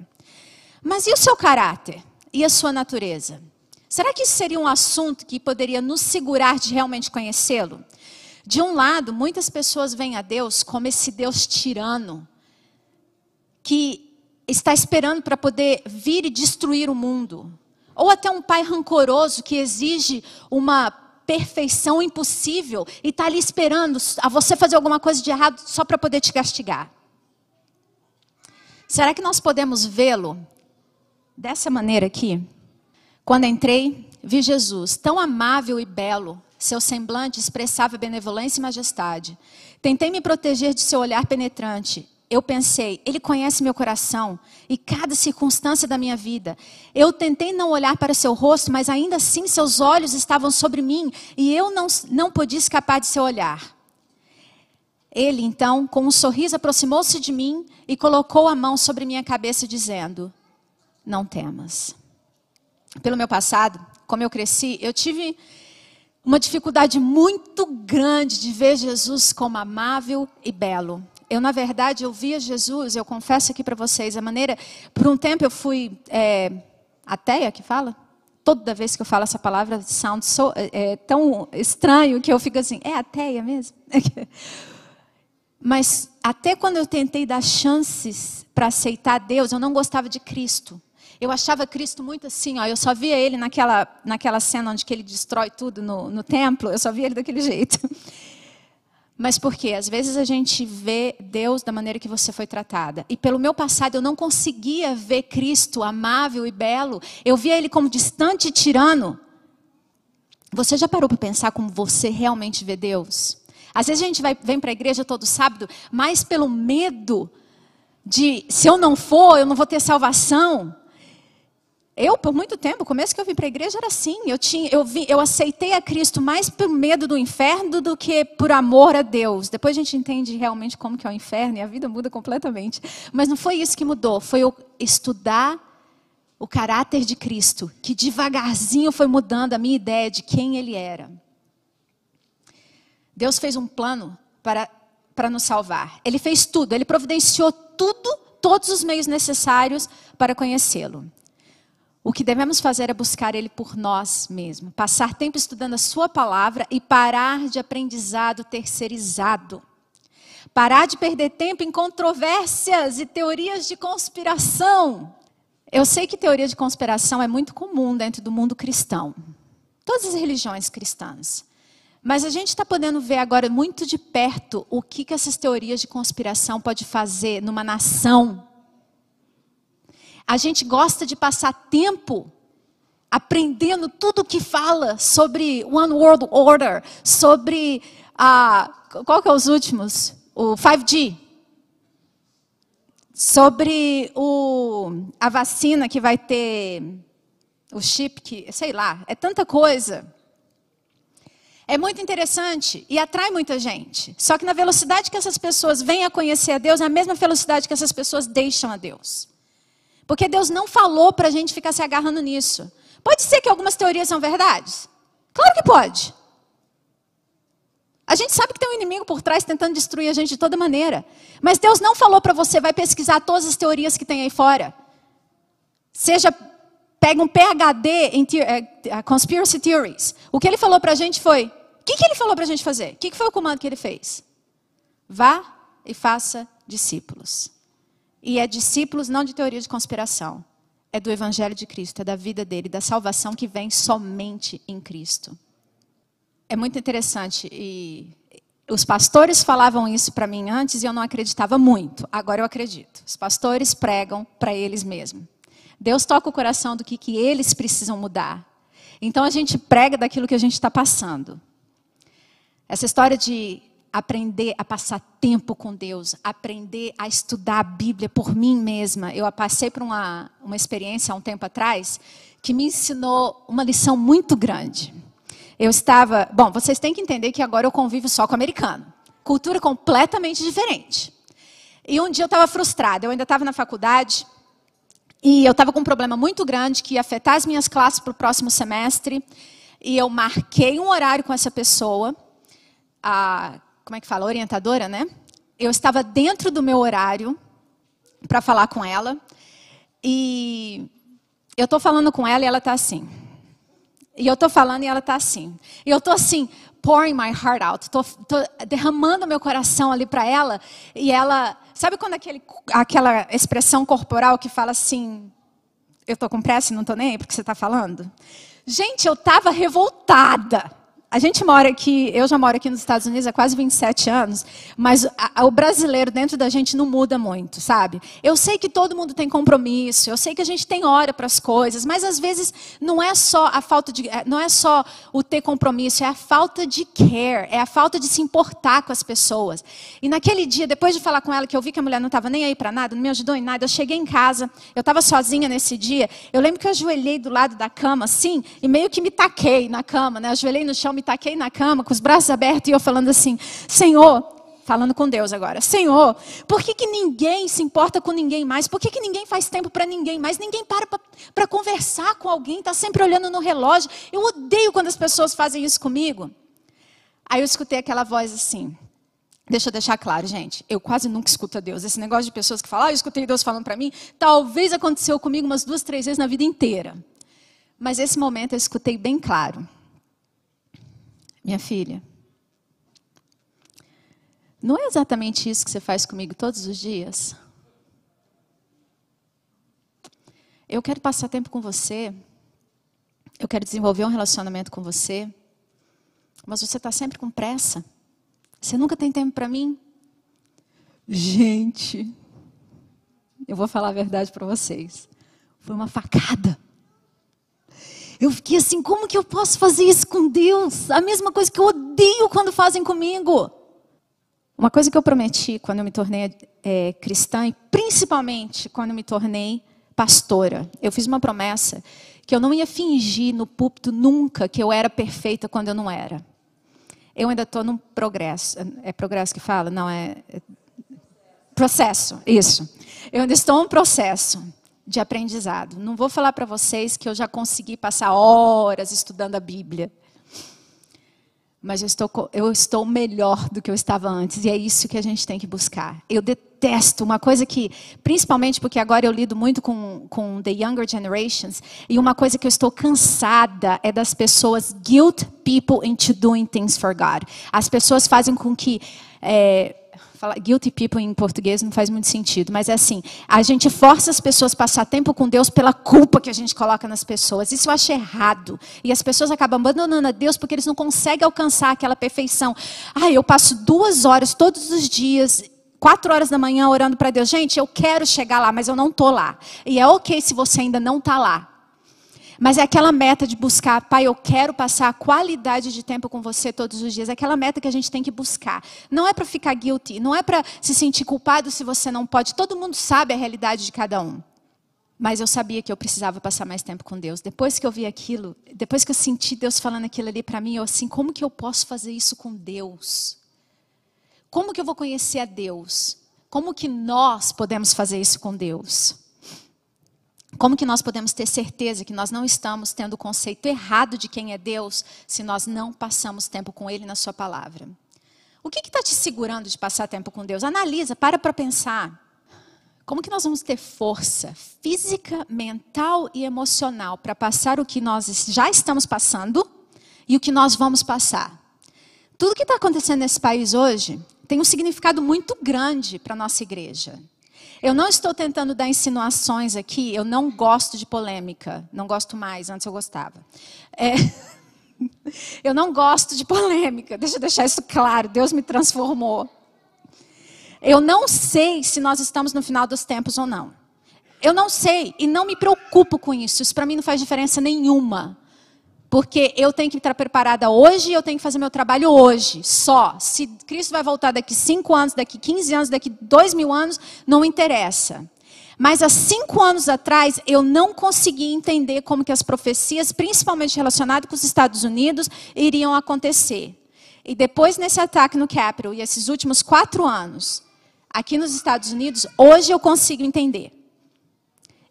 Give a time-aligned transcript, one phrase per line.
[0.82, 2.02] Mas e o seu caráter?
[2.32, 3.42] E a sua natureza?
[3.90, 7.84] Será que isso seria um assunto que poderia nos segurar de realmente conhecê-lo?
[8.46, 12.28] De um lado, muitas pessoas veem a Deus como esse Deus tirano,
[13.64, 14.08] que
[14.48, 17.52] está esperando para poder vir e destruir o mundo.
[17.96, 20.92] Ou até um pai rancoroso que exige uma
[21.26, 25.98] perfeição impossível e está ali esperando a você fazer alguma coisa de errado só para
[25.98, 26.90] poder te castigar.
[28.88, 30.38] Será que nós podemos vê-lo
[31.36, 32.42] dessa maneira aqui?
[33.28, 36.42] Quando entrei, vi Jesus, tão amável e belo.
[36.58, 39.38] Seu semblante expressava benevolência e majestade.
[39.82, 42.08] Tentei me proteger de seu olhar penetrante.
[42.30, 46.58] Eu pensei, ele conhece meu coração e cada circunstância da minha vida.
[46.96, 51.12] Eu tentei não olhar para seu rosto, mas ainda assim seus olhos estavam sobre mim
[51.36, 53.76] e eu não, não podia escapar de seu olhar.
[55.12, 59.68] Ele, então, com um sorriso, aproximou-se de mim e colocou a mão sobre minha cabeça,
[59.68, 60.32] dizendo:
[61.06, 61.94] Não temas
[63.02, 65.38] pelo meu passado, como eu cresci, eu tive
[66.24, 71.02] uma dificuldade muito grande de ver Jesus como amável e belo.
[71.30, 74.58] Eu, na verdade, eu via Jesus, eu confesso aqui para vocês, a maneira.
[74.94, 76.52] Por um tempo eu fui é,
[77.06, 77.96] ateia que fala?
[78.44, 82.40] Toda vez que eu falo essa palavra, sound so, é, é tão estranho que eu
[82.40, 83.76] fico assim, é ateia mesmo?
[85.60, 90.82] Mas até quando eu tentei dar chances para aceitar Deus, eu não gostava de Cristo.
[91.20, 95.04] Eu achava Cristo muito assim, ó, eu só via ele naquela, naquela cena onde ele
[95.04, 97.80] destrói tudo no, no templo, eu só via ele daquele jeito.
[99.18, 99.74] Mas por quê?
[99.74, 103.04] Às vezes a gente vê Deus da maneira que você foi tratada.
[103.10, 107.02] E pelo meu passado eu não conseguia ver Cristo amável e belo.
[107.26, 109.20] Eu via ele como distante e tirano.
[110.54, 113.38] Você já parou para pensar como você realmente vê Deus?
[113.74, 117.30] Às vezes a gente vai, vem para a igreja todo sábado, mas pelo medo
[118.06, 120.76] de se eu não for, eu não vou ter salvação.
[122.00, 124.20] Eu, por muito tempo, começo que eu vim para a igreja era assim.
[124.28, 128.24] Eu, tinha, eu, vi, eu aceitei a Cristo mais por medo do inferno do que
[128.24, 129.50] por amor a Deus.
[129.50, 132.80] Depois a gente entende realmente como que é o inferno e a vida muda completamente.
[133.12, 134.22] Mas não foi isso que mudou.
[134.22, 135.60] Foi eu estudar
[136.38, 141.10] o caráter de Cristo, que devagarzinho foi mudando a minha ideia de quem Ele era.
[143.16, 144.70] Deus fez um plano para,
[145.16, 146.00] para nos salvar.
[146.06, 146.74] Ele fez tudo.
[146.74, 151.12] Ele providenciou tudo, todos os meios necessários para conhecê-lo.
[152.08, 156.08] O que devemos fazer é buscar Ele por nós mesmos, passar tempo estudando a Sua
[156.08, 159.62] palavra e parar de aprendizado terceirizado.
[160.54, 165.14] Parar de perder tempo em controvérsias e teorias de conspiração.
[165.70, 169.14] Eu sei que teoria de conspiração é muito comum dentro do mundo cristão,
[169.84, 171.44] todas as religiões cristãs.
[172.02, 175.82] Mas a gente está podendo ver agora muito de perto o que, que essas teorias
[175.82, 178.47] de conspiração pode fazer numa nação
[180.28, 182.30] a gente gosta de passar tempo
[183.10, 187.82] aprendendo tudo o que fala sobre One World Order, sobre
[188.14, 188.70] a
[189.06, 190.14] qual que é os últimos?
[190.36, 191.16] O 5G.
[193.14, 196.84] sobre o, a vacina que vai ter
[197.74, 200.06] o chip, que, sei lá, é tanta coisa.
[201.68, 204.16] É muito interessante e atrai muita gente.
[204.18, 207.16] Só que na velocidade que essas pessoas vêm a conhecer a Deus, é a mesma
[207.16, 209.28] velocidade que essas pessoas deixam a Deus.
[210.08, 212.72] Porque Deus não falou para a gente ficar se agarrando nisso.
[213.04, 214.90] Pode ser que algumas teorias são verdades?
[215.34, 216.14] Claro que pode.
[218.08, 220.56] A gente sabe que tem um inimigo por trás tentando destruir a gente de toda
[220.56, 221.06] maneira.
[221.42, 224.74] Mas Deus não falou para você, vai pesquisar todas as teorias que tem aí fora.
[225.92, 226.34] Seja,
[227.02, 230.16] pega um PhD em uh, Conspiracy Theories.
[230.32, 232.48] O que ele falou para a gente foi, o que, que ele falou para a
[232.48, 232.94] gente fazer?
[232.94, 234.24] O que, que foi o comando que ele fez?
[235.10, 235.44] Vá
[235.86, 237.57] e faça discípulos.
[238.28, 240.44] E é discípulos não de teoria de conspiração.
[240.92, 244.82] É do Evangelho de Cristo, é da vida dele, da salvação que vem somente em
[244.82, 245.38] Cristo.
[246.50, 248.14] É muito interessante e
[248.70, 252.06] os pastores falavam isso para mim antes e eu não acreditava muito.
[252.12, 253.02] Agora eu acredito.
[253.08, 255.24] Os pastores pregam para eles mesmos.
[255.80, 258.46] Deus toca o coração do que, que eles precisam mudar.
[259.02, 261.40] Então a gente prega daquilo que a gente está passando.
[262.68, 263.62] Essa história de
[263.92, 269.14] aprender a passar tempo com Deus, aprender a estudar a Bíblia por mim mesma.
[269.14, 272.00] Eu passei por uma, uma experiência há um tempo atrás
[272.42, 274.94] que me ensinou uma lição muito grande.
[275.60, 276.30] Eu estava.
[276.32, 278.86] Bom, vocês têm que entender que agora eu convivo só com americano.
[279.24, 281.12] Cultura completamente diferente.
[281.88, 284.26] E um dia eu estava frustrada, eu ainda estava na faculdade.
[285.24, 288.12] E eu estava com um problema muito grande que ia afetar as minhas classes para
[288.12, 289.24] o próximo semestre.
[289.82, 292.16] E eu marquei um horário com essa pessoa.
[293.02, 294.26] A, como é que fala?
[294.26, 295.08] Orientadora, né?
[295.58, 297.40] Eu estava dentro do meu horário
[298.28, 299.18] para falar com ela.
[300.04, 300.92] E
[301.56, 303.08] eu estou falando com ela e ela está assim.
[304.18, 305.58] E eu estou falando e ela está assim.
[305.86, 306.50] E eu estou assim,
[306.82, 307.86] pouring my heart out.
[307.86, 308.04] Estou
[308.68, 310.60] derramando meu coração ali para ela.
[310.94, 311.56] E ela.
[311.74, 315.32] Sabe quando aquele, aquela expressão corporal que fala assim:
[316.06, 318.12] Eu estou com pressa e não estou nem aí porque você está falando?
[318.66, 320.77] Gente, eu estava revoltada
[321.10, 324.46] a gente mora aqui, eu já moro aqui nos Estados Unidos há quase 27 anos,
[324.76, 328.02] mas a, a, o brasileiro dentro da gente não muda muito, sabe?
[328.22, 331.26] Eu sei que todo mundo tem compromisso, eu sei que a gente tem hora para
[331.26, 334.84] as coisas, mas às vezes não é só a falta de, é, não é só
[335.14, 338.92] o ter compromisso, é a falta de care, é a falta de se importar com
[338.92, 339.64] as pessoas.
[340.02, 342.08] E naquele dia, depois de falar com ela que eu vi que a mulher não
[342.08, 344.82] estava nem aí para nada, não me ajudou em nada, eu cheguei em casa, eu
[344.82, 348.68] estava sozinha nesse dia, eu lembro que eu ajoelhei do lado da cama assim e
[348.68, 350.32] meio que me taquei na cama, né?
[350.32, 353.38] Ajoelhei no chão me taquei na cama com os braços abertos e eu falando assim:
[353.68, 354.28] Senhor,
[354.66, 356.16] falando com Deus agora, Senhor,
[356.48, 358.68] por que, que ninguém se importa com ninguém mais?
[358.68, 360.40] Por que, que ninguém faz tempo para ninguém mais?
[360.40, 360.88] Ninguém para
[361.36, 363.90] para conversar com alguém, está sempre olhando no relógio.
[364.12, 366.32] Eu odeio quando as pessoas fazem isso comigo.
[367.30, 368.76] Aí eu escutei aquela voz assim.
[369.50, 370.66] Deixa eu deixar claro, gente.
[370.68, 371.84] Eu quase nunca escuto a Deus.
[371.84, 375.20] Esse negócio de pessoas que falam, ah, eu escutei Deus falando para mim, talvez aconteceu
[375.20, 376.98] comigo umas duas, três vezes na vida inteira.
[377.80, 379.68] Mas esse momento eu escutei bem claro.
[381.48, 382.04] Minha filha,
[384.62, 387.38] não é exatamente isso que você faz comigo todos os dias?
[390.68, 392.14] Eu quero passar tempo com você.
[393.40, 395.34] Eu quero desenvolver um relacionamento com você.
[396.46, 397.82] Mas você está sempre com pressa.
[398.60, 399.80] Você nunca tem tempo para mim.
[401.08, 402.14] Gente,
[403.48, 405.08] eu vou falar a verdade para vocês.
[405.62, 406.60] Foi uma facada.
[408.20, 410.90] Eu fiquei assim, como que eu posso fazer isso com Deus?
[410.90, 413.52] A mesma coisa que eu odeio quando fazem comigo.
[414.58, 418.96] Uma coisa que eu prometi quando eu me tornei é, cristã, e principalmente quando eu
[418.96, 419.62] me tornei
[419.96, 421.84] pastora, eu fiz uma promessa
[422.26, 425.90] que eu não ia fingir no púlpito nunca que eu era perfeita quando eu não
[425.90, 426.26] era.
[427.16, 428.58] Eu ainda estou num progresso.
[428.84, 429.70] É progresso que fala?
[429.70, 430.42] Não, é, é
[431.56, 432.68] processo, isso.
[433.12, 434.44] Eu ainda estou num processo
[434.88, 435.78] de aprendizado.
[435.78, 439.92] Não vou falar para vocês que eu já consegui passar horas estudando a Bíblia.
[441.62, 444.46] Mas eu estou, eu estou melhor do que eu estava antes.
[444.46, 446.02] E é isso que a gente tem que buscar.
[446.10, 447.70] Eu detesto uma coisa que,
[448.02, 452.48] principalmente porque agora eu lido muito com, com the younger generations, e uma coisa que
[452.48, 457.24] eu estou cansada é das pessoas guilt people into doing things for God.
[457.52, 458.80] As pessoas fazem com que.
[459.22, 459.76] É,
[460.18, 464.10] Falar guilty people em português não faz muito sentido, mas é assim: a gente força
[464.10, 467.52] as pessoas a passar tempo com Deus pela culpa que a gente coloca nas pessoas.
[467.52, 468.60] Isso eu acho errado.
[468.84, 472.56] E as pessoas acabam abandonando a Deus porque eles não conseguem alcançar aquela perfeição.
[472.96, 475.44] Ah, eu passo duas horas todos os dias
[475.80, 477.30] quatro horas da manhã orando para Deus.
[477.30, 479.38] Gente, eu quero chegar lá, mas eu não estou lá.
[479.64, 481.57] E é ok se você ainda não está lá.
[482.40, 486.54] Mas é aquela meta de buscar, pai, eu quero passar qualidade de tempo com você
[486.54, 487.10] todos os dias.
[487.10, 488.64] É aquela meta que a gente tem que buscar.
[488.92, 492.36] Não é para ficar guilty, não é para se sentir culpado se você não pode.
[492.36, 494.22] Todo mundo sabe a realidade de cada um.
[495.00, 497.22] Mas eu sabia que eu precisava passar mais tempo com Deus.
[497.22, 500.56] Depois que eu vi aquilo, depois que eu senti Deus falando aquilo ali para mim,
[500.56, 503.18] eu assim, como que eu posso fazer isso com Deus?
[504.30, 505.98] Como que eu vou conhecer a Deus?
[506.30, 509.07] Como que nós podemos fazer isso com Deus?
[510.38, 514.08] Como que nós podemos ter certeza que nós não estamos tendo o conceito errado de
[514.08, 517.68] quem é Deus se nós não passamos tempo com Ele na Sua palavra?
[518.44, 520.44] O que está te segurando de passar tempo com Deus?
[520.44, 522.08] Analisa, para para pensar.
[522.86, 528.26] Como que nós vamos ter força física, mental e emocional para passar o que nós
[528.28, 529.46] já estamos passando
[530.08, 531.38] e o que nós vamos passar?
[532.18, 536.44] Tudo que está acontecendo nesse país hoje tem um significado muito grande para a nossa
[536.44, 536.98] igreja.
[537.62, 541.68] Eu não estou tentando dar insinuações aqui, eu não gosto de polêmica.
[541.72, 543.26] Não gosto mais, antes eu gostava.
[543.76, 543.94] É...
[545.44, 549.30] eu não gosto de polêmica, deixa eu deixar isso claro, Deus me transformou.
[550.62, 553.54] Eu não sei se nós estamos no final dos tempos ou não.
[554.22, 557.40] Eu não sei e não me preocupo com isso, isso para mim não faz diferença
[557.40, 558.18] nenhuma.
[558.90, 562.98] Porque eu tenho que estar preparada hoje, eu tenho que fazer meu trabalho hoje, só.
[563.00, 567.26] Se Cristo vai voltar daqui 5 anos, daqui 15 anos, daqui 2 mil anos, não
[567.26, 568.10] interessa.
[568.58, 574.10] Mas há cinco anos atrás, eu não conseguia entender como que as profecias, principalmente relacionadas
[574.10, 576.56] com os Estados Unidos, iriam acontecer.
[577.06, 580.42] E depois, nesse ataque no Capitol, e esses últimos quatro anos,
[580.90, 583.54] aqui nos Estados Unidos, hoje eu consigo entender.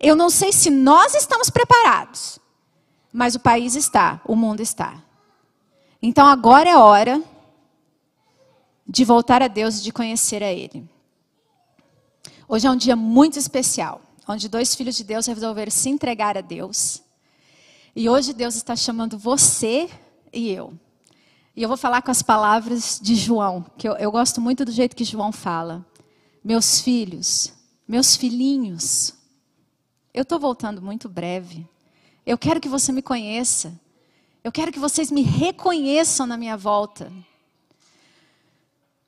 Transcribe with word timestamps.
Eu 0.01 0.17
não 0.17 0.31
sei 0.31 0.53
se 0.53 0.69
nós 0.69 1.15
estamos 1.15 1.49
preparados 1.49 2.41
mas 3.17 3.35
o 3.35 3.41
país 3.41 3.75
está, 3.75 4.21
o 4.27 4.37
mundo 4.37 4.61
está. 4.61 5.03
Então 6.03 6.27
agora 6.27 6.69
é 6.69 6.77
hora 6.77 7.23
de 8.87 9.07
voltar 9.07 9.43
a 9.43 9.49
Deus 9.49 9.79
e 9.79 9.83
de 9.83 9.91
conhecer 9.91 10.43
a 10.43 10.53
Ele. 10.53 10.87
Hoje 12.47 12.67
é 12.67 12.71
um 12.71 12.77
dia 12.77 12.95
muito 12.95 13.39
especial, 13.39 14.03
onde 14.29 14.51
dois 14.51 14.75
filhos 14.75 14.97
de 14.97 15.03
Deus 15.03 15.25
resolveram 15.25 15.71
se 15.71 15.89
entregar 15.89 16.37
a 16.37 16.43
Deus. 16.43 17.03
E 17.97 18.07
hoje 18.07 18.35
Deus 18.35 18.55
está 18.55 18.77
chamando 18.77 19.17
você 19.17 19.89
e 20.31 20.51
eu. 20.51 20.75
E 21.57 21.63
eu 21.63 21.69
vou 21.69 21.79
falar 21.79 22.03
com 22.03 22.11
as 22.11 22.21
palavras 22.21 23.01
de 23.03 23.15
João, 23.15 23.65
que 23.79 23.89
eu, 23.89 23.95
eu 23.95 24.13
gosto 24.13 24.43
muito 24.43 24.63
do 24.63 24.71
jeito 24.71 24.95
que 24.95 25.05
João 25.05 25.33
fala. 25.33 25.87
Meus 26.45 26.83
filhos, 26.83 27.51
meus 27.89 28.15
filhinhos, 28.15 29.15
eu 30.13 30.21
estou 30.21 30.39
voltando 30.39 30.83
muito 30.83 31.09
breve. 31.09 31.67
Eu 32.27 32.37
quero 32.37 32.61
que 32.61 32.69
você 32.69 32.91
me 32.91 33.01
conheça. 33.01 33.73
Eu 34.43 34.51
quero 34.51 34.73
que 34.73 34.81
vocês 34.81 35.13
me 35.13 35.23
reconheçam 35.23 36.27
na 36.27 36.37
minha 36.37 36.57
volta. 36.57 37.13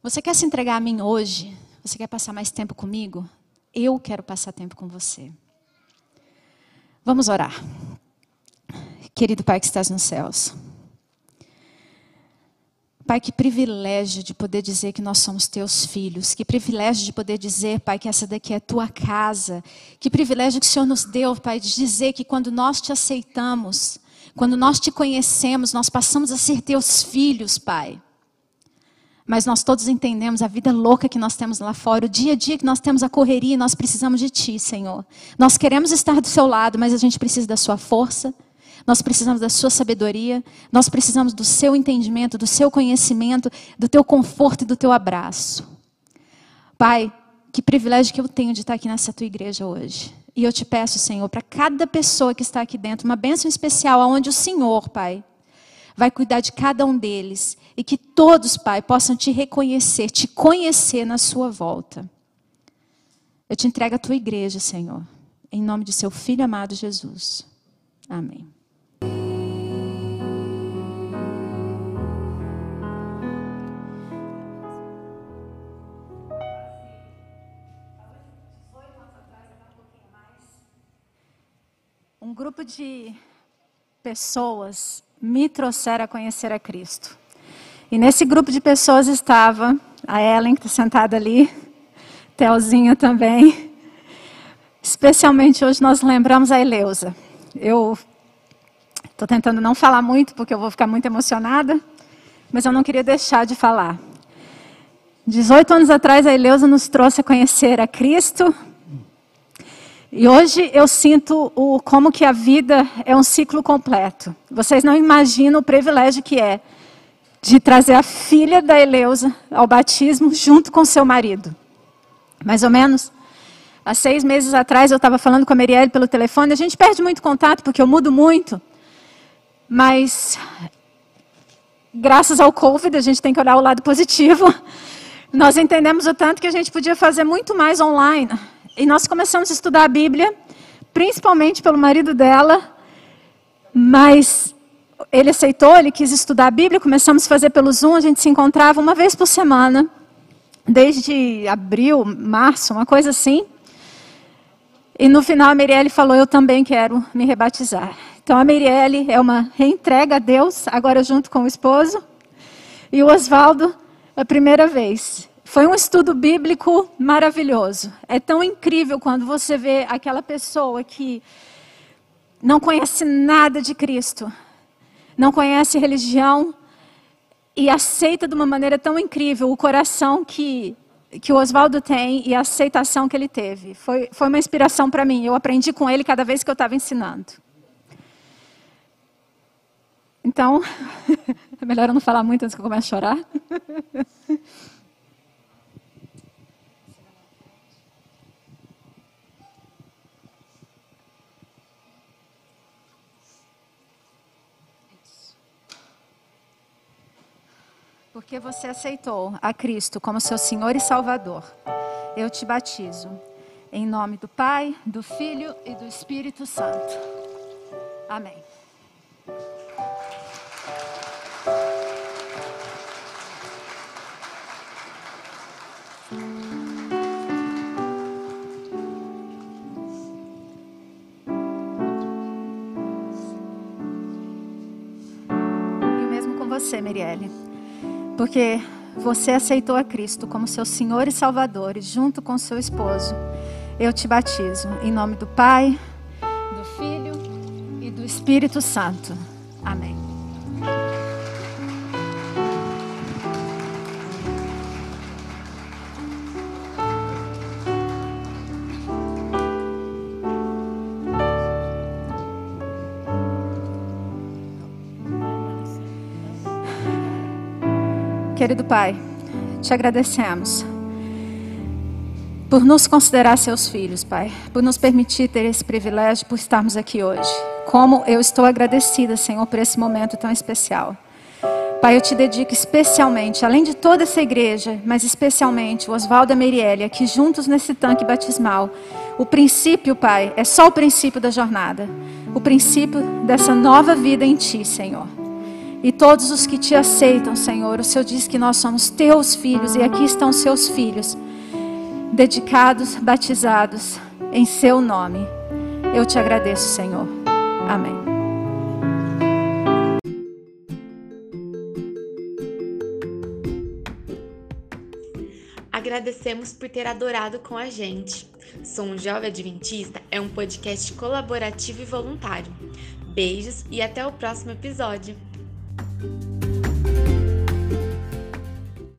Você 0.01 0.23
quer 0.23 0.35
se 0.35 0.47
entregar 0.47 0.77
a 0.77 0.81
mim 0.81 1.03
hoje? 1.03 1.57
Você 1.85 1.99
quer 1.99 2.07
passar 2.07 2.33
mais 2.33 2.53
tempo 2.53 2.75
comigo? 2.77 3.29
Eu 3.75 3.99
quero 3.99 4.23
passar 4.23 4.53
tempo 4.53 4.77
com 4.77 4.87
você. 4.87 5.33
Vamos 7.05 7.29
orar. 7.29 7.55
Querido 9.15 9.43
Pai 9.43 9.59
que 9.59 9.67
estás 9.67 9.91
nos 9.91 10.03
céus. 10.03 10.55
Pai, 13.09 13.23
que 13.23 13.33
privilégio 13.33 14.23
de 14.23 14.35
poder 14.35 14.61
dizer 14.61 14.93
que 14.93 15.01
nós 15.01 15.17
somos 15.17 15.49
teus 15.49 15.87
filhos. 15.87 16.35
Que 16.35 16.45
privilégio 16.45 17.07
de 17.07 17.13
poder 17.15 17.39
dizer, 17.39 17.81
Pai, 17.81 17.99
que 17.99 18.07
essa 18.07 18.27
daqui 18.27 18.53
é 18.53 18.61
tua 18.61 18.87
casa. 18.87 19.65
Que 19.99 20.11
privilégio 20.11 20.61
que 20.61 20.67
o 20.67 20.69
Senhor 20.69 20.85
nos 20.85 21.07
deu, 21.07 21.35
Pai, 21.35 21.59
de 21.59 21.75
dizer 21.75 22.13
que 22.13 22.23
quando 22.23 22.53
nós 22.53 22.83
te 22.83 22.93
aceitamos, 22.93 23.99
quando 24.37 24.59
nós 24.59 24.79
te 24.79 24.91
conhecemos, 24.91 25.73
nós 25.73 25.89
passamos 25.89 26.31
a 26.31 26.37
ser 26.37 26.61
teus 26.61 27.03
filhos, 27.03 27.57
Pai. 27.57 27.99
Mas 29.27 29.47
nós 29.47 29.65
todos 29.65 29.89
entendemos 29.89 30.43
a 30.43 30.47
vida 30.47 30.71
louca 30.71 31.09
que 31.09 31.19
nós 31.19 31.35
temos 31.35 31.61
lá 31.61 31.73
fora, 31.73 32.05
o 32.05 32.09
dia 32.11 32.35
a 32.35 32.37
dia 32.37 32.59
que 32.59 32.67
nós 32.67 32.79
temos 32.79 33.03
a 33.03 33.09
correria, 33.09 33.57
nós 33.57 33.75
precisamos 33.75 34.21
de 34.21 34.29
Ti, 34.29 34.59
Senhor. 34.59 35.03
Nós 35.39 35.57
queremos 35.57 35.93
estar 35.93 36.21
do 36.21 36.29
Seu 36.29 36.47
lado, 36.47 36.79
mas 36.79 36.93
a 36.93 36.99
gente 36.99 37.19
precisa 37.19 37.47
da 37.47 37.57
Sua 37.57 37.79
força, 37.79 38.35
nós 38.87 39.03
precisamos 39.03 39.41
da 39.41 39.49
sua 39.49 39.71
sabedoria, 39.71 40.43
nós 40.73 40.89
precisamos 40.89 41.35
do 41.35 41.45
seu 41.45 41.75
entendimento, 41.77 42.39
do 42.39 42.47
seu 42.47 42.71
conhecimento, 42.71 43.51
do 43.79 43.89
teu 43.89 44.05
conforto 44.05 44.63
e 44.63 44.67
do 44.67 44.77
teu 44.77 44.93
abraço. 44.93 45.69
Pai, 46.77 47.13
que 47.53 47.61
privilégio 47.61 48.15
que 48.15 48.21
eu 48.21 48.29
tenho 48.29 48.53
de 48.53 48.61
estar 48.61 48.75
aqui 48.75 48.89
nessa 48.89 49.13
tua 49.13 49.27
igreja 49.27 49.67
hoje. 49.67 50.15
E 50.37 50.45
eu 50.45 50.53
te 50.53 50.65
peço, 50.65 50.99
Senhor, 50.99 51.29
para 51.29 51.43
cada 51.43 51.87
pessoa 51.87 52.35
que 52.35 52.43
está 52.43 52.61
aqui 52.61 52.79
dentro, 52.79 53.05
uma 53.05 53.17
bênção 53.17 53.49
especial, 53.49 54.01
aonde 54.01 54.29
o 54.29 54.33
Senhor, 54.33 54.89
Pai, 54.89 55.25
vai 55.97 56.13
cuidar 56.13 56.41
de 56.41 56.53
cada 56.53 56.87
um 56.87 56.97
deles. 56.97 57.59
E 57.77 57.83
que 57.83 57.99
todos, 57.99 58.57
Pai, 58.57 58.81
possam 58.81 59.17
te 59.17 59.33
reconhecer, 59.33 60.09
te 60.11 60.29
conhecer 60.29 61.05
na 61.05 61.19
sua 61.19 61.51
volta. 61.51 62.09
Eu 63.49 63.57
te 63.57 63.67
entrego 63.67 63.97
a 63.97 63.99
tua 63.99 64.15
igreja, 64.15 64.61
Senhor, 64.61 65.03
em 65.51 65.61
nome 65.61 65.83
de 65.83 65.93
seu 65.93 66.11
Filho 66.11 66.45
amado 66.45 66.75
Jesus. 66.75 67.45
Amém. 68.09 68.47
Um 82.29 82.35
grupo 82.35 82.63
de 82.63 83.15
pessoas 84.03 85.03
me 85.19 85.49
trouxeram 85.49 86.05
a 86.05 86.07
conhecer 86.07 86.53
a 86.53 86.59
Cristo. 86.59 87.19
E 87.91 87.97
nesse 87.97 88.27
grupo 88.27 88.53
de 88.53 88.61
pessoas 88.61 89.09
estava 89.09 89.75
a 90.07 90.21
Ellen, 90.21 90.55
que 90.55 90.67
está 90.67 90.83
sentada 90.83 91.17
ali, 91.17 91.51
Telzinha 92.37 92.95
também. 92.95 93.73
Especialmente 94.83 95.65
hoje 95.65 95.81
nós 95.81 96.03
lembramos 96.03 96.53
a 96.53 96.61
Eleusa. 96.61 97.17
Eu 97.57 97.97
estou 99.11 99.27
tentando 99.27 99.59
não 99.59 99.75
falar 99.75 100.03
muito, 100.03 100.35
porque 100.35 100.53
eu 100.53 100.59
vou 100.59 100.71
ficar 100.71 100.87
muito 100.87 101.07
emocionada, 101.07 101.81
mas 102.53 102.67
eu 102.67 102.73
não 102.73 102.83
queria 102.83 103.03
deixar 103.03 103.47
de 103.47 103.55
falar. 103.55 103.99
18 105.27 105.73
anos 105.73 105.89
atrás, 105.89 106.27
a 106.27 106.35
Eleusa 106.35 106.67
nos 106.67 106.89
trouxe 106.89 107.23
a 107.23 107.25
conhecer 107.25 107.81
a 107.81 107.87
Cristo, 107.87 108.55
e 110.11 110.27
hoje 110.27 110.71
eu 110.73 110.89
sinto 110.89 111.53
o, 111.55 111.81
como 111.81 112.11
que 112.11 112.25
a 112.25 112.33
vida 112.33 112.87
é 113.05 113.15
um 113.15 113.23
ciclo 113.23 113.63
completo. 113.63 114.35
Vocês 114.51 114.83
não 114.83 114.97
imaginam 114.97 115.61
o 115.61 115.63
privilégio 115.63 116.23
que 116.23 116.41
é 116.41 116.61
de 117.43 117.61
trazer 117.61 117.95
a 117.95 118.03
filha 118.03 118.63
da 118.63 118.79
Eleusa 118.81 119.35
ao 119.51 119.67
batismo 119.67 120.35
junto 120.35 120.73
com 120.73 120.85
seu 120.85 121.05
marido. 121.05 121.55
Mais 122.45 122.63
ou 122.63 122.71
menos. 122.71 123.13
Há 123.85 123.95
seis 123.95 124.25
meses 124.25 124.55
atrás 124.55 124.91
eu 124.91 124.97
estava 124.97 125.19
falando 125.19 125.45
com 125.45 125.53
a 125.53 125.57
Marielle 125.57 125.91
pelo 125.91 126.09
telefone. 126.09 126.53
A 126.53 126.57
gente 126.57 126.77
perde 126.77 127.03
muito 127.03 127.23
contato 127.23 127.63
porque 127.63 127.81
eu 127.81 127.87
mudo 127.87 128.11
muito. 128.11 128.61
Mas 129.69 130.39
graças 131.93 132.41
ao 132.41 132.53
Covid 132.53 132.97
a 132.97 133.01
gente 133.03 133.21
tem 133.21 133.35
que 133.35 133.41
olhar 133.41 133.57
o 133.57 133.61
lado 133.61 133.83
positivo. 133.83 134.53
Nós 135.33 135.59
entendemos 135.59 136.07
o 136.07 136.15
tanto 136.15 136.41
que 136.41 136.47
a 136.47 136.51
gente 136.51 136.73
podia 136.73 136.97
fazer 136.97 137.25
muito 137.25 137.55
mais 137.55 137.79
online. 137.81 138.31
E 138.79 138.87
nós 138.87 139.09
começamos 139.09 139.51
a 139.51 139.53
estudar 139.53 139.83
a 139.83 139.89
Bíblia, 139.89 140.33
principalmente 140.95 141.61
pelo 141.61 141.77
marido 141.77 142.15
dela, 142.15 142.77
mas 143.75 144.55
ele 145.11 145.31
aceitou, 145.31 145.77
ele 145.77 145.91
quis 145.91 146.13
estudar 146.13 146.47
a 146.47 146.51
Bíblia, 146.53 146.79
começamos 146.79 147.27
a 147.27 147.29
fazer 147.29 147.51
pelo 147.51 147.73
Zoom, 147.73 147.97
a 147.97 148.01
gente 148.01 148.21
se 148.21 148.29
encontrava 148.29 148.81
uma 148.81 148.95
vez 148.95 149.17
por 149.17 149.27
semana, 149.27 149.91
desde 150.65 151.49
abril, 151.49 152.05
março, 152.05 152.73
uma 152.73 152.87
coisa 152.87 153.11
assim. 153.11 153.45
E 154.97 155.09
no 155.09 155.25
final 155.25 155.51
a 155.51 155.57
Mirielle 155.57 155.91
falou: 155.91 156.17
Eu 156.17 156.27
também 156.27 156.63
quero 156.63 157.05
me 157.13 157.25
rebatizar. 157.25 157.97
Então 158.23 158.39
a 158.39 158.45
Mirielle 158.45 159.11
é 159.11 159.21
uma 159.21 159.51
reentrega 159.57 160.17
a 160.17 160.21
Deus, 160.21 160.69
agora 160.69 161.03
junto 161.03 161.33
com 161.33 161.43
o 161.43 161.47
esposo. 161.49 162.01
E 162.93 163.03
o 163.03 163.09
Oswaldo, 163.09 163.75
a 164.17 164.25
primeira 164.25 164.69
vez. 164.69 165.29
Foi 165.51 165.67
um 165.67 165.75
estudo 165.75 166.13
bíblico 166.13 166.91
maravilhoso. 166.99 167.91
É 168.07 168.21
tão 168.21 168.45
incrível 168.45 169.01
quando 169.01 169.25
você 169.25 169.57
vê 169.57 169.87
aquela 169.89 170.23
pessoa 170.23 170.85
que 170.85 171.23
não 172.43 172.61
conhece 172.61 173.03
nada 173.03 173.63
de 173.63 173.75
Cristo, 173.75 174.31
não 175.17 175.33
conhece 175.33 175.79
religião 175.79 176.55
e 177.57 177.71
aceita 177.71 178.29
de 178.29 178.35
uma 178.35 178.45
maneira 178.45 178.79
tão 178.79 178.99
incrível 178.99 179.51
o 179.51 179.57
coração 179.57 180.23
que, 180.23 180.77
que 181.19 181.33
o 181.33 181.37
Oswaldo 181.37 181.81
tem 181.81 182.29
e 182.29 182.35
a 182.35 182.41
aceitação 182.41 183.09
que 183.09 183.17
ele 183.17 183.27
teve. 183.27 183.73
Foi, 183.73 184.11
foi 184.13 184.29
uma 184.29 184.39
inspiração 184.39 184.91
para 184.91 185.03
mim. 185.03 185.25
Eu 185.25 185.35
aprendi 185.35 185.73
com 185.73 185.89
ele 185.89 186.05
cada 186.05 186.27
vez 186.27 186.45
que 186.45 186.51
eu 186.51 186.53
estava 186.53 186.75
ensinando. 186.75 187.33
Então, 190.23 190.63
é 191.59 191.65
melhor 191.65 191.89
eu 191.89 191.95
não 191.95 192.03
falar 192.03 192.23
muito 192.23 192.45
antes 192.45 192.55
que 192.55 192.61
eu 192.61 192.65
comece 192.65 192.95
a 192.95 192.99
chorar. 192.99 193.19
Porque 208.29 208.39
você 208.39 208.67
aceitou 208.67 209.33
a 209.41 209.55
Cristo 209.55 209.99
como 209.99 210.21
seu 210.21 210.37
Senhor 210.37 210.77
e 210.77 210.81
Salvador, 210.81 211.43
eu 212.15 212.29
te 212.29 212.45
batizo. 212.45 213.09
Em 213.73 213.87
nome 213.87 214.19
do 214.19 214.29
Pai, 214.29 214.77
do 214.85 215.03
Filho 215.03 215.57
e 215.65 215.75
do 215.75 215.87
Espírito 215.87 216.45
Santo. 216.45 216.95
Amém. 218.07 218.37
E 235.81 236.05
o 236.05 236.11
mesmo 236.11 236.37
com 236.37 236.47
você, 236.47 236.83
Mirielle. 236.83 237.48
Porque 238.19 238.61
você 238.97 239.31
aceitou 239.31 239.77
a 239.77 239.85
Cristo 239.85 240.27
como 240.27 240.49
seu 240.49 240.65
Senhor 240.65 241.07
e 241.07 241.13
Salvador, 241.13 241.77
e 241.77 241.81
junto 241.81 242.21
com 242.21 242.37
seu 242.37 242.59
esposo, 242.59 243.15
eu 243.79 243.93
te 243.93 244.09
batizo. 244.09 244.69
Em 244.83 244.91
nome 244.91 245.15
do 245.15 245.27
Pai, 245.27 245.79
do 246.21 246.65
Filho 246.77 247.13
e 247.81 247.93
do 247.93 248.05
Espírito 248.05 248.61
Santo. 248.61 249.17
Amém. 249.65 249.98
Pai, 268.69 268.95
te 269.63 269.73
agradecemos 269.73 270.63
por 272.51 272.63
nos 272.63 272.87
considerar 272.87 273.39
seus 273.39 273.67
filhos, 273.67 274.05
Pai, 274.05 274.31
por 274.53 274.63
nos 274.63 274.77
permitir 274.77 275.29
ter 275.29 275.47
esse 275.47 275.65
privilégio, 275.65 276.27
por 276.27 276.35
estarmos 276.37 276.77
aqui 276.77 277.03
hoje. 277.03 277.31
Como 277.67 278.05
eu 278.07 278.21
estou 278.21 278.45
agradecida, 278.45 279.17
Senhor, 279.17 279.47
por 279.47 279.59
esse 279.59 279.81
momento 279.81 280.19
tão 280.19 280.31
especial. 280.31 280.95
Pai, 281.81 281.97
eu 281.97 282.01
te 282.03 282.15
dedico 282.15 282.53
especialmente, 282.53 283.43
além 283.43 283.65
de 283.65 283.75
toda 283.75 284.03
essa 284.03 284.21
igreja, 284.21 284.79
mas 284.85 285.03
especialmente 285.03 285.91
o 285.91 285.95
Oswaldo 285.95 286.35
e 286.35 286.63
a 286.63 286.85
aqui 286.85 287.07
juntos 287.07 287.47
nesse 287.47 287.73
tanque 287.73 288.05
batismal. 288.05 288.69
O 289.17 289.25
princípio, 289.25 289.97
Pai, 289.97 290.33
é 290.37 290.45
só 290.45 290.67
o 290.67 290.73
princípio 290.73 291.21
da 291.21 291.31
jornada. 291.31 291.89
O 292.35 292.41
princípio 292.41 293.01
dessa 293.25 293.55
nova 293.55 293.95
vida 293.95 294.27
em 294.27 294.37
Ti, 294.37 294.63
Senhor. 294.63 295.18
E 295.83 295.93
todos 295.93 296.31
os 296.33 296.45
que 296.47 296.59
te 296.59 296.75
aceitam, 296.75 297.37
Senhor, 297.37 297.79
o 297.79 297.85
Senhor 297.85 298.05
diz 298.05 298.27
que 298.27 298.37
nós 298.37 298.57
somos 298.57 298.91
teus 298.91 299.37
filhos 299.37 299.77
e 299.77 299.83
aqui 299.83 300.05
estão 300.05 300.33
seus 300.33 300.69
filhos, 300.69 301.17
dedicados, 302.13 302.97
batizados 302.97 303.99
em 304.33 304.45
seu 304.45 304.81
nome. 304.81 305.21
Eu 305.95 306.05
te 306.05 306.19
agradeço, 306.19 306.69
Senhor. 306.69 307.07
Amém. 307.69 307.95
Agradecemos 315.71 316.53
por 316.53 316.69
ter 316.69 316.89
adorado 316.89 317.39
com 317.39 317.57
a 317.57 317.71
gente. 317.71 318.29
Sou 318.65 318.85
um 318.85 318.99
Jovem 318.99 319.29
Adventista 319.29 320.03
é 320.11 320.21
um 320.21 320.29
podcast 320.29 320.93
colaborativo 320.95 321.83
e 321.83 321.85
voluntário. 321.85 322.53
Beijos 323.15 323.65
e 323.71 323.81
até 323.81 324.05
o 324.05 324.13
próximo 324.13 324.51
episódio. 324.51 325.28
Bye. 326.01 326.38